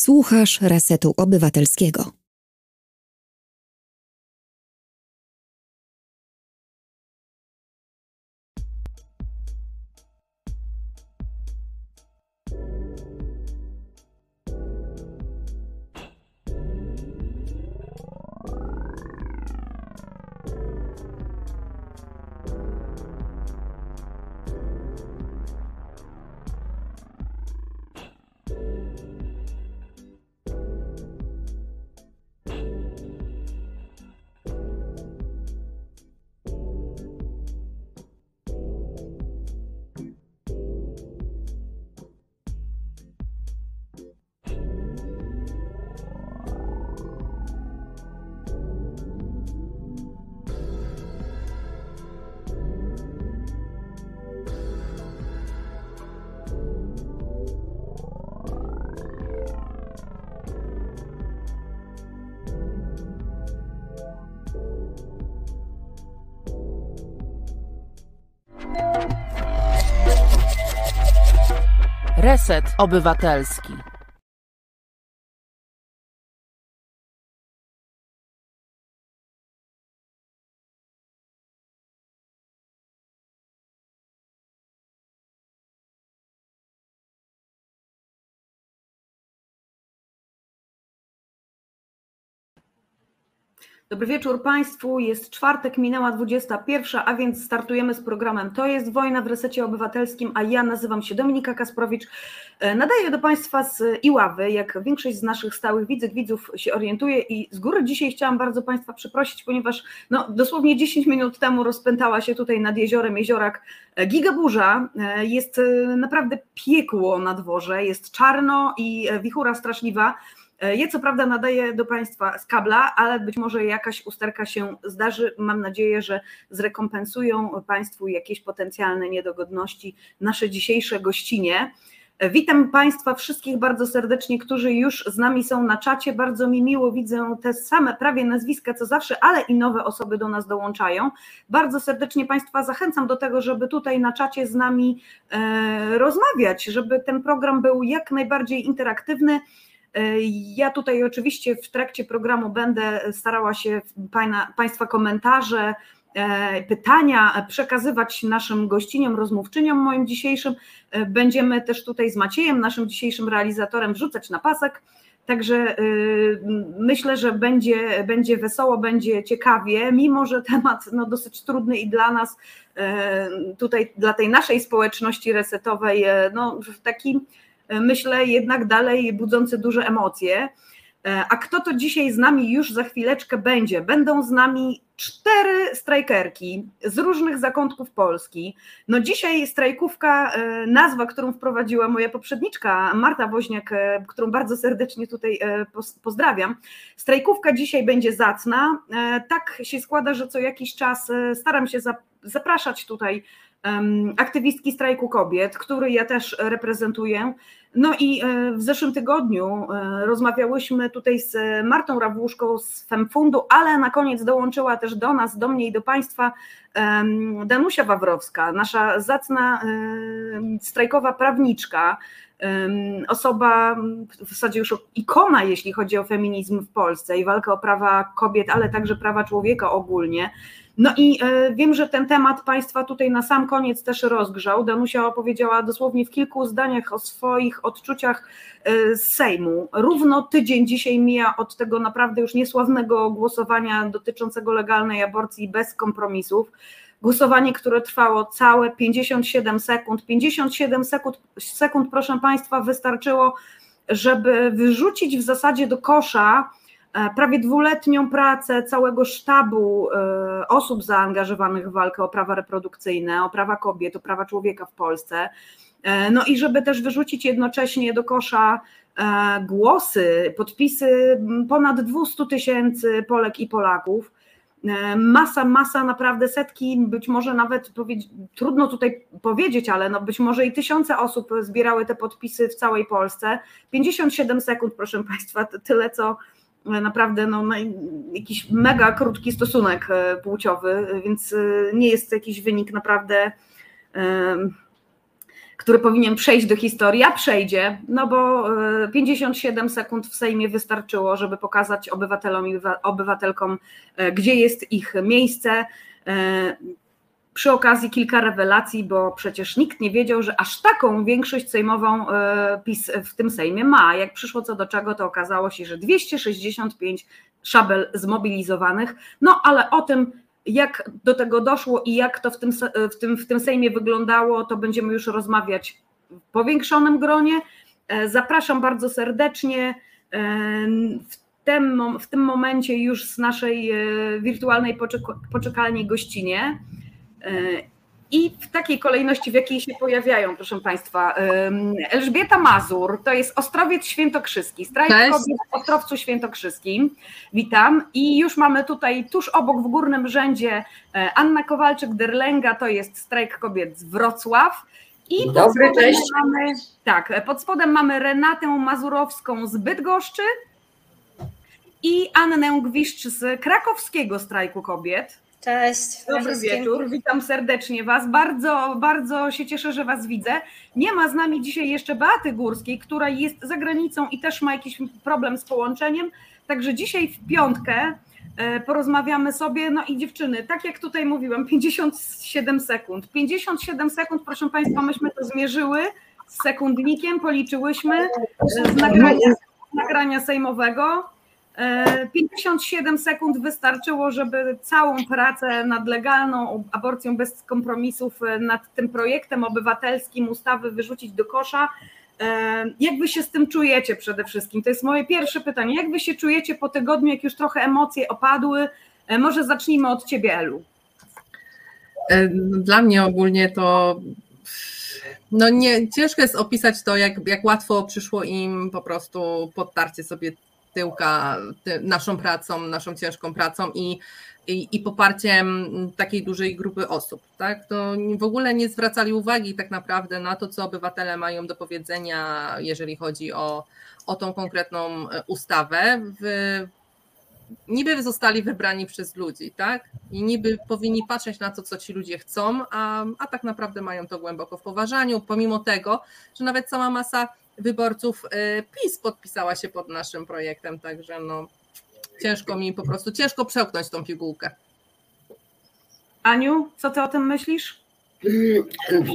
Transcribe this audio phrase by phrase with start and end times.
[0.00, 2.17] Słuchasz Resetu Obywatelskiego.
[72.78, 73.87] Obywatelski.
[93.90, 94.98] Dobry wieczór Państwu.
[94.98, 100.32] Jest czwartek, minęła 21, a więc startujemy z programem To jest wojna w resecie obywatelskim,
[100.34, 102.06] a ja nazywam się Dominika Kasprowicz.
[102.60, 107.18] E, nadaję do Państwa z Iławy, jak większość z naszych stałych widzek, widzów się orientuje
[107.18, 112.20] i z góry dzisiaj chciałam bardzo Państwa przeprosić, ponieważ no, dosłownie 10 minut temu rozpętała
[112.20, 113.62] się tutaj nad jeziorem Jeziorak
[113.96, 114.88] e, gigaburza.
[114.96, 115.60] E, jest
[115.96, 120.14] naprawdę piekło na dworze, jest czarno i wichura straszliwa.
[120.62, 125.34] Je co prawda nadaje do Państwa z kabla, ale być może jakaś usterka się zdarzy.
[125.38, 131.72] Mam nadzieję, że zrekompensują Państwu jakieś potencjalne niedogodności nasze dzisiejsze gościnie.
[132.30, 136.12] Witam Państwa wszystkich bardzo serdecznie, którzy już z nami są na czacie.
[136.12, 140.28] Bardzo mi miło widzę te same prawie nazwiska co zawsze, ale i nowe osoby do
[140.28, 141.10] nas dołączają.
[141.48, 147.00] Bardzo serdecznie Państwa zachęcam do tego, żeby tutaj na czacie z nami e, rozmawiać, żeby
[147.00, 149.40] ten program był jak najbardziej interaktywny.
[149.94, 150.20] E,
[150.56, 153.80] ja tutaj oczywiście w trakcie programu będę starała się
[154.56, 155.74] Państwa komentarze,
[156.14, 160.54] e, pytania przekazywać naszym gościniom, rozmówczyniom moim dzisiejszym.
[160.90, 164.82] E, będziemy też tutaj z Maciejem, naszym dzisiejszym realizatorem, wrzucać na pasek.
[165.26, 165.76] Także
[166.78, 172.12] myślę, że będzie, będzie wesoło, będzie ciekawie, mimo że temat no, dosyć trudny i dla
[172.12, 172.36] nas,
[173.58, 176.04] tutaj dla tej naszej społeczności resetowej,
[176.34, 177.20] no, taki
[177.70, 180.48] myślę, jednak dalej budzący duże emocje.
[181.06, 183.80] E, a kto to dzisiaj z nami już za chwileczkę będzie?
[183.80, 188.56] Będą z nami cztery strajkerki z różnych zakątków Polski.
[188.88, 195.06] No dzisiaj strajkówka, e, nazwa, którą wprowadziła moja poprzedniczka Marta Woźniak, e, którą bardzo serdecznie
[195.06, 195.38] tutaj
[196.02, 196.56] pozdrawiam.
[196.96, 198.78] Strajkówka dzisiaj będzie zacna.
[199.28, 201.78] Tak się składa, że co jakiś czas staram się
[202.22, 203.22] zapraszać tutaj
[204.16, 207.34] aktywistki strajku kobiet, który ja też reprezentuję.
[207.74, 211.36] No i e, w zeszłym tygodniu e, rozmawiałyśmy tutaj z
[211.66, 215.82] Martą Rawłuszką z Femfundu, ale na koniec dołączyła też do nas, do mnie i do
[215.82, 216.32] Państwa
[217.46, 219.62] Danusia Wawrowska, nasza zacna
[220.60, 221.96] strajkowa prawniczka,
[223.08, 223.76] osoba
[224.20, 228.50] w zasadzie już ikona, jeśli chodzi o feminizm w Polsce i walkę o prawa kobiet,
[228.50, 230.30] ale także prawa człowieka ogólnie.
[230.78, 234.64] No i e, wiem, że ten temat Państwa tutaj na sam koniec też rozgrzał.
[234.64, 238.28] Danusia opowiedziała dosłownie w kilku zdaniach o swoich odczuciach
[238.64, 239.68] e, z Sejmu.
[239.72, 246.52] Równo tydzień dzisiaj mija od tego naprawdę już niesławnego głosowania dotyczącego legalnej aborcji bez kompromisów.
[247.02, 250.06] Głosowanie, które trwało całe 57 sekund.
[250.06, 253.34] 57 sekund, sekund proszę Państwa, wystarczyło,
[253.88, 256.50] żeby wyrzucić w zasadzie do kosza
[257.16, 263.56] prawie dwuletnią pracę całego sztabu e, osób zaangażowanych w walkę o prawa reprodukcyjne, o prawa
[263.56, 265.28] kobiet, o prawa człowieka w Polsce.
[265.82, 268.60] E, no i żeby też wyrzucić jednocześnie do kosza
[269.46, 274.12] głosy, podpisy ponad 200 tysięcy Polek i Polaków.
[274.96, 277.70] Masa, masa, naprawdę setki, być może nawet
[278.34, 282.86] trudno tutaj powiedzieć, ale no być może i tysiące osób zbierały te podpisy w całej
[282.86, 283.38] Polsce.
[283.70, 286.16] 57 sekund, proszę Państwa, tyle co
[286.68, 287.44] naprawdę no,
[288.12, 291.36] jakiś mega krótki stosunek e, płciowy, więc e,
[291.72, 293.32] nie jest to jakiś wynik naprawdę
[295.56, 298.48] który powinien przejść do historii, a przejdzie, no bo
[298.92, 303.58] 57 sekund w Sejmie wystarczyło, żeby pokazać obywatelom i obywatelkom,
[304.12, 305.66] gdzie jest ich miejsce.
[307.38, 312.06] Przy okazji kilka rewelacji, bo przecież nikt nie wiedział, że aż taką większość sejmową
[312.64, 313.94] PiS w tym Sejmie ma.
[313.94, 317.06] Jak przyszło co do czego, to okazało się, że 265
[317.42, 318.94] szabel zmobilizowanych.
[319.20, 320.12] No ale o tym,
[320.46, 322.52] jak do tego doszło i jak to w tym,
[322.92, 325.78] w tym, w tym Sejmie wyglądało, to będziemy już rozmawiać
[326.10, 327.40] w powiększonym gronie.
[327.88, 329.74] E, zapraszam bardzo serdecznie.
[330.12, 330.20] E,
[331.08, 333.76] w tym, w tym momencie już z naszej e,
[334.20, 334.78] wirtualnej
[335.32, 336.58] poczekalni gościnie
[338.10, 341.14] i w takiej kolejności, w jakiej się pojawiają, proszę Państwa.
[341.90, 346.96] Elżbieta Mazur, to jest Ostrowiec Świętokrzyski, strajk kobiet w Ostrowcu Świętokrzyskim.
[347.32, 347.84] Witam.
[347.94, 353.38] I już mamy tutaj tuż obok w górnym rzędzie e, Anna Kowalczyk-Derlęga, to jest strajk
[353.38, 354.62] kobiet z Wrocław.
[355.10, 356.00] I Dobry, pod cześć.
[356.12, 356.54] Mamy,
[356.84, 360.22] tak, e, pod spodem mamy Renatę Mazurowską z Bydgoszczy
[361.82, 365.18] i Annę Gwiszcz z krakowskiego strajku kobiet.
[365.40, 366.04] Cześć.
[366.08, 368.08] Dobry wieczór, witam serdecznie Was.
[368.08, 370.40] Bardzo, bardzo się cieszę, że Was widzę.
[370.76, 374.52] Nie ma z nami dzisiaj jeszcze Beaty Górskiej, która jest za granicą i też ma
[374.52, 376.10] jakiś problem z połączeniem.
[376.46, 377.94] Także dzisiaj w piątkę
[378.36, 379.70] e, porozmawiamy sobie.
[379.70, 383.12] No i dziewczyny, tak jak tutaj mówiłam, 57 sekund.
[383.12, 385.80] 57 sekund, proszę Państwa, myśmy to zmierzyły
[386.26, 388.08] z sekundnikiem, policzyłyśmy e,
[388.48, 389.34] z nagrania,
[389.72, 391.17] z nagrania sejmowego.
[392.12, 398.88] 57 e, sekund wystarczyło, żeby całą pracę nad legalną aborcją bez kompromisów, e, nad tym
[398.88, 401.68] projektem obywatelskim ustawy wyrzucić do kosza.
[402.20, 404.62] E, jak wy się z tym czujecie przede wszystkim?
[404.62, 405.76] To jest moje pierwsze pytanie.
[405.76, 408.68] Jak wy się czujecie po tygodniu, jak już trochę emocje opadły?
[409.18, 410.62] Może zacznijmy od ciebie, Elu.
[412.50, 414.00] Dla mnie ogólnie to
[415.32, 420.32] no nie, ciężko jest opisać to, jak, jak łatwo przyszło im po prostu podtarcie sobie
[420.78, 421.36] tyłka
[421.82, 423.98] naszą pracą, naszą ciężką pracą i,
[424.46, 427.22] i, i, poparciem takiej dużej grupy osób.
[427.38, 427.66] Tak?
[427.66, 432.54] To w ogóle nie zwracali uwagi tak naprawdę na to, co obywatele mają do powiedzenia,
[432.58, 433.64] jeżeli chodzi o,
[434.06, 436.02] o tą konkretną e, ustawę.
[436.20, 436.66] W,
[437.68, 439.84] niby zostali wybrani przez ludzi, tak?
[440.10, 444.06] I niby powinni patrzeć na to, co ci ludzie chcą, a, a tak naprawdę mają
[444.06, 446.02] to głęboko w poważaniu, pomimo tego,
[446.38, 447.28] że nawet cała masa
[447.58, 451.48] wyborców y, PiS podpisała się pod naszym projektem, także no
[452.22, 454.50] ciężko mi po prostu, ciężko przełknąć tą pigułkę.
[456.22, 457.80] Aniu, co ty o tym myślisz?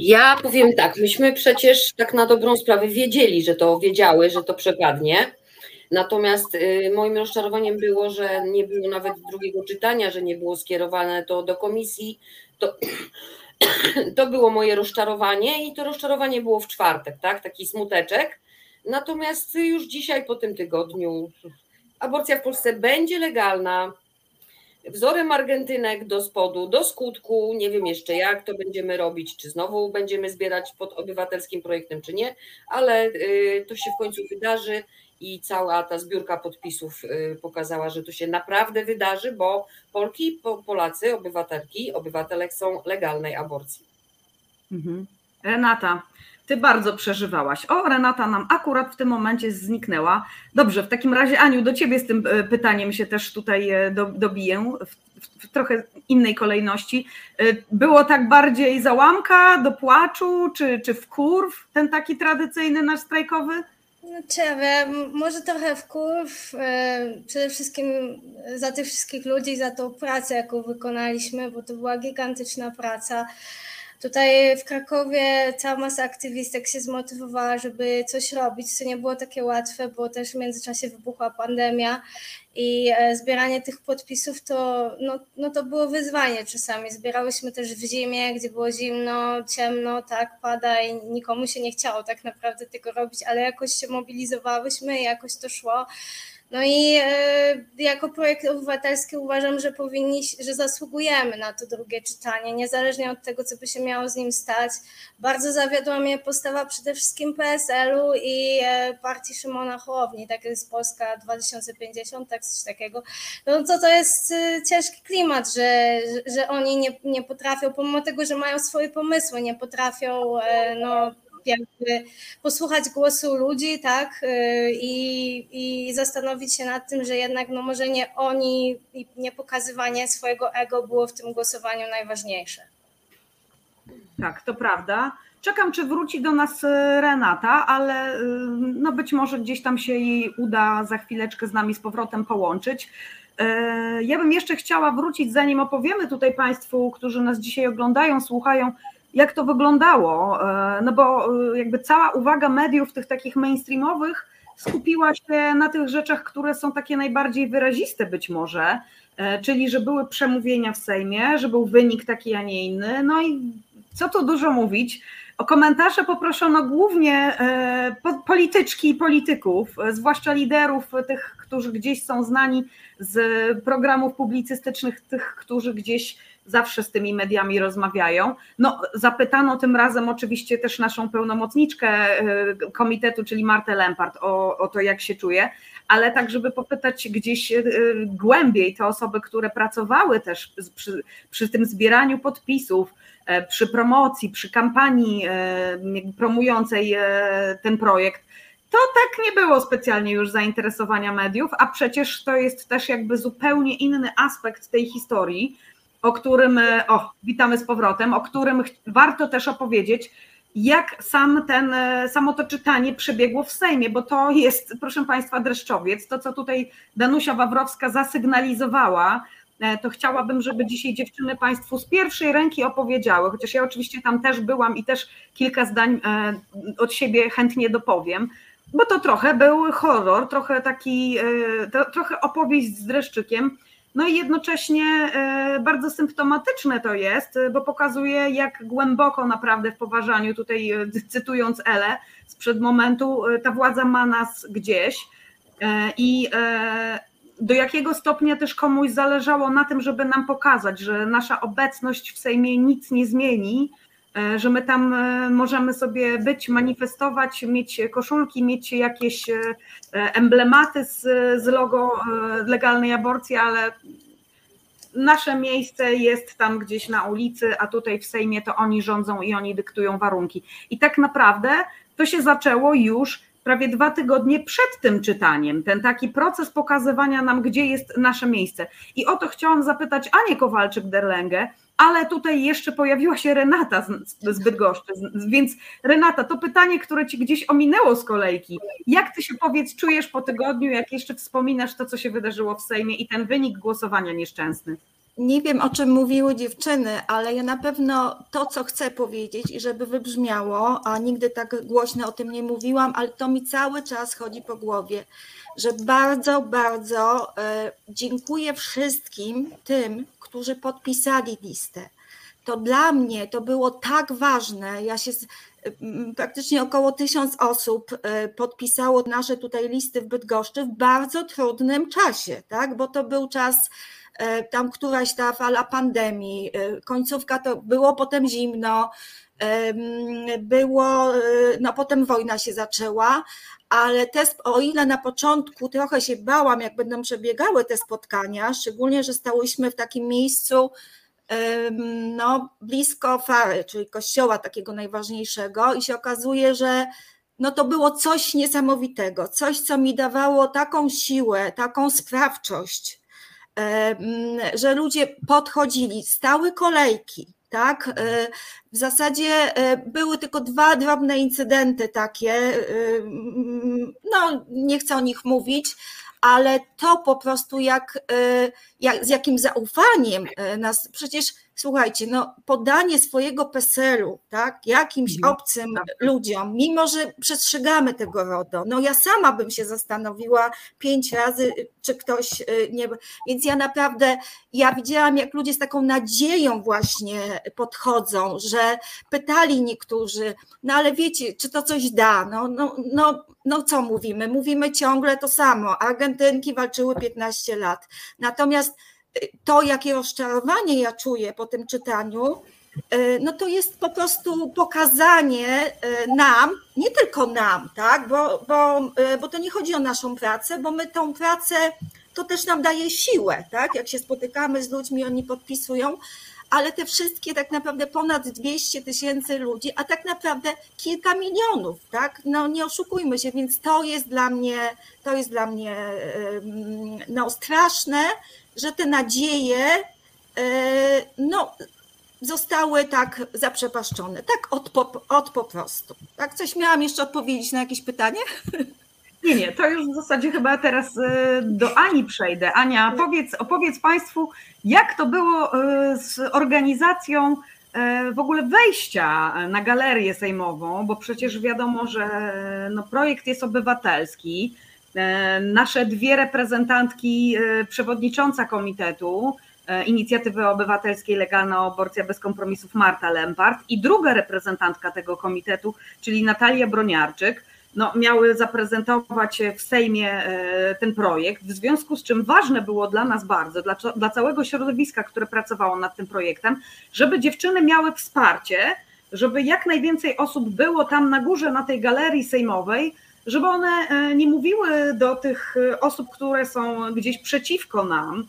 [0.00, 4.54] Ja powiem tak, myśmy przecież tak na dobrą sprawę wiedzieli, że to wiedziały, że to
[4.54, 5.34] przepadnie.
[5.90, 11.24] Natomiast y, moim rozczarowaniem było, że nie było nawet drugiego czytania, że nie było skierowane
[11.24, 12.20] to do komisji.
[12.58, 12.76] To,
[14.16, 17.42] to było moje rozczarowanie i to rozczarowanie było w czwartek, tak?
[17.42, 18.40] Taki smuteczek.
[18.84, 21.30] Natomiast już dzisiaj po tym tygodniu
[22.04, 23.92] aborcja w Polsce będzie legalna.
[24.88, 27.54] Wzorem Argentynek do spodu, do skutku.
[27.54, 32.12] Nie wiem jeszcze jak to będziemy robić, czy znowu będziemy zbierać pod obywatelskim projektem, czy
[32.12, 32.34] nie,
[32.68, 34.82] ale y, to się w końcu wydarzy
[35.24, 41.14] i cała ta zbiórka podpisów y, pokazała, że to się naprawdę wydarzy, bo Polki, Polacy,
[41.14, 43.86] obywatelki, obywatele chcą legalnej aborcji.
[44.72, 45.06] Mhm.
[45.42, 46.02] Renata,
[46.46, 47.66] ty bardzo przeżywałaś.
[47.66, 50.26] O, Renata nam akurat w tym momencie zniknęła.
[50.54, 53.90] Dobrze, w takim razie, Aniu, do ciebie z tym e, pytaniem się też tutaj e,
[53.90, 57.06] do, dobiję w, trochę innej kolejności.
[57.38, 63.62] E, było tak bardziej załamka, do płaczu, czy, czy kurw, ten taki tradycyjny nasz strajkowy?
[64.36, 66.52] Ja wiem, może trochę wkurw,
[67.26, 67.86] przede wszystkim
[68.56, 73.26] za tych wszystkich ludzi, za tą pracę, jaką wykonaliśmy, bo to była gigantyczna praca.
[74.02, 79.44] Tutaj w Krakowie cała masa aktywistek się zmotywowała, żeby coś robić, co nie było takie
[79.44, 82.02] łatwe, bo też w międzyczasie wybuchła pandemia
[82.54, 86.90] i e, zbieranie tych podpisów to, no, no to było wyzwanie czasami.
[86.90, 92.02] Zbierałyśmy też w zimie, gdzie było zimno, ciemno, tak, pada i nikomu się nie chciało
[92.02, 95.86] tak naprawdę tego robić, ale jakoś się mobilizowałyśmy i jakoś to szło.
[96.50, 102.52] No i e, jako projekt obywatelski uważam, że powinni, że zasługujemy na to drugie czytanie,
[102.52, 104.70] niezależnie od tego, co by się miało z nim stać.
[105.18, 111.16] Bardzo zawiodła mnie postawa przede wszystkim PSL-u i e, partii Szymona Hołowni, tak jest Polska
[111.16, 113.02] 2050, tak coś takiego.
[113.46, 116.00] No to to jest e, ciężki klimat, że,
[116.36, 120.34] że oni nie, nie potrafią, pomimo tego, że mają swoje pomysły, nie potrafią
[120.80, 121.14] no,
[121.46, 122.04] jakby
[122.42, 127.88] posłuchać głosu ludzi, tak, y, i, i zastanowić się nad tym, że jednak no może
[127.88, 132.62] nie oni i nie pokazywanie swojego ego było w tym głosowaniu najważniejsze.
[134.20, 135.12] Tak, to prawda.
[135.40, 138.18] Czekam, czy wróci do nas e, Renata, ale e,
[138.58, 142.88] no być może gdzieś tam się jej uda za chwileczkę z nami z powrotem połączyć.
[144.00, 148.72] Ja bym jeszcze chciała wrócić, zanim opowiemy tutaj Państwu, którzy nas dzisiaj oglądają, słuchają,
[149.14, 150.38] jak to wyglądało.
[150.82, 156.54] No bo jakby cała uwaga mediów, tych takich mainstreamowych, skupiła się na tych rzeczach, które
[156.54, 158.78] są takie najbardziej wyraziste być może,
[159.42, 163.02] czyli że były przemówienia w Sejmie, że był wynik taki, a nie inny.
[163.02, 163.52] No i
[163.94, 165.00] co tu dużo mówić.
[165.38, 172.24] O komentarze poproszono głównie e, polityczki i polityków, e, zwłaszcza liderów, tych, którzy gdzieś są
[172.24, 172.64] znani
[172.98, 173.18] z
[173.64, 178.34] programów publicystycznych, tych, którzy gdzieś zawsze z tymi mediami rozmawiają.
[178.58, 184.68] No, zapytano tym razem oczywiście też naszą pełnomocniczkę e, komitetu, czyli Martę Lempart, o, o
[184.68, 185.50] to, jak się czuje,
[185.88, 187.52] ale tak, żeby popytać gdzieś
[188.06, 192.94] głębiej te osoby, które pracowały też przy, przy tym zbieraniu podpisów,
[193.26, 195.78] E, przy promocji, przy kampanii e,
[196.18, 198.24] promującej e, ten projekt,
[198.70, 203.76] to tak nie było specjalnie już zainteresowania mediów, a przecież to jest też jakby zupełnie
[203.76, 205.58] inny aspekt tej historii,
[206.04, 210.10] o którym, o, witamy z powrotem, o którym warto też opowiedzieć,
[210.54, 211.74] jak sam ten,
[212.08, 216.70] samo to czytanie przebiegło w Sejmie, bo to jest, proszę Państwa, dreszczowiec, to co tutaj
[216.96, 219.24] Danusia Wawrowska zasygnalizowała,
[219.60, 224.22] E, to chciałabym, żeby dzisiaj dziewczyny Państwu z pierwszej ręki opowiedziały, chociaż ja oczywiście tam
[224.22, 226.34] też byłam i też kilka zdań e,
[226.78, 228.28] od siebie chętnie dopowiem,
[228.72, 233.58] bo to trochę był horror, trochę taki, e, trochę opowieść z dreszczykiem,
[233.94, 235.12] no i jednocześnie
[235.60, 240.70] bardzo symptomatyczne to jest, bo pokazuje, jak głęboko naprawdę w poważaniu, tutaj
[241.08, 241.96] cytując Elę
[242.26, 244.98] sprzed momentu, ta władza ma nas gdzieś.
[245.96, 246.28] I
[247.40, 252.18] do jakiego stopnia też komuś zależało na tym, żeby nam pokazać, że nasza obecność w
[252.18, 253.83] Sejmie nic nie zmieni, e,
[254.36, 259.34] że my tam e, możemy sobie być, manifestować, mieć koszulki, mieć jakieś e,
[259.92, 261.00] emblematy z,
[261.42, 262.00] z logo
[262.46, 263.72] legalnej aborcji, ale
[264.94, 269.34] nasze miejsce jest tam gdzieś na ulicy, a tutaj w Sejmie to oni rządzą i
[269.34, 270.42] oni dyktują warunki.
[270.70, 271.50] I tak naprawdę
[271.96, 277.42] to się zaczęło już prawie dwa tygodnie przed tym czytaniem, ten taki proces pokazywania nam,
[277.42, 278.66] gdzie jest nasze miejsce.
[278.96, 283.86] I o to chciałam zapytać Anię Kowalczyk-Derlęgę, ale tutaj jeszcze pojawiła się Renata
[284.20, 284.92] z, Bydgoszczy,
[285.28, 285.52] więc
[285.82, 288.58] Renata, to pytanie, które ci gdzieś ominęło z kolejki.
[288.86, 292.62] Jak ty się powiedz, czujesz po tygodniu, jak jeszcze wspominasz to, co się wydarzyło w
[292.62, 294.76] Sejmie i ten wynik głosowania nieszczęsny?
[295.18, 299.60] Nie wiem, o czym mówiły dziewczyny, ale ja na pewno to, co chcę powiedzieć i
[299.60, 304.14] żeby wybrzmiało, a nigdy tak głośno o tym nie mówiłam, ale to mi cały czas
[304.14, 305.04] chodzi po głowie,
[305.56, 311.88] że bardzo, bardzo e, dziękuję wszystkim tym, którzy podpisali listę.
[312.44, 314.84] To dla mnie to było tak ważne.
[314.84, 315.10] Ja się
[316.16, 322.42] praktycznie około tysiąc osób e, podpisało nasze tutaj listy w Bydgoszczy w bardzo trudnym czasie,
[322.48, 322.76] tak?
[322.76, 323.70] Bo to był czas
[324.50, 328.90] tam któraś ta fala pandemii, e, końcówka to było potem zimno,
[330.38, 331.20] było, e,
[331.60, 333.24] no potem wojna się zaczęła,
[333.68, 339.04] ale te, o ile na początku trochę się bałam, jak będą przebiegały te spotkania, szczególnie,
[339.04, 340.70] że stałyśmy w takim miejscu,
[342.16, 346.86] no, blisko Fary, czyli kościoła takiego najważniejszego, i się okazuje, że
[347.38, 353.03] no to było coś niesamowitego, coś, co mi dawało taką siłę, taką sprawczość,
[354.54, 357.88] że ludzie podchodzili, stały kolejki, tak?
[357.88, 358.28] E,
[358.72, 362.52] w zasadzie e, były tylko dwa drobne incydenty takie,
[364.12, 365.76] no nie chcę o nich mówić,
[366.20, 370.26] ale to po prostu jak, e, jak z jakim zaufaniem
[370.58, 375.34] nas, przecież słuchajcie, no podanie swojego PESEL-u, tak, jakimś mhm.
[375.34, 375.84] obcym tak.
[376.00, 381.94] ludziom, mimo że przestrzegamy tego RODO, no ja sama bym się zastanowiła pięć razy, czy
[381.94, 382.88] ktoś y, nie,
[383.28, 384.16] więc ja naprawdę,
[384.52, 388.78] ja widziałam jak ludzie z taką nadzieją właśnie podchodzą, że
[389.10, 394.28] pytali niektórzy, no ale wiecie, czy to coś da, no, no, no, no co mówimy,
[394.28, 398.74] mówimy ciągle to samo, Argentynki walczyły 15 lat, natomiast
[399.44, 402.42] to, jakie rozczarowanie ja czuję po tym czytaniu,
[402.90, 408.78] e, no to jest po prostu pokazanie e, nam, nie tylko nam, tak, bo, bo,
[408.96, 411.54] e, bo to nie chodzi o naszą pracę, bo my tą pracę,
[412.14, 415.98] to też nam daje siłę, tak, jak się spotykamy z ludźmi, oni podpisują,
[416.50, 422.22] ale te wszystkie tak naprawdę ponad 200 tysięcy ludzi, a tak naprawdę kilka milionów, tak?
[422.24, 424.58] No nie oszukujmy się, więc to jest dla mnie,
[425.02, 425.76] to jest dla mnie
[427.08, 428.04] no, straszne,
[428.56, 429.66] że te nadzieje
[430.38, 430.42] e,
[431.18, 431.54] no,
[432.20, 435.94] zostały tak zaprzepaszczone, tak od po, od po prostu.
[436.16, 438.20] Tak, coś miałam jeszcze odpowiedzieć na jakieś pytanie?
[439.24, 442.52] Nie, nie, to już w zasadzie chyba teraz e, do Ani przejdę.
[442.52, 444.30] Ania, powiedz, opowiedz Państwu,
[444.64, 447.36] jak to było e, z organizacją
[448.12, 452.32] w ogóle wejścia na galerię sejmową, bo przecież wiadomo, że
[452.70, 454.54] no, projekt jest obywatelski.
[455.40, 457.36] Nasze dwie reprezentantki,
[457.68, 459.36] przewodnicząca komitetu,
[459.86, 466.66] inicjatywy obywatelskiej Legalna Aborcja bez kompromisów Marta Lempart i druga reprezentantka tego komitetu, czyli Natalia
[466.66, 467.44] Broniarczyk,
[467.76, 473.04] no, miały zaprezentować w Sejmie e, ten projekt, w związku z czym ważne było dla
[473.04, 476.60] nas bardzo, dla, dla całego środowiska, które pracowało nad tym projektem,
[476.92, 478.58] żeby dziewczyny miały wsparcie,
[479.12, 482.94] żeby jak najwięcej osób było tam na górze, na tej galerii sejmowej,
[483.26, 488.24] żeby one e, nie mówiły do tych osób, które są gdzieś przeciwko nam,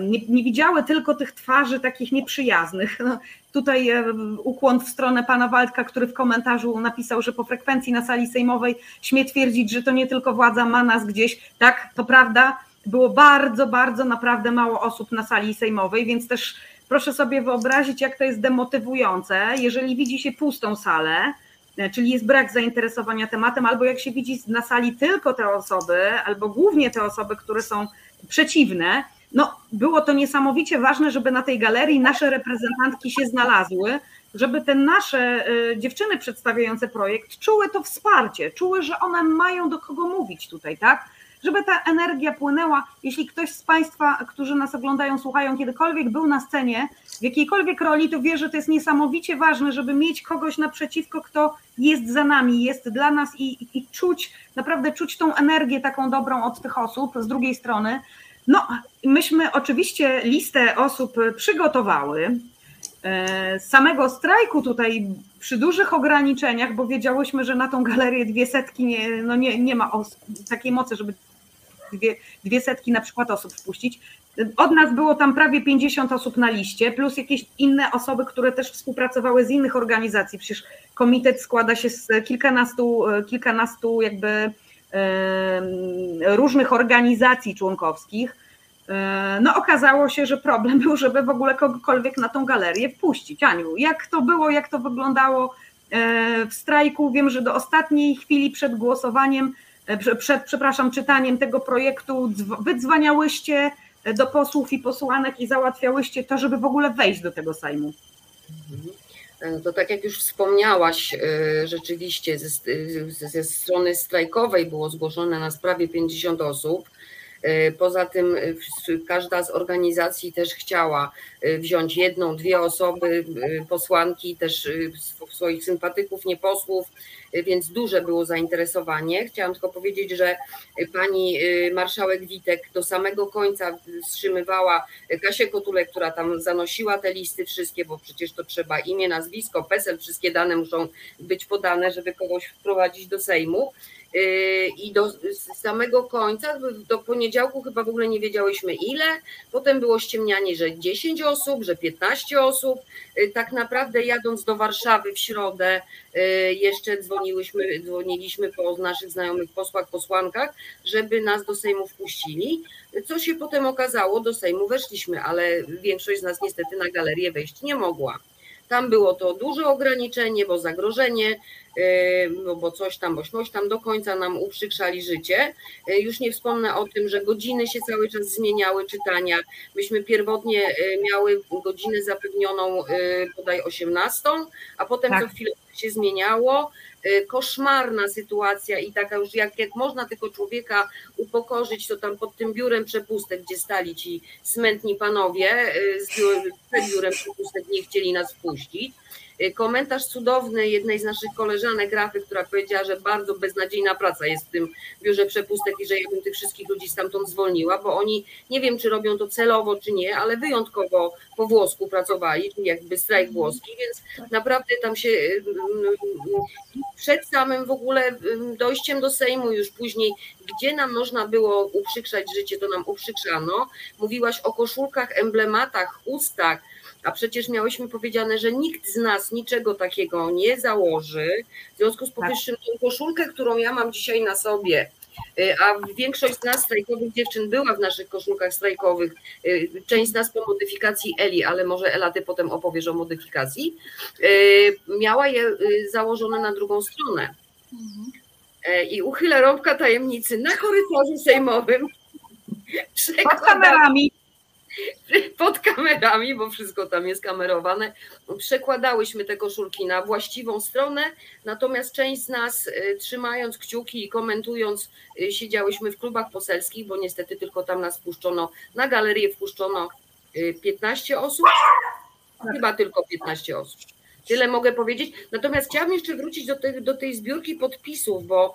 [0.00, 2.98] nie, nie, widziały tylko tych twarzy takich nieprzyjaznych.
[3.04, 3.18] No,
[3.52, 4.12] tutaj e,
[4.44, 8.76] ukłon w stronę pana Waldka, który w komentarzu napisał, że po frekwencji na sali sejmowej
[9.02, 11.52] śmie twierdzić, że to nie tylko władza ma nas gdzieś.
[11.58, 12.58] Tak, to prawda.
[12.86, 16.54] Było bardzo, bardzo naprawdę mało osób na sali sejmowej, więc też
[16.88, 21.34] proszę sobie wyobrazić, jak to jest demotywujące, jeżeli widzi się pustą salę, e,
[21.94, 26.48] czyli jest brak zainteresowania tematem, albo jak się widzi na sali tylko te osoby, albo
[26.48, 27.86] głównie te osoby, które są
[28.28, 33.98] przeciwne, no, było to niesamowicie ważne, żeby na tej galerii nasze reprezentantki się znalazły,
[34.34, 39.78] żeby te nasze y, dziewczyny przedstawiające projekt czuły to wsparcie, czuły, że one mają do
[39.78, 41.08] kogo mówić tutaj, tak?
[41.44, 42.86] Żeby ta energia płynęła.
[43.02, 46.88] Jeśli ktoś z Państwa, którzy nas oglądają, słuchają, kiedykolwiek był na scenie,
[47.20, 51.56] w jakiejkolwiek roli, to wie, że to jest niesamowicie ważne, żeby mieć kogoś naprzeciwko, kto
[51.78, 56.44] jest za nami, jest dla nas i, i czuć, naprawdę czuć tą energię taką dobrą
[56.44, 58.00] od tych osób z drugiej strony.
[58.46, 58.68] No,
[59.04, 62.38] myśmy oczywiście listę osób przygotowały.
[63.02, 65.06] E, samego strajku tutaj
[65.40, 69.74] przy dużych ograniczeniach, bo wiedziałyśmy, że na tą galerię dwie setki nie, no nie, nie
[69.74, 69.90] ma
[70.48, 71.14] takiej mocy, żeby
[71.98, 74.00] dwie, dwie setki na przykład osób wpuścić.
[74.56, 78.70] Od nas było tam prawie 50 osób na liście, plus jakieś inne osoby, które też
[78.72, 80.38] współpracowały z innych organizacji.
[80.38, 80.64] Przecież
[80.94, 84.52] komitet składa się z kilkunastu, kilkunastu jakby
[86.36, 88.36] różnych organizacji członkowskich.
[88.88, 93.42] E, no okazało się, że problem był, żeby w ogóle kogokolwiek na tą galerię wpuścić.
[93.42, 95.54] Aniu, jak to było, jak to wyglądało
[95.90, 97.10] e, w strajku?
[97.10, 99.52] Wiem, że do ostatniej chwili przed głosowaniem,
[100.18, 103.70] przed, przepraszam, czytaniem tego projektu wydzwaniałyście
[104.16, 107.92] do posłów i posłanek i załatwiałyście to, żeby w ogóle wejść do tego Sejmu.
[108.72, 109.62] Mhm.
[109.62, 111.16] To tak jak już wspomniałaś,
[111.64, 116.90] rzeczywiście ze, ze strony strajkowej było zgłoszone nas prawie 50 osób.
[117.44, 118.40] E, poza tym e,
[119.08, 123.24] każda z organizacji też chciała e, wziąć jedną, dwie osoby,
[123.68, 124.68] posłanki, też
[125.32, 126.86] swoich sympatyków, nie posłów,
[127.32, 129.28] więc duże było zainteresowanie.
[129.28, 130.36] Chciałam tylko powiedzieć, że
[130.92, 131.38] pani
[131.72, 134.86] marszałek Witek do samego końca wstrzymywała
[135.22, 139.98] Kasię Kotulę, która tam zanosiła te listy wszystkie, bo przecież to trzeba imię, nazwisko, PESEL,
[139.98, 140.88] wszystkie dane muszą
[141.20, 143.72] być podane, żeby kogoś wprowadzić do Sejmu.
[144.14, 145.12] Yy, i do
[145.54, 149.04] samego końca, do poniedziałku chyba w ogóle nie wiedziałyśmy ile,
[149.52, 152.80] potem było ściemnianie, że 10 osób, że 15 osób,
[153.16, 155.80] yy, tak naprawdę jadąc do Warszawy w środę
[156.14, 162.62] yy, jeszcze dzwoniłyśmy, dzwoniliśmy po naszych znajomych posłach, posłankach, żeby nas do Sejmu wpuścili,
[163.04, 167.62] co się potem okazało, do Sejmu weszliśmy, ale większość z nas niestety na galerię wejść
[167.62, 168.18] nie mogła.
[168.74, 171.40] Tam było to duże ograniczenie, bo zagrożenie,
[172.44, 175.54] no bo coś tam, bo coś tam do końca nam uprzykrzali życie.
[175.88, 179.38] E, już nie wspomnę o tym, że godziny się cały czas zmieniały czytania.
[179.74, 180.74] Myśmy pierwotnie e,
[181.10, 182.84] miały godzinę zapewnioną
[183.36, 184.22] bodaj 18,
[184.78, 185.22] a potem tak.
[185.22, 186.70] co chwilę się zmieniało.
[187.28, 192.52] Koszmarna sytuacja i taka już jak, jak można tylko człowieka upokorzyć, to tam pod tym
[192.52, 195.72] biurem przepustek, gdzie stali ci smętni panowie,
[196.08, 198.94] przed biurem przepustek nie chcieli nas wpuścić.
[199.40, 204.46] Y, komentarz cudowny jednej z naszych koleżanek Rafy, która powiedziała, że bardzo beznadziejna praca jest
[204.46, 208.24] w tym biurze przepustek i że ja bym tych wszystkich ludzi stamtąd zwolniła, bo oni
[208.50, 212.98] nie wiem, czy robią to celowo, czy nie, ale wyjątkowo po włosku pracowali, czyli jakby
[212.98, 215.08] strajk włoski, więc naprawdę tam się
[216.96, 218.14] przed samym w ogóle
[218.58, 220.12] dojściem do Sejmu, już później,
[220.54, 223.68] gdzie nam można było uprzykrzać życie, to nam uprzykrzano.
[223.98, 226.62] Mówiłaś o koszulkach, emblematach, chustach,
[227.04, 231.28] a przecież miałyśmy powiedziane, że nikt z nas niczego takiego nie założy.
[231.74, 232.14] W związku z tak.
[232.14, 234.90] powyższym, tą koszulkę, którą ja mam dzisiaj na sobie,
[235.38, 239.14] Y, A większość z nas strajkowych dziewczyn była w naszych koszulkach strajkowych.
[239.46, 243.76] Y, Część z nas po modyfikacji Eli, ale może Ela, ty potem opowiesz o modyfikacji.
[244.20, 245.44] y, Miała je
[245.92, 247.34] założone na drugą stronę.
[248.64, 251.86] E, I uchylę rąbka tajemnicy na korytarzu sejmowym.
[253.22, 254.12] Pod kamerami.
[255.38, 257.92] pod kamerami, bo wszystko tam jest kamerowane,
[258.38, 261.02] przekładałyśmy te koszulki na właściwą stronę,
[261.44, 266.96] natomiast część z nas y, trzymając kciuki i komentując y, siedziałyśmy w klubach poselskich, bo
[266.96, 269.88] niestety tylko tam nas wpuszczono, na galerię wpuszczono
[270.36, 271.46] y, 15 osób,
[272.52, 273.80] chyba tylko 15 osób.
[274.28, 275.12] Tyle mogę powiedzieć.
[275.32, 278.54] Natomiast chciałam jeszcze wrócić do tej, do tej zbiórki podpisów, bo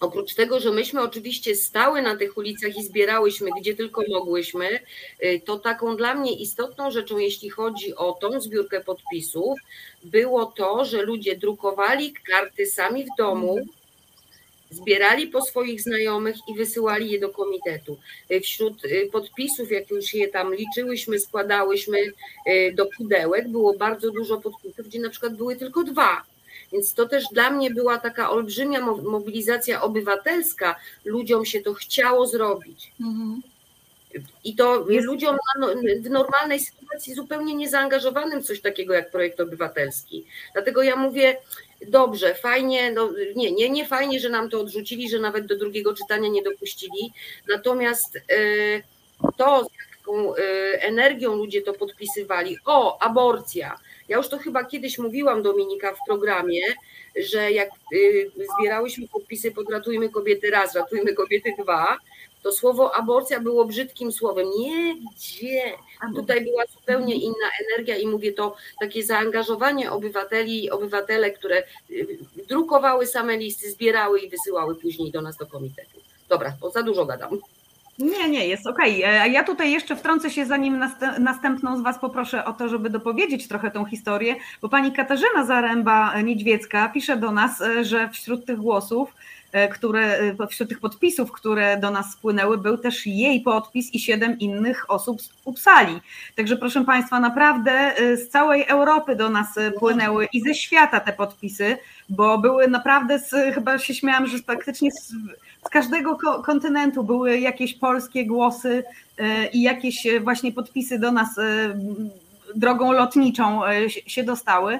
[0.00, 4.80] Oprócz tego, że myśmy oczywiście stały na tych ulicach i zbierałyśmy gdzie tylko mogłyśmy,
[5.24, 9.58] y, to taką dla mnie istotną rzeczą, jeśli chodzi o tą zbiórkę podpisów,
[10.02, 13.56] było to, że ludzie drukowali karty sami w domu,
[14.70, 17.98] zbierali po swoich znajomych i wysyłali je do komitetu.
[18.30, 21.98] Y, Wśród y, podpisów, jak już je tam liczyłyśmy, składałyśmy
[22.74, 26.29] do pudełek, było bardzo dużo podpisów, gdzie na przykład były tylko dwa.
[26.72, 30.76] Więc to też dla mnie była taka olbrzymia mo- mobilizacja obywatelska.
[31.04, 32.92] Ludziom się to chciało zrobić.
[34.44, 39.40] I to ludziom na- no, w normalnej sytuacji zupełnie niezaangażowanym w coś takiego jak projekt
[39.40, 40.26] obywatelski.
[40.52, 41.36] Dlatego ja mówię,
[41.88, 45.94] dobrze, fajnie, no nie, nie, nie fajnie, że nam to odrzucili, że nawet do drugiego
[45.94, 47.12] czytania nie dopuścili.
[47.48, 48.20] Natomiast e,
[49.36, 50.40] to, z jaką e,
[50.82, 53.78] energią ludzie to podpisywali, o, aborcja.
[54.10, 56.60] Ja już to chyba kiedyś mówiłam Dominika w programie,
[57.30, 61.98] że jak y, zbierałyśmy podpisy pod Ratujmy Kobiety raz, Ratujmy Kobiety dwa,
[62.42, 64.46] to słowo aborcja było brzydkim słowem.
[64.58, 65.72] Nie, gdzie?
[66.14, 72.18] Tutaj była zupełnie inna energia i mówię to takie zaangażowanie obywateli i obywatele, które y,
[72.48, 76.00] drukowały same listy, zbierały i wysyłały później do nas do komitetu.
[76.28, 77.38] Dobra, to za dużo gadam.
[78.00, 79.02] Nie, nie, jest okej.
[79.02, 82.68] E, A Ja tutaj jeszcze wtrącę się, zanim nast- następną z Was poproszę o to,
[82.68, 88.46] żeby dopowiedzieć trochę tą historię, bo pani Katarzyna Zaręba-Niedźwiecka pisze do nas, e, że wśród
[88.46, 89.29] tych głosów, e,
[89.72, 94.38] które, e, wśród tych podpisów, które do nas spłynęły, był też jej podpis i siedem
[94.38, 96.00] innych osób z Upsali.
[96.36, 101.00] Także proszę Państwa, naprawdę e, z całej Europy do nas e, płynęły i ze świata
[101.00, 101.76] te podpisy,
[102.08, 105.12] bo były naprawdę, z, chyba się śmiałam, że praktycznie z,
[105.66, 108.84] z każdego ko- kontynentu były jakieś polskie głosy
[109.18, 111.78] e, i jakieś e, właśnie podpisy do nas e,
[112.54, 114.78] drogą lotniczą e, się dostały.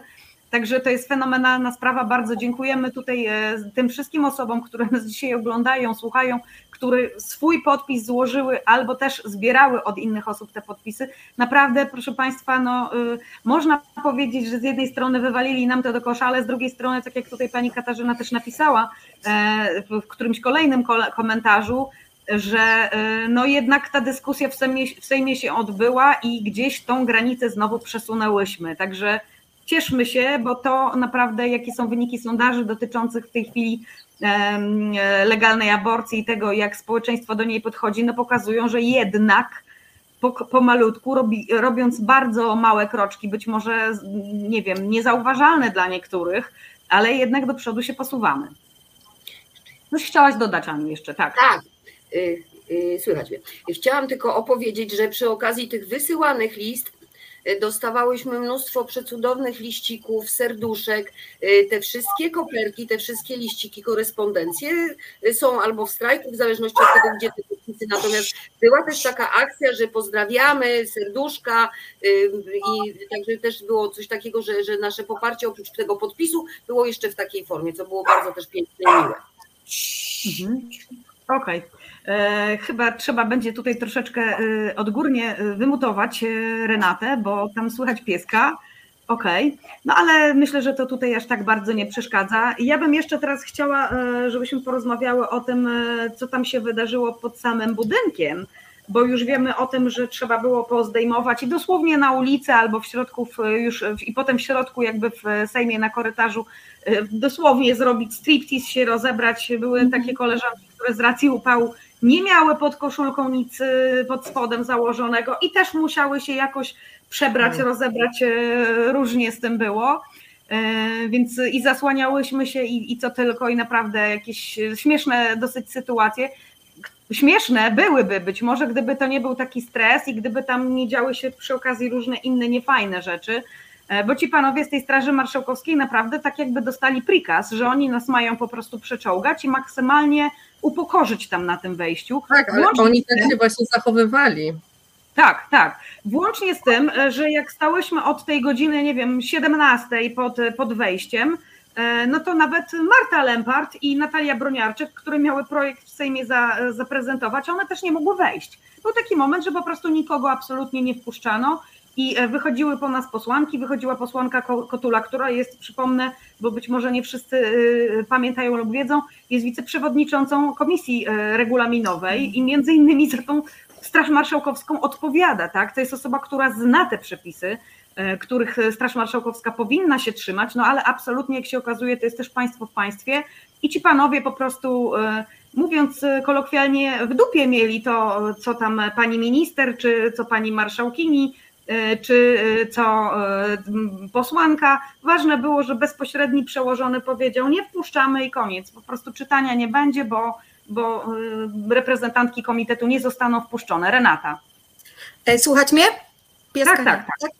[0.50, 2.04] Także to jest fenomenalna sprawa.
[2.04, 3.32] Bardzo dziękujemy tutaj e,
[3.74, 6.38] tym wszystkim osobom, które nas dzisiaj oglądają, słuchają,
[6.70, 11.08] które swój podpis złożyły albo też zbierały od innych osób te podpisy.
[11.38, 16.00] Naprawdę, proszę Państwa, no, y, można powiedzieć, że z jednej strony wywalili nam to do
[16.00, 18.90] kosza, ale z drugiej strony, tak jak tutaj pani Katarzyna też napisała
[19.26, 21.88] e, w którymś kolejnym kole- komentarzu,
[22.28, 22.90] że
[23.28, 27.78] no jednak ta dyskusja w Sejmie, w Sejmie się odbyła i gdzieś tą granicę znowu
[27.78, 28.76] przesunęłyśmy.
[28.76, 29.20] Także
[29.70, 33.84] cieszmy się, bo to naprawdę jakie są wyniki sondaży dotyczących w tej chwili
[35.24, 39.64] legalnej aborcji i tego, jak społeczeństwo do niej podchodzi, no pokazują, że jednak
[40.20, 43.92] po, pomalutku, robi, robiąc bardzo małe kroczki, być może,
[44.32, 46.52] nie wiem, niezauważalne dla niektórych,
[46.88, 48.48] ale jednak do przodu się posuwamy.
[49.90, 51.36] Coś chciałaś dodać, Aniu, jeszcze, tak.
[51.40, 51.60] Tak,
[52.14, 53.40] y, y, słychać mnie.
[53.74, 56.99] Chciałam tylko opowiedzieć, że przy okazji tych wysyłanych list
[57.60, 64.70] dostawałyśmy mnóstwo przecudownych liścików, serduszek, y, te wszystkie koperki, te wszystkie liściki, korespondencje
[65.26, 67.86] y, są albo w strajku, w zależności od tego, gdzie te podpisy.
[67.88, 71.70] Natomiast była też taka akcja, że pozdrawiamy, serduszka
[72.04, 76.86] y, i także też było coś takiego, że, że nasze poparcie oprócz tego podpisu było
[76.86, 79.14] jeszcze w takiej formie, co było bardzo też piękne i miłe.
[80.26, 80.70] Mhm.
[81.28, 81.58] Okej.
[81.58, 81.79] E,
[82.60, 86.26] Chyba trzeba będzie tutaj troszeczkę e, odgórnie e, wymutować e,
[86.66, 88.56] Renatę, bo tam słychać pieska.
[89.08, 92.54] Okej, no ale myślę, że to tutaj aż tak bardzo nie przeszkadza.
[92.58, 97.12] Ja bym jeszcze teraz chciała, e, żebyśmy porozmawiały o tym, e, co tam się wydarzyło
[97.12, 98.46] pod samym budynkiem,
[98.88, 102.86] bo już wiemy o tym, że trzeba było pozdejmować i dosłownie na ulicy albo w
[102.86, 106.46] środku, w- już w- i potem w środku, jakby w Sejmie na korytarzu,
[106.84, 109.52] e, dosłownie zrobić striptease, się rozebrać.
[109.60, 114.64] Były takie koleżanki, które z racji upału nie miały pod koszulką nic e, pod spodem
[114.64, 116.74] założonego i też musiały się jakoś
[117.10, 120.02] przebrać, rozebrać, e, różnie z tym było.
[120.48, 126.28] E, Więc i zasłaniałyśmy się i, i co tylko, i naprawdę jakieś śmieszne dosyć sytuacje.
[127.12, 131.14] Śmieszne byłyby być może, gdyby to nie był taki stres i gdyby tam nie działy
[131.14, 133.42] się przy okazji różne inne niefajne rzeczy.
[133.90, 137.88] E, bo ci panowie z tej Straży Marszałkowskiej naprawdę tak jakby dostali prikaz, że oni
[137.88, 140.30] nas mają po prostu przeczołgać i maksymalnie
[140.62, 142.22] upokorzyć tam na tym wejściu.
[142.28, 144.52] Tak, ale Włącznie oni tak się właśnie zachowywali.
[145.14, 145.80] tak, tak.
[146.04, 150.74] Włącznie z tym, e, że jak stałyśmy od tej godziny, nie wiem, 17 pod, pod
[150.74, 151.38] wejściem,
[151.74, 156.56] e, no to nawet Marta Lempart i Natalia Broniarczyk, które miały projekt w Sejmie za,
[156.70, 158.58] zaprezentować, one też nie mogły wejść.
[158.82, 161.62] Był taki moment, że po prostu nikogo absolutnie nie wpuszczano
[161.96, 166.68] i e, wychodziły po nas posłanki, wychodziła posłanka Ko- Kotula, która jest, przypomnę, bo być
[166.68, 167.36] może nie wszyscy
[168.00, 173.42] e, pamiętają lub wiedzą, jest wiceprzewodniczącą Komisji e, Regulaminowej i między innymi za tą
[173.82, 175.74] Straż Marszałkowską odpowiada, tak?
[175.74, 177.58] To jest osoba, która zna te przepisy,
[178.20, 182.30] których Straż Marszałkowska powinna się trzymać, no ale absolutnie, jak się okazuje, to jest też
[182.30, 183.22] państwo w państwie
[183.62, 184.92] i ci panowie po prostu,
[185.54, 191.34] mówiąc kolokwialnie, w dupie mieli to, co tam pani minister, czy co pani marszałkini,
[191.96, 193.58] czy e, co e,
[194.12, 194.82] posłanka.
[195.02, 198.70] Ważne było, że bezpośredni przełożony powiedział, nie wpuszczamy i koniec.
[198.70, 200.38] Po prostu czytania nie będzie, bo
[200.70, 201.04] bo
[201.70, 203.90] reprezentantki komitetu nie zostaną wpuszczone.
[203.90, 204.38] Renata.
[205.26, 205.84] E, Słuchać mnie?
[206.52, 207.39] Pieska Tak, tak, nie, E,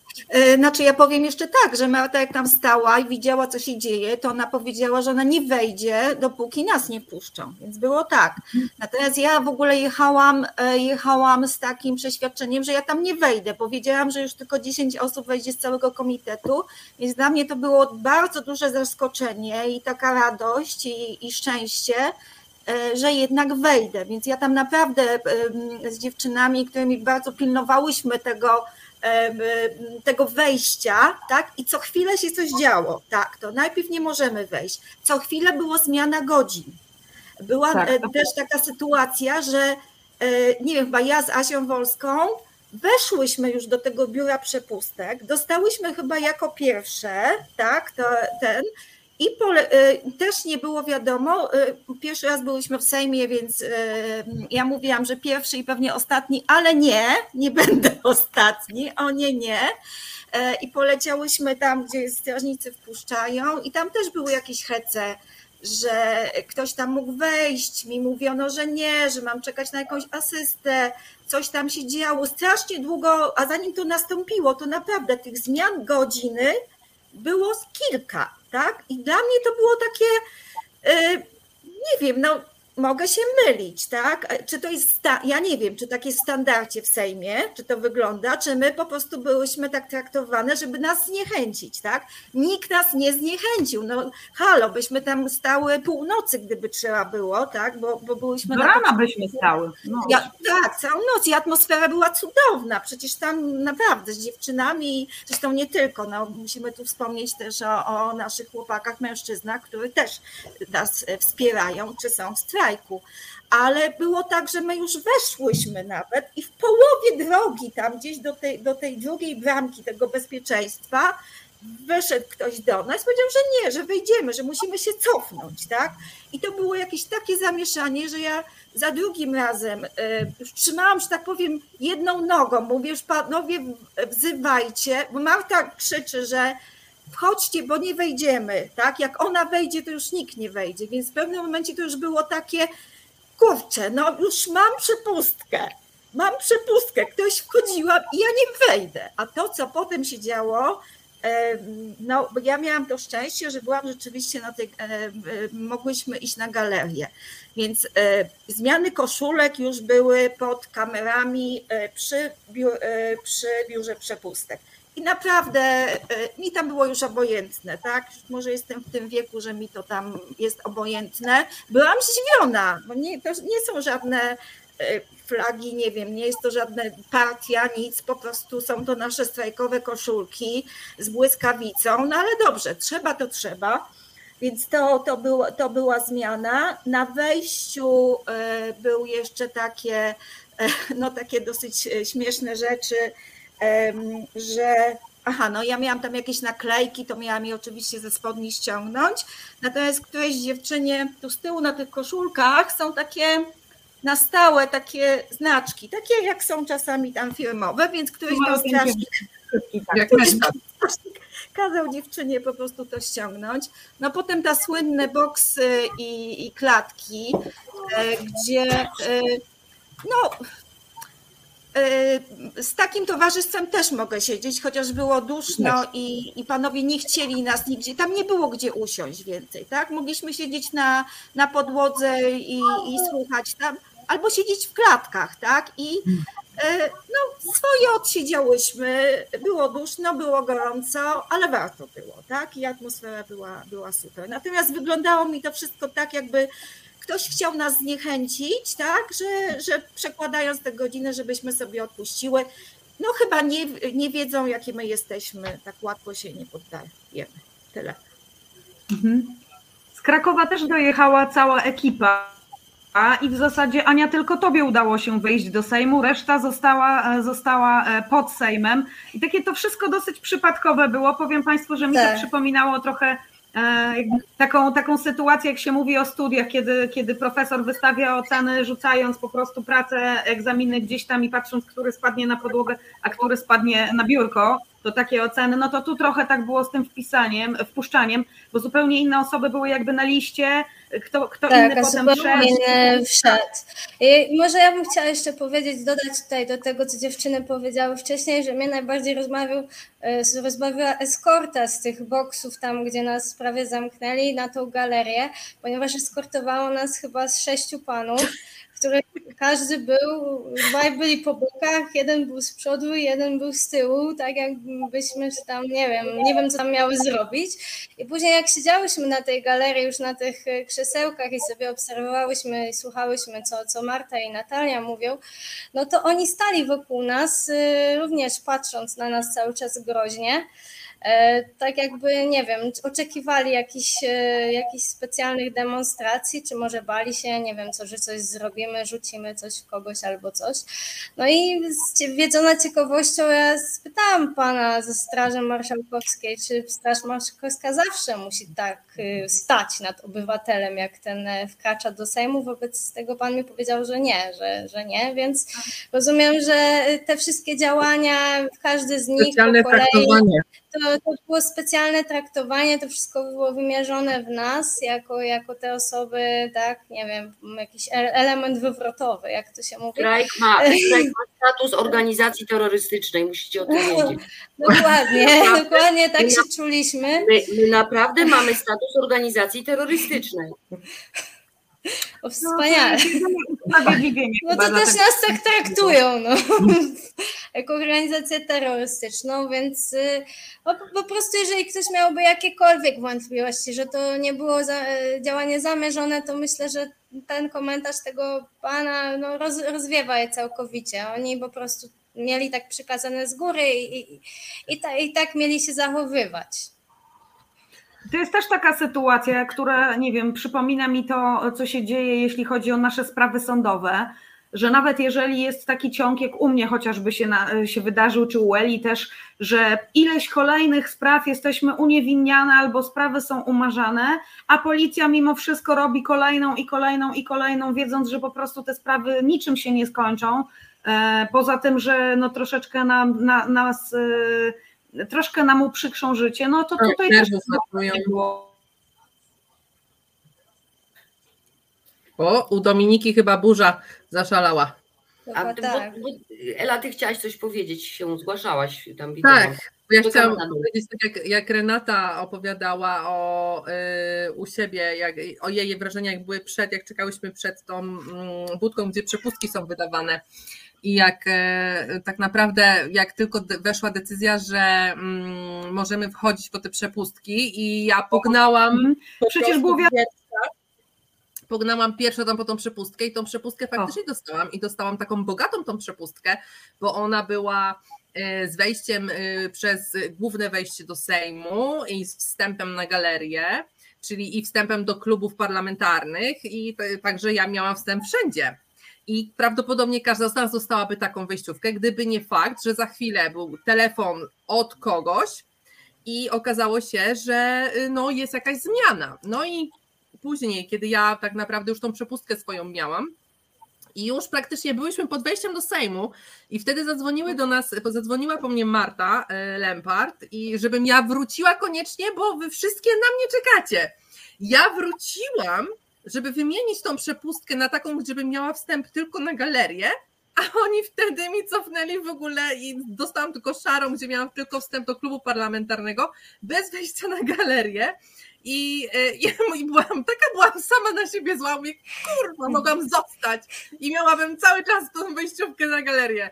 [0.56, 4.16] Znaczy ja powiem jeszcze tak, że Marta jak tam stała i widziała co się dzieje,
[4.16, 8.36] to ona powiedziała, że ona nie wejdzie, dopóki nas nie puszczą, więc było tak.
[8.78, 13.54] Natomiast ja w ogóle jechałam, e, jechałam z takim przeświadczeniem, że ja tam nie wejdę,
[13.54, 16.62] powiedziałam, że już tylko 10 osób wejdzie z całego komitetu,
[16.98, 21.94] więc dla mnie to było bardzo duże zaskoczenie i taka radość i, i szczęście,
[22.68, 24.04] e, że jednak wejdę.
[24.04, 25.02] Więc ja tam naprawdę
[25.90, 28.64] z dziewczynami, którymi bardzo pilnowałyśmy tego,
[30.04, 31.52] tego wejścia, tak?
[31.56, 33.36] I co chwilę się coś działo, tak?
[33.40, 34.80] To najpierw nie możemy wejść.
[35.02, 36.64] Co chwilę było zmiana godzin.
[37.42, 39.76] Była Tak, e, też taka sytuacja, że e,
[40.60, 42.28] nie wiem, chyba ja z Asią Wolską
[42.72, 47.24] weszłyśmy już do tego biura przepustek, dostałyśmy chyba jako pierwsze,
[47.56, 48.04] tak, to,
[48.40, 48.62] ten,
[49.20, 53.66] i pole, e, też nie było wiadomo, e, pierwszy raz byłyśmy w Sejmie, więc e,
[54.50, 59.60] ja mówiłam, że pierwszy i pewnie ostatni, ale nie, nie będę ostatni, o nie, nie.
[60.32, 65.14] E, I poleciałyśmy tam, gdzie strażnicy wpuszczają i tam też były jakieś hece,
[65.62, 70.92] że ktoś tam mógł wejść, mi mówiono, że nie, że mam czekać na jakąś asystę,
[71.26, 76.54] coś tam się działo, strasznie długo, a zanim to nastąpiło, to naprawdę tych zmian godziny
[77.12, 78.82] było kilka, tak?
[78.88, 80.04] I dla mnie to było takie,
[80.84, 81.16] e,
[81.64, 82.40] nie wiem, no
[82.80, 84.46] mogę się mylić, tak?
[84.46, 87.76] Czy to jest, ja nie wiem, czy tak jest w standardzie w Sejmie, czy to
[87.76, 92.06] wygląda, czy my po prostu byłyśmy tak traktowane, żeby nas zniechęcić, tak?
[92.34, 97.80] Nikt nas nie zniechęcił, no halo, byśmy tam stały północy, gdyby trzeba było, tak?
[97.80, 99.72] Bo, bo byłyśmy Do na rana byśmy stały.
[99.84, 100.00] No.
[100.08, 102.80] ja, tak, całą noc i atmosfera była cudowna.
[102.80, 108.12] Przecież tam naprawdę z dziewczynami, zresztą nie tylko, no, musimy tu wspomnieć też o, o
[108.12, 110.20] naszych chłopakach, mężczyznach, którzy też
[110.72, 112.69] nas e, wspierają, czy są w strajku.
[113.50, 118.32] Ale było tak, że my już weszłyśmy nawet i w połowie drogi tam gdzieś do
[118.32, 121.18] tej, do tej drugiej bramki tego bezpieczeństwa
[121.62, 125.92] wyszedł ktoś do nas, powiedział, że nie, że wejdziemy, że musimy się cofnąć, tak?
[126.32, 129.88] I to było jakieś takie zamieszanie, że ja za drugim razem e,
[130.40, 132.60] już trzymałam, że tak powiem, jedną nogą.
[132.60, 133.58] Mówię już panowie,
[134.10, 136.56] wzywajcie, bo Marta krzyczy, że
[137.10, 139.00] wchodźcie, bo nie wejdziemy, tak?
[139.00, 140.86] Jak ona wejdzie, to już nikt nie wejdzie.
[140.86, 142.68] Więc w pewnym momencie to już było takie,
[143.38, 145.68] kurczę, no już mam przepustkę.
[146.14, 149.10] Mam przepustkę, ktoś wchodziła i ja nie wejdę.
[149.16, 150.80] A to, co potem się działo,
[152.00, 154.70] no, ja miałam to szczęście, że byłam rzeczywiście na tej,
[155.52, 157.06] mogłyśmy iść na galerię.
[157.56, 164.60] Więc e, zmiany koszulek już były pod kamerami e, przy, e, przy biurze przepustek.
[164.96, 165.98] I naprawdę e,
[166.38, 168.04] mi tam było już obojętne, tak?
[168.30, 171.46] Może jestem w tym wieku, że mi to tam jest obojętne.
[171.68, 174.36] Byłam zdziwiona, bo nie, to nie są żadne
[174.80, 179.24] e, flagi, nie wiem, nie jest to żadna partia, nic, po prostu są to nasze
[179.24, 180.66] strajkowe koszulki
[180.98, 183.88] z błyskawicą, no ale dobrze, trzeba to trzeba.
[184.40, 186.78] Więc to, to, było, to była zmiana.
[186.86, 190.14] Na wejściu e, był jeszcze takie,
[190.96, 193.12] no takie dosyć śmieszne rzeczy,
[194.36, 199.24] że aha, no ja miałam tam jakieś naklejki, to miałam je oczywiście ze spodni ściągnąć,
[199.62, 203.44] natomiast któreś dziewczynie tu z tyłu na tych koszulkach są takie
[204.02, 209.04] na stałe takie znaczki, takie jak są czasami tam firmowe, więc któryś Mają tam strasznie
[209.86, 210.12] Tak.
[210.12, 210.48] Menda.
[211.52, 213.64] kazał dziewczynie po prostu to ściągnąć.
[214.00, 217.34] No potem ta słynne boksy i, i klatki,
[217.96, 218.88] e, gdzie e,
[220.10, 220.30] no
[222.56, 227.66] z takim towarzystwem też mogę siedzieć, chociaż było duszno i, i panowie nie chcieli nas
[227.66, 229.90] nigdzie, tam nie było gdzie usiąść więcej, tak?
[229.90, 231.04] Mogliśmy siedzieć na,
[231.34, 233.76] na podłodze i, i słuchać tam,
[234.08, 235.72] albo siedzieć w klatkach, tak?
[235.76, 242.56] I y, no, swoje odsiedziałyśmy, było duszno, było gorąco, ale warto było, tak?
[242.56, 244.28] I atmosfera była, była super.
[244.28, 246.48] Natomiast wyglądało mi to wszystko tak, jakby
[247.00, 252.44] ktoś chciał nas zniechęcić, tak, że, że przekładając te godziny, żebyśmy sobie odpuściły.
[253.00, 257.30] No chyba nie, nie wiedzą, jakie my jesteśmy, tak łatwo się nie poddajemy.
[257.74, 257.94] Tyle.
[258.92, 259.26] Mhm.
[259.94, 262.30] Z Krakowa też dojechała cała ekipa.
[263.22, 268.02] I w zasadzie Ania tylko tobie udało się wyjść do Sejmu, reszta została, została e,
[268.02, 268.86] pod Sejmem.
[269.14, 271.14] I takie to wszystko dosyć przypadkowe było.
[271.14, 272.12] Powiem Państwu, że mi Tak.
[272.12, 273.16] to przypominało trochę
[274.36, 279.28] taką, taką sytuację, jak się mówi o studiach, kiedy, kiedy profesor wystawia oceny, rzucając po
[279.28, 284.04] prostu pracę, egzaminy gdzieś tam i patrząc, który spadnie na podłogę, a który spadnie na
[284.04, 284.58] biurko.
[284.82, 289.00] To takie oceny, no to tu trochę tak było z tym wpisaniem, wpuszczaniem, bo zupełnie
[289.00, 290.64] inne osoby były jakby na liście,
[291.06, 292.42] kto, kto Tak, inny potem wszedł.
[292.42, 293.42] inny wszedł.
[294.00, 298.44] I może ja bym chciała jeszcze powiedzieć, dodać tutaj do tego, co dziewczyny powiedziały wcześniej,
[298.44, 299.68] że mnie najbardziej rozmawiał,
[300.00, 305.28] e, rozbawiła eskorta z tych boksów tam, gdzie nas prawie zamknęli na tą galerię,
[305.62, 308.32] ponieważ eskortowało nas chyba z sześciu panów,
[308.80, 309.04] których
[309.38, 314.36] każdy był, dwaj byli po bokach, jeden był z przodu, jeden był z tyłu, tak
[314.36, 317.50] jakbyśmy tam, nie wiem, nie wiem co tam miały zrobić.
[317.98, 322.68] I później jak siedziałyśmy na tej galerii już na tych e, krzesełkach i sobie obserwowałyśmy
[322.68, 325.18] i słuchałyśmy, co, co Marta i Natalia mówią,
[325.74, 330.46] no to oni stali wokół nas, y, również patrząc na nas cały czas groźnie.
[331.04, 337.40] E, Tak jakby, nie wiem, oczekiwali jakichś, e, jakichś specjalnych demonstracji, czy może bali się,
[337.40, 340.56] nie wiem, co, że coś zrobimy, rzucimy coś w kogoś albo coś.
[341.16, 341.60] No i
[341.94, 348.82] z- wiedziona ciekawością ja spytałam pana ze Straży Marszałkowskiej, czy Straż Marszałkowska zawsze musi tak
[348.98, 352.42] y, stać nad obywatelem, jak ten e, wkracza do Sejmu.
[352.42, 355.46] Wobec tego pan mi powiedział, że nie, że, że nie, więc
[355.92, 358.16] rozumiem, że te wszystkie działania,
[358.62, 360.40] każdy z nich po kolei, traktowanie.
[360.72, 366.50] To, to było specjalne traktowanie, to wszystko było wymierzone w nas, jako, jako te osoby,
[366.54, 370.00] tak, nie wiem, jakiś element wywrotowy, jak to się mówi.
[370.00, 370.54] Strajk ma,
[370.86, 374.26] strajk ma status organizacji terrorystycznej, musicie o tym wiedzieć.
[374.58, 377.24] Dokładnie, dokładnie tak się czuliśmy.
[377.28, 380.50] My, my naprawdę mamy status organizacji terrorystycznej.
[382.22, 382.96] O, wspaniale.
[384.42, 384.98] No to dla też tego.
[384.98, 386.36] nas tak traktują, no.
[387.54, 390.24] jako organizację terrorystyczną, więc y,
[390.66, 394.84] no, po, po prostu jeżeli ktoś miałby jakiekolwiek wątpliwości, że to nie było za,
[395.20, 396.90] działanie zamierzone, to myślę, że
[397.26, 401.04] ten komentarz tego pana no, roz, rozwiewa je całkowicie.
[401.16, 404.20] Oni po prostu mieli tak przykazane z góry i, i,
[404.68, 406.70] i, ta, i tak mieli się zachowywać.
[408.12, 412.44] To jest też taka sytuacja, która, nie wiem, przypomina mi to, co się dzieje, jeśli
[412.44, 414.10] chodzi o nasze sprawy sądowe,
[414.52, 418.40] że nawet jeżeli jest taki ciąg, jak u mnie chociażby się, na, się wydarzył, czy
[418.40, 424.18] u Eli też, że ileś kolejnych spraw jesteśmy uniewinniane albo sprawy są umarzane,
[424.48, 428.74] a policja mimo wszystko robi kolejną i kolejną i kolejną, wiedząc, że po prostu te
[428.74, 430.44] sprawy niczym się nie skończą.
[430.86, 433.98] E, Poza tym, że no troszeczkę nam, na, nas, e,
[435.08, 437.28] troszkę nam uprzykrzą życie, no to tutaj też
[438.06, 438.50] było.
[442.18, 444.80] O, u Dominiki chyba burza zaszalała.
[445.34, 445.94] A ty, tak.
[445.94, 446.08] bo, bo,
[446.56, 449.38] Ela, ty chciałaś coś powiedzieć, się zgłaszałaś tam widziałam.
[449.38, 453.64] Tak, bo ja To chciałam powiedzieć, tak jak, jak Renata opowiadała o,
[454.28, 458.58] y, u siebie, jak, o jej wrażeniach jak były przed, jak czekałyśmy przed tą mm,
[458.60, 460.20] budką, gdzie przepustki są wydawane.
[460.82, 466.70] I jak e, tak naprawdę, jak tylko weszła decyzja, że mm, możemy wchodzić po te
[466.70, 468.74] przepustki i ja pognałam.
[468.74, 468.96] Mhm.
[469.20, 470.06] po Przecież było wiadomo.
[471.48, 475.64] Pognałam pierwsza tam po tą przepustkę i tą przepustkę faktycznie dostałam i dostałam taką bogatą
[475.64, 476.36] tą przepustkę,
[476.80, 477.82] bo ona była
[478.14, 483.64] e, z wejściem e, przez główne wejście do Sejmu i z wstępem na galerię,
[484.00, 488.56] czyli i wstępem do klubów parlamentarnych i także ja miałam wstęp wszędzie.
[489.06, 493.58] I prawdopodobnie każda z nas dostałaby taką wejściówkę, gdyby nie fakt, że za chwilę był
[493.66, 495.44] telefon od kogoś
[496.06, 499.18] i okazało się, że y, no, jest jakaś zmiana.
[499.24, 499.70] No i
[500.20, 503.14] później, kiedy ja tak naprawdę już tą przepustkę swoją miałam,
[503.94, 506.10] i już praktycznie byliśmy pod wejściem do Sejmu
[506.50, 511.54] i wtedy zadzwoniły do nas, zadzwoniła po mnie Marta e, Lempart i żebym ja wróciła
[511.54, 513.92] koniecznie, bo wy wszystkie na mnie czekacie.
[514.40, 515.66] Ja wróciłam,
[516.06, 519.90] żeby wymienić tą przepustkę na taką, żebym miała wstęp tylko na galerię,
[520.34, 524.86] a oni wtedy mi cofnęli w ogóle i dostałam tylko szarą, gdzie miałam tylko wstęp
[524.86, 527.94] do klubu parlamentarnego, bez wejścia na galerię.
[528.44, 529.10] I, e,
[529.56, 531.72] i, byłam, taka byłam sama na siebie zła, mówię,
[532.04, 536.30] kurwa, mogłam zostać i miałabym cały czas tą wejściówkę na galerię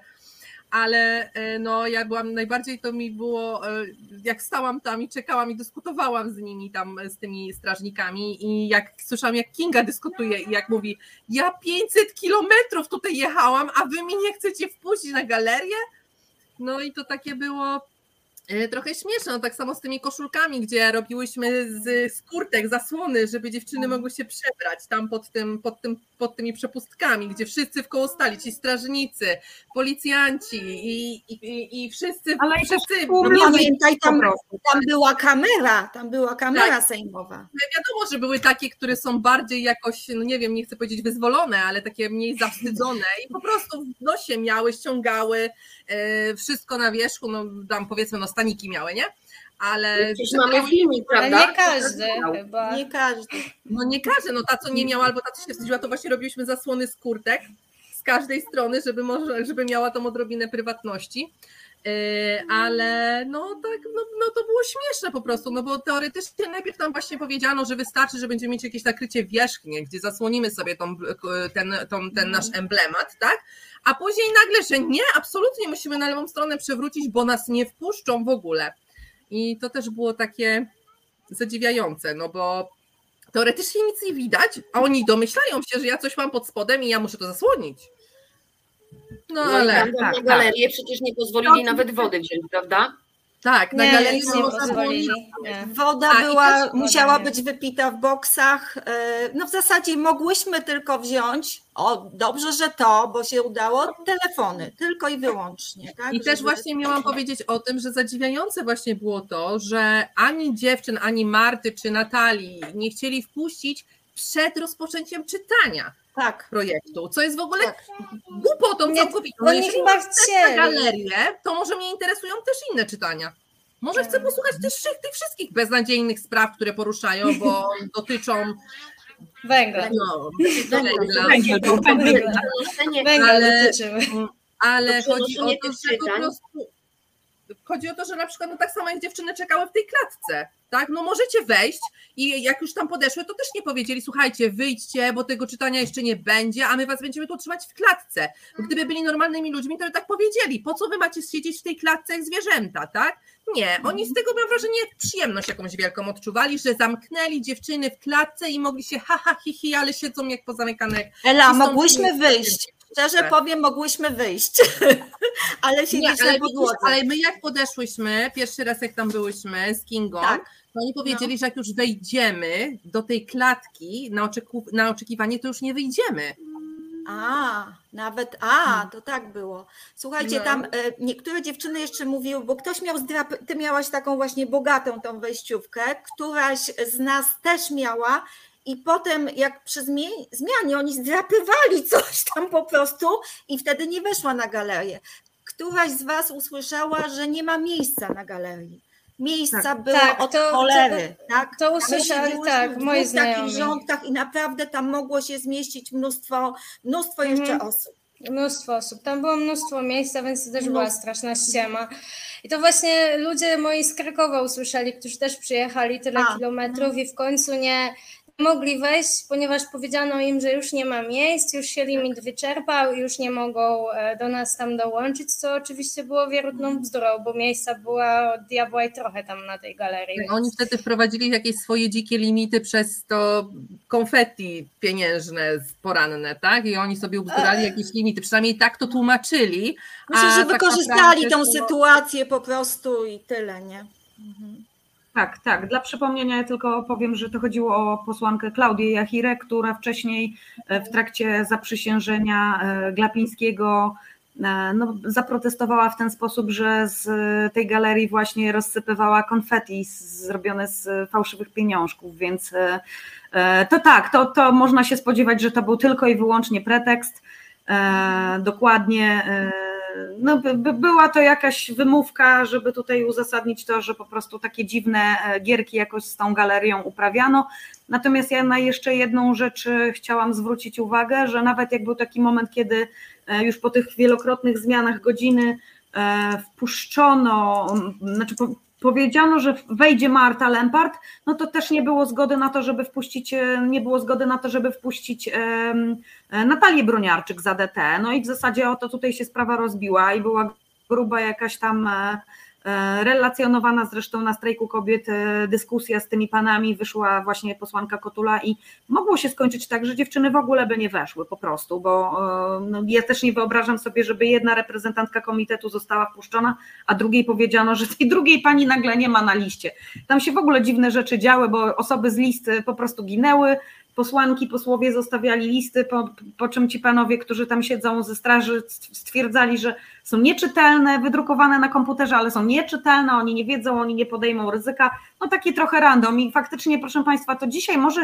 [0.70, 3.86] ale e, no ja byłam, najbardziej to mi było, e,
[4.24, 8.92] jak stałam tam i czekałam i dyskutowałam z nimi tam, z tymi strażnikami i jak
[9.02, 10.98] słyszałam, jak Kinga dyskutuje i jak mówi,
[11.28, 15.76] ja 500 kilometrów tutaj jechałam, a wy mi nie chcecie wpuścić na galerię?
[16.58, 17.80] No i to takie było
[18.48, 23.50] E, trochę śmieszne, no tak samo z tymi koszulkami, gdzie robiłyśmy z, kurtek zasłony, żeby
[23.50, 27.88] dziewczyny mogły się przebrać tam pod, tym, pod, tym, pod tymi przepustkami, gdzie wszyscy w
[27.88, 29.36] koło stali, ci strażnicy,
[29.74, 34.60] policjanci i, i, i, wszyscy, Ale wszyscy no, Pamiętaj, tam, prostu.
[34.72, 36.84] tam była kamera, tam była kamera Tak.
[36.84, 37.48] sejmowa.
[37.76, 41.64] wiadomo, że były takie, które są bardziej jakoś, no nie wiem, nie chcę powiedzieć wyzwolone,
[41.64, 45.50] ale takie mniej zawstydzone i po prostu w nosie miały, ściągały
[45.86, 49.04] e, wszystko na wierzchu, no tam powiedzmy, no staniki miały, nie?
[49.58, 51.50] Ale Przecież mamy filmik, Ale prawda?
[51.50, 52.06] nie każdy
[52.36, 52.76] chyba.
[52.76, 53.36] Nie każdy.
[53.64, 56.10] No nie każdy, no ta co nie miała albo ta co się wstydziła, to właśnie
[56.10, 57.42] robiliśmy zasłony z kurtek
[57.94, 61.34] z każdej strony, żeby może, żeby miała tą odrobinę prywatności.
[61.84, 61.92] Yy,
[62.50, 66.92] ale no tak, no, no to było śmieszne po prostu, no bo teoretycznie najpierw tam
[66.92, 70.96] właśnie powiedziano, że wystarczy, że będziemy mieć jakieś nakrycie wierzchnie, gdzie zasłonimy sobie tą,
[71.54, 73.38] ten, tą, ten nasz emblemat, tak?
[73.84, 78.24] A później nagle, że nie, absolutnie musimy na lewą stronę przewrócić, bo nas nie wpuszczą
[78.24, 78.72] w ogóle.
[79.30, 80.66] I to też było takie
[81.30, 82.70] zadziwiające, no bo
[83.32, 86.88] teoretycznie nic nie widać, a oni domyślają się, że ja coś mam pod spodem i
[86.88, 87.78] ja muszę to zasłonić.
[89.28, 92.96] No No ale ale tak, na galerię przecież nie pozwolili nawet wody wziąć, prawda?
[93.42, 95.08] Tak, na Nie, galerii nie pozwolili.
[95.74, 97.24] Woda A, była, woda musiała nie.
[97.24, 98.76] być wypita w boksach.
[98.76, 104.72] e, No w zasadzie mogłyśmy tylko wziąć, o dobrze, że to, bo się udało, telefony,
[104.78, 105.92] tylko i wyłącznie.
[105.96, 106.12] Tak?
[106.14, 110.98] I też właśnie miałam powiedzieć o tym, że zadziwiające właśnie było to, że ani dziewczyn,
[111.02, 113.84] ani Marty czy Natalii nie chcieli wpuścić
[114.14, 117.84] przed rozpoczęciem czytania Tak, projektu, co jest w ogóle tak.
[118.30, 119.36] głupotą Nie, całkowitą.
[119.46, 123.32] Oni Jeżeli chyba na galerię, to może mnie interesują też inne czytania.
[123.80, 128.54] Może chcę posłuchać też wszy- tych wszystkich beznadziejnych spraw, które poruszają, bo dotyczą
[129.44, 129.88] Węgla.
[129.94, 130.30] no,
[130.70, 131.26] Węgla.
[131.28, 132.40] węgla.
[133.04, 134.00] Węgla Ale- dotyczyły.
[134.58, 136.20] ale To chodzi o przenoszenie to, tych że po czytań?
[136.22, 136.46] prostu
[137.64, 140.48] chodzi o to, że na przykład no tak samo jak dziewczyny czekały w tej klatce,
[140.70, 140.88] tak?
[140.88, 141.80] No możecie wejść
[142.16, 146.02] i jak już tam podeszły, to też nie powiedzieli, słuchajcie, wyjdźcie, bo tego czytania jeszcze
[146.02, 148.28] nie będzie, a my was będziemy tu trzymać w klatce.
[148.58, 151.76] Gdyby byli normalnymi ludźmi, to by tak powiedzieli, po co wy macie siedzieć w tej
[151.76, 153.20] klatce jak zwierzęta, tak?
[153.54, 158.50] Nie, oni z tego mam wrażenie przyjemność jakąś wielką odczuwali, że zamknęli dziewczyny w klatce
[158.50, 162.77] i mogli się ha, ha hi, hi, ale siedzą jak pozamykane Ela, mogłyśmy wyjść.
[162.92, 163.30] Szczerze Tak.
[163.30, 164.52] powiem, mogłyśmy wyjść.
[165.62, 169.84] ale Nie, siedzieć ale, widzisz, ale my jak podeszłyśmy, pierwszy raz jak tam byłyśmy z
[169.84, 170.44] Kingą, Tak.
[170.44, 175.48] to oni powiedzieli, że jak już wejdziemy do tej klatki na, oczeku, na oczekiwanie, to
[175.48, 176.34] już nie wyjdziemy.
[177.10, 179.66] A, nawet, a, to tak było.
[179.96, 180.44] Słuchajcie, No.
[180.44, 180.68] tam e,
[180.98, 182.96] niektóre dziewczyny jeszcze mówiły, bo ktoś miał,
[183.46, 185.80] ty miałaś taką właśnie bogatą tą wejściówkę,
[186.14, 186.58] któraś
[186.92, 188.24] z nas też miała
[188.68, 189.82] i potem jak przy
[190.32, 193.06] zmianie oni zdrapywali coś tam po prostu
[193.48, 195.00] i wtedy nie weszła na galerię.
[195.44, 198.80] Któraś z was usłyszała, że nie ma miejsca na galerii.
[199.18, 201.50] Miejsca było Tak, od to- cholery, tak?
[201.58, 203.50] To My usłyszeli, siedziałyśmy tak, w takich znajomi.
[203.52, 206.54] rządkach i naprawdę tam mogło się zmieścić mnóstwo,
[206.84, 207.68] mnóstwo jeszcze Mhm.
[207.68, 207.94] osób.
[208.30, 209.02] Mnóstwo osób.
[209.02, 211.88] Tam było mnóstwo miejsca, więc to też była straszna ściema.
[212.44, 217.08] I to właśnie ludzie moi z Krakowa usłyszeli, którzy też przyjechali tyle A, kilometrów i
[217.08, 217.94] w końcu nie
[218.42, 222.98] mogli wejść, ponieważ powiedziano im, że już nie ma miejsc, już się limit wyczerpał i
[223.00, 227.74] już nie mogą e, do nas tam dołączyć, co oczywiście było wierutną bzdurą, bo miejsca
[227.74, 230.18] była od diabła i trochę tam na tej galerii.
[230.18, 233.48] więc- Oni wtedy wprowadzili jakieś swoje dzikie limity przez to
[233.88, 235.42] konfetti pieniężne
[235.82, 236.66] poranne, tak?
[236.66, 239.76] I oni sobie ubzdurali jakieś limity, przynajmniej tak to tłumaczyli.
[240.10, 243.86] Myślę, że tak wykorzystali naprawdę tą to- sytuację po prostu i tyle, nie?
[244.18, 244.64] Mhm.
[245.18, 245.68] Tak, tak.
[245.68, 250.36] Dla przypomnienia ja tylko powiem, że to chodziło o posłankę Klaudię Jachirę, która wcześniej
[250.68, 253.94] e, w trakcie zaprzysiężenia e, Glapińskiego
[254.44, 257.04] e, no, zaprotestowała w ten sposób, że z
[257.52, 262.54] tej galerii właśnie rozsypywała konfetti z- zrobione z fałszywych pieniążków, więc
[263.70, 267.22] to tak, to, to można się spodziewać, że to był tylko i wyłącznie pretekst.
[268.38, 269.24] Dokładnie
[270.18, 274.64] no, by, by była to jakaś wymówka, żeby tutaj uzasadnić to, że po prostu takie
[274.64, 277.48] dziwne e, gierki jakoś z tą galerią uprawiano.
[277.88, 282.20] Natomiast ja na jeszcze jedną rzecz e, chciałam zwrócić uwagę, że nawet jak był taki
[282.20, 282.88] moment, kiedy
[283.42, 285.58] już po tych wielokrotnych zmianach godziny
[286.46, 287.66] wpuszczono,
[288.02, 288.34] znaczy
[288.80, 293.34] powiedziano, że wejdzie Marta Lempart, no to też nie było zgody na to, żeby wpuścić,
[293.34, 297.98] e, nie było zgody na to, żeby wpuścić e, Natalię Broniarczyk za DT.
[298.02, 300.54] No i w zasadzie o to tutaj się sprawa rozbiła i była
[300.88, 302.20] gruba jakaś tam e,
[303.04, 308.56] relacjonowana zresztą na strajku kobiet e, dyskusja z tymi panami, wyszła właśnie posłanka Kotula i
[308.88, 312.18] mogło się skończyć tak, że dziewczyny w ogóle by nie weszły po prostu, bo
[312.56, 316.56] e, no, ja też nie wyobrażam sobie, żeby jedna reprezentantka komitetu została wpuszczona,
[316.86, 319.70] a drugiej powiedziano, że tej drugiej pani nagle nie ma na liście.
[320.06, 323.56] Tam się w ogóle dziwne rzeczy działy, bo osoby z listy po prostu ginęły,
[323.98, 328.62] posłanki, posłowie zostawiali listy, po, po czym ci panowie, którzy tam siedzą ze straży,
[328.92, 329.74] stwierdzali, że
[330.08, 334.90] są nieczytelne, wydrukowane na komputerze, ale są nieczytelne, oni nie wiedzą, oni nie podejmą ryzyka.
[335.20, 338.02] No taki trochę random i faktycznie, proszę Państwa, to dzisiaj może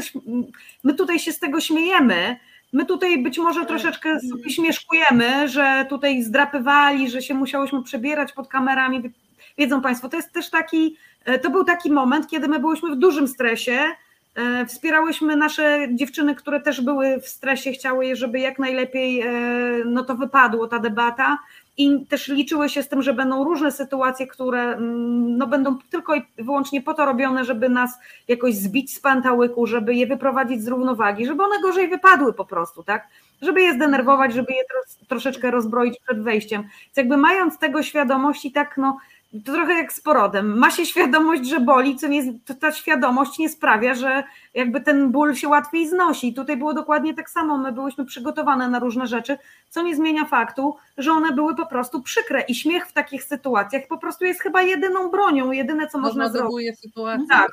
[0.85, 2.37] my tutaj się z tego śmiejemy,
[2.73, 3.69] My tutaj być może tak.
[3.69, 9.13] troszeczkę sobie śmieszkujemy, że tutaj zdrapywali, że się musiałyśmy przebierać pod kamerami.
[9.59, 12.99] Wiedzą Państwo, to jest też taki, e, to był taki moment, kiedy my byliśmy w
[12.99, 13.95] dużym stresie,
[14.35, 19.33] E, wspierałyśmy nasze dziewczyny, które też były w stresie, chciały, żeby jak najlepiej e,
[19.85, 21.39] no to wypadło ta debata
[21.77, 26.15] i też liczyły się z tym, że będą różne sytuacje, które mm, no, będą tylko
[26.15, 27.99] i wyłącznie po to robione, żeby nas
[28.29, 32.83] jakoś zbić z pantałyku, żeby je wyprowadzić z równowagi, żeby one gorzej wypadły po prostu,
[32.83, 33.09] tak?
[33.43, 34.63] Żeby je zdenerwować, żeby je
[35.09, 36.63] troszeczkę rozbroić przed wejściem.
[36.63, 38.99] Więc jakby mając tego świadomość i tak no
[39.45, 40.59] to trochę jak z porodem.
[40.59, 44.23] Ma się świadomość, że boli, co nie, to ta świadomość nie sprawia, że
[44.55, 46.35] jakby ten ból się łatwiej znosi.
[46.35, 47.59] Tutaj było dokładnie tak samo.
[47.59, 49.39] My byłyśmy przygotowane na różne rzeczy,
[49.69, 53.83] co nie zmienia faktu, że one były po prostu przykre i śmiech w takich sytuacjach
[53.89, 56.81] po prostu jest chyba jedyną bronią, jedyne co można zrobić.
[56.81, 57.27] sytuację.
[57.31, 57.51] Tak,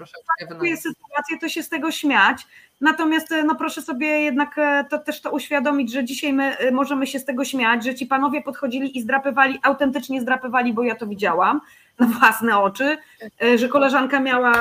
[0.78, 2.48] sytuację, to się z tego śmiać.
[2.82, 7.08] Natomiast no proszę sobie jednak e, to też to uświadomić, że dzisiaj my e, możemy
[7.08, 11.08] się z tego śmiać, że ci panowie podchodzili i zdrapywali, autentycznie zdrapywali, bo ja to
[11.08, 11.62] widziałam
[12.02, 12.98] na własne oczy,
[13.44, 14.54] e, że koleżanka miała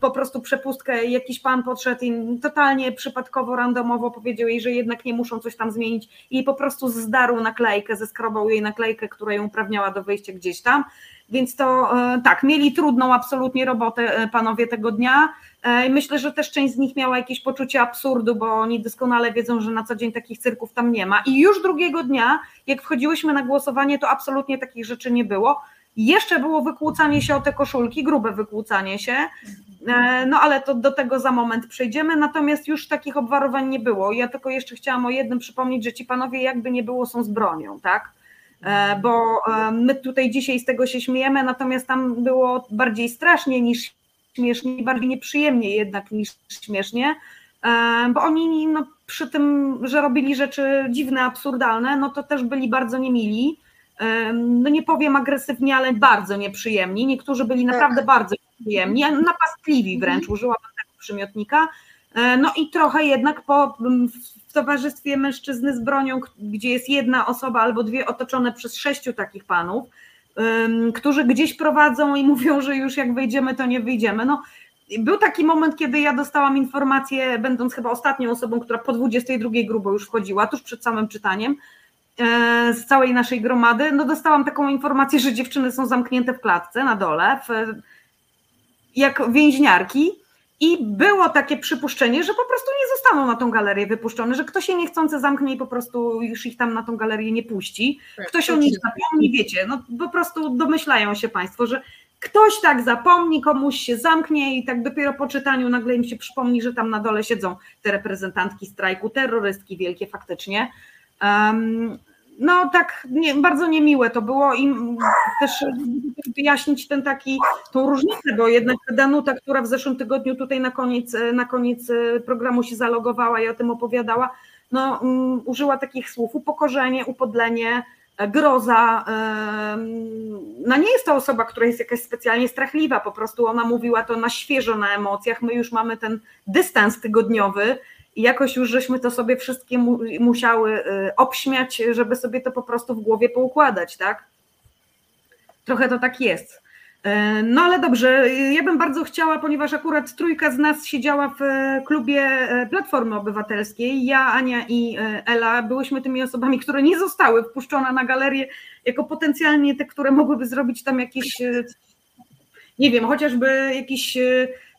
[0.00, 5.14] po prostu przepustkę, jakiś pan podszedł i totalnie przypadkowo, randomowo powiedział jej, że jednak nie
[5.14, 9.90] muszą coś tam zmienić i po prostu zdarł naklejkę, zeskrobał jej naklejkę, która ją uprawniała
[9.90, 10.84] do wejścia gdzieś tam.
[11.30, 11.92] Więc to
[12.24, 15.28] tak, mieli trudną absolutnie robotę panowie tego dnia.
[15.62, 19.60] E, myślę, że też część z nich miała jakieś poczucie absurdu, bo oni doskonale wiedzą,
[19.60, 21.22] że na co dzień takich cyrków tam nie ma.
[21.26, 25.60] I już drugiego dnia, jak wchodziłyśmy na głosowanie, to absolutnie takich rzeczy nie było.
[25.96, 29.16] Jeszcze było wykłócanie się o te koszulki, grube wykłócanie się,
[29.86, 32.16] e, no ale to do tego za moment przejdziemy.
[32.16, 34.12] Natomiast już takich obwarowań nie było.
[34.12, 37.28] Ja tylko jeszcze chciałam o jednym przypomnieć, że ci panowie jakby nie było są z
[37.28, 38.12] bronią, tak?
[38.62, 39.40] E, bo
[39.72, 43.94] my tutaj dzisiaj z tego się śmiejemy, natomiast tam było bardziej strasznie niż
[44.34, 47.14] śmiesznie, bardziej nieprzyjemnie jednak niż śmiesznie,
[47.62, 52.68] e, bo oni no, przy tym, że robili rzeczy dziwne, absurdalne, no to też byli
[52.68, 53.58] bardzo niemili.
[54.34, 57.06] No nie powiem agresywnie, ale bardzo nieprzyjemni.
[57.06, 57.74] Niektórzy byli tak.
[57.74, 60.32] naprawdę bardzo nieprzyjemni, napastliwi wręcz, mhm.
[60.32, 61.68] użyłabym tego przymiotnika.
[62.14, 63.78] E, no i trochę jednak po,
[64.48, 69.44] w towarzystwie mężczyzny z bronią, gdzie jest jedna osoba albo dwie otoczone przez sześciu takich
[69.44, 69.88] panów,
[70.94, 74.24] którzy gdzieś prowadzą i mówią, że już jak wyjdziemy, to nie wyjdziemy.
[74.24, 74.42] No,
[74.98, 79.92] był taki moment, kiedy ja dostałam informację, będąc chyba ostatnią osobą, która po 22 grubo
[79.92, 81.56] już wchodziła, tuż przed samym czytaniem,
[82.72, 86.96] z całej naszej gromady, no dostałam taką informację, że dziewczyny są zamknięte w klatce na
[86.96, 87.72] dole, w,
[88.96, 90.10] jak więźniarki
[90.60, 94.64] i było takie przypuszczenie, że po prostu nie zostaną na tą galerię wypuszczone, że ktoś
[94.64, 97.98] się niechcący zamknie i po prostu już ich tam na tą galerię nie puści.
[98.16, 101.82] Tak, ktoś o nich zapomni, wiecie, no po prostu domyślają się Państwo, że
[102.20, 106.62] ktoś tak zapomni, komuś się zamknie i tak dopiero po czytaniu nagle im się przypomni,
[106.62, 110.70] że tam na dole siedzą te reprezentantki strajku, terrorystki wielkie faktycznie.
[111.22, 111.98] Um,
[112.40, 114.74] no tak nie, bardzo niemiłe to było i
[115.40, 115.64] też
[116.36, 117.38] wyjaśnić ten taki,
[117.72, 121.92] tą różnicę, bo jednak Danuta, która w zeszłym tygodniu tutaj na koniec, na koniec
[122.26, 124.30] programu się zalogowała i o tym opowiadała,
[124.72, 127.82] no, um, użyła takich słów upokorzenie, upodlenie,
[128.28, 129.04] groza.
[130.66, 134.16] No nie jest to osoba, która jest jakaś specjalnie strachliwa, po prostu ona mówiła to
[134.16, 137.78] na świeżo na emocjach, my już mamy ten dystans tygodniowy,
[138.16, 142.62] i jakoś już żeśmy to sobie wszystkie mu, musiały y, obśmiać, żeby sobie to po
[142.62, 144.24] prostu w głowie poukładać, tak?
[145.64, 146.62] Trochę to tak jest.
[147.02, 151.42] E, No ale dobrze, ja bym bardzo chciała, ponieważ akurat trójka z nas siedziała w
[151.42, 156.98] e, klubie e, Platformy Obywatelskiej, ja, Ania i e, Ela, byłyśmy tymi osobami, które nie
[156.98, 158.48] zostały wpuszczone na galerię
[158.84, 161.36] jako potencjalnie te, które mogłyby zrobić tam jakieś,
[162.78, 164.18] nie wiem, chociażby jakiś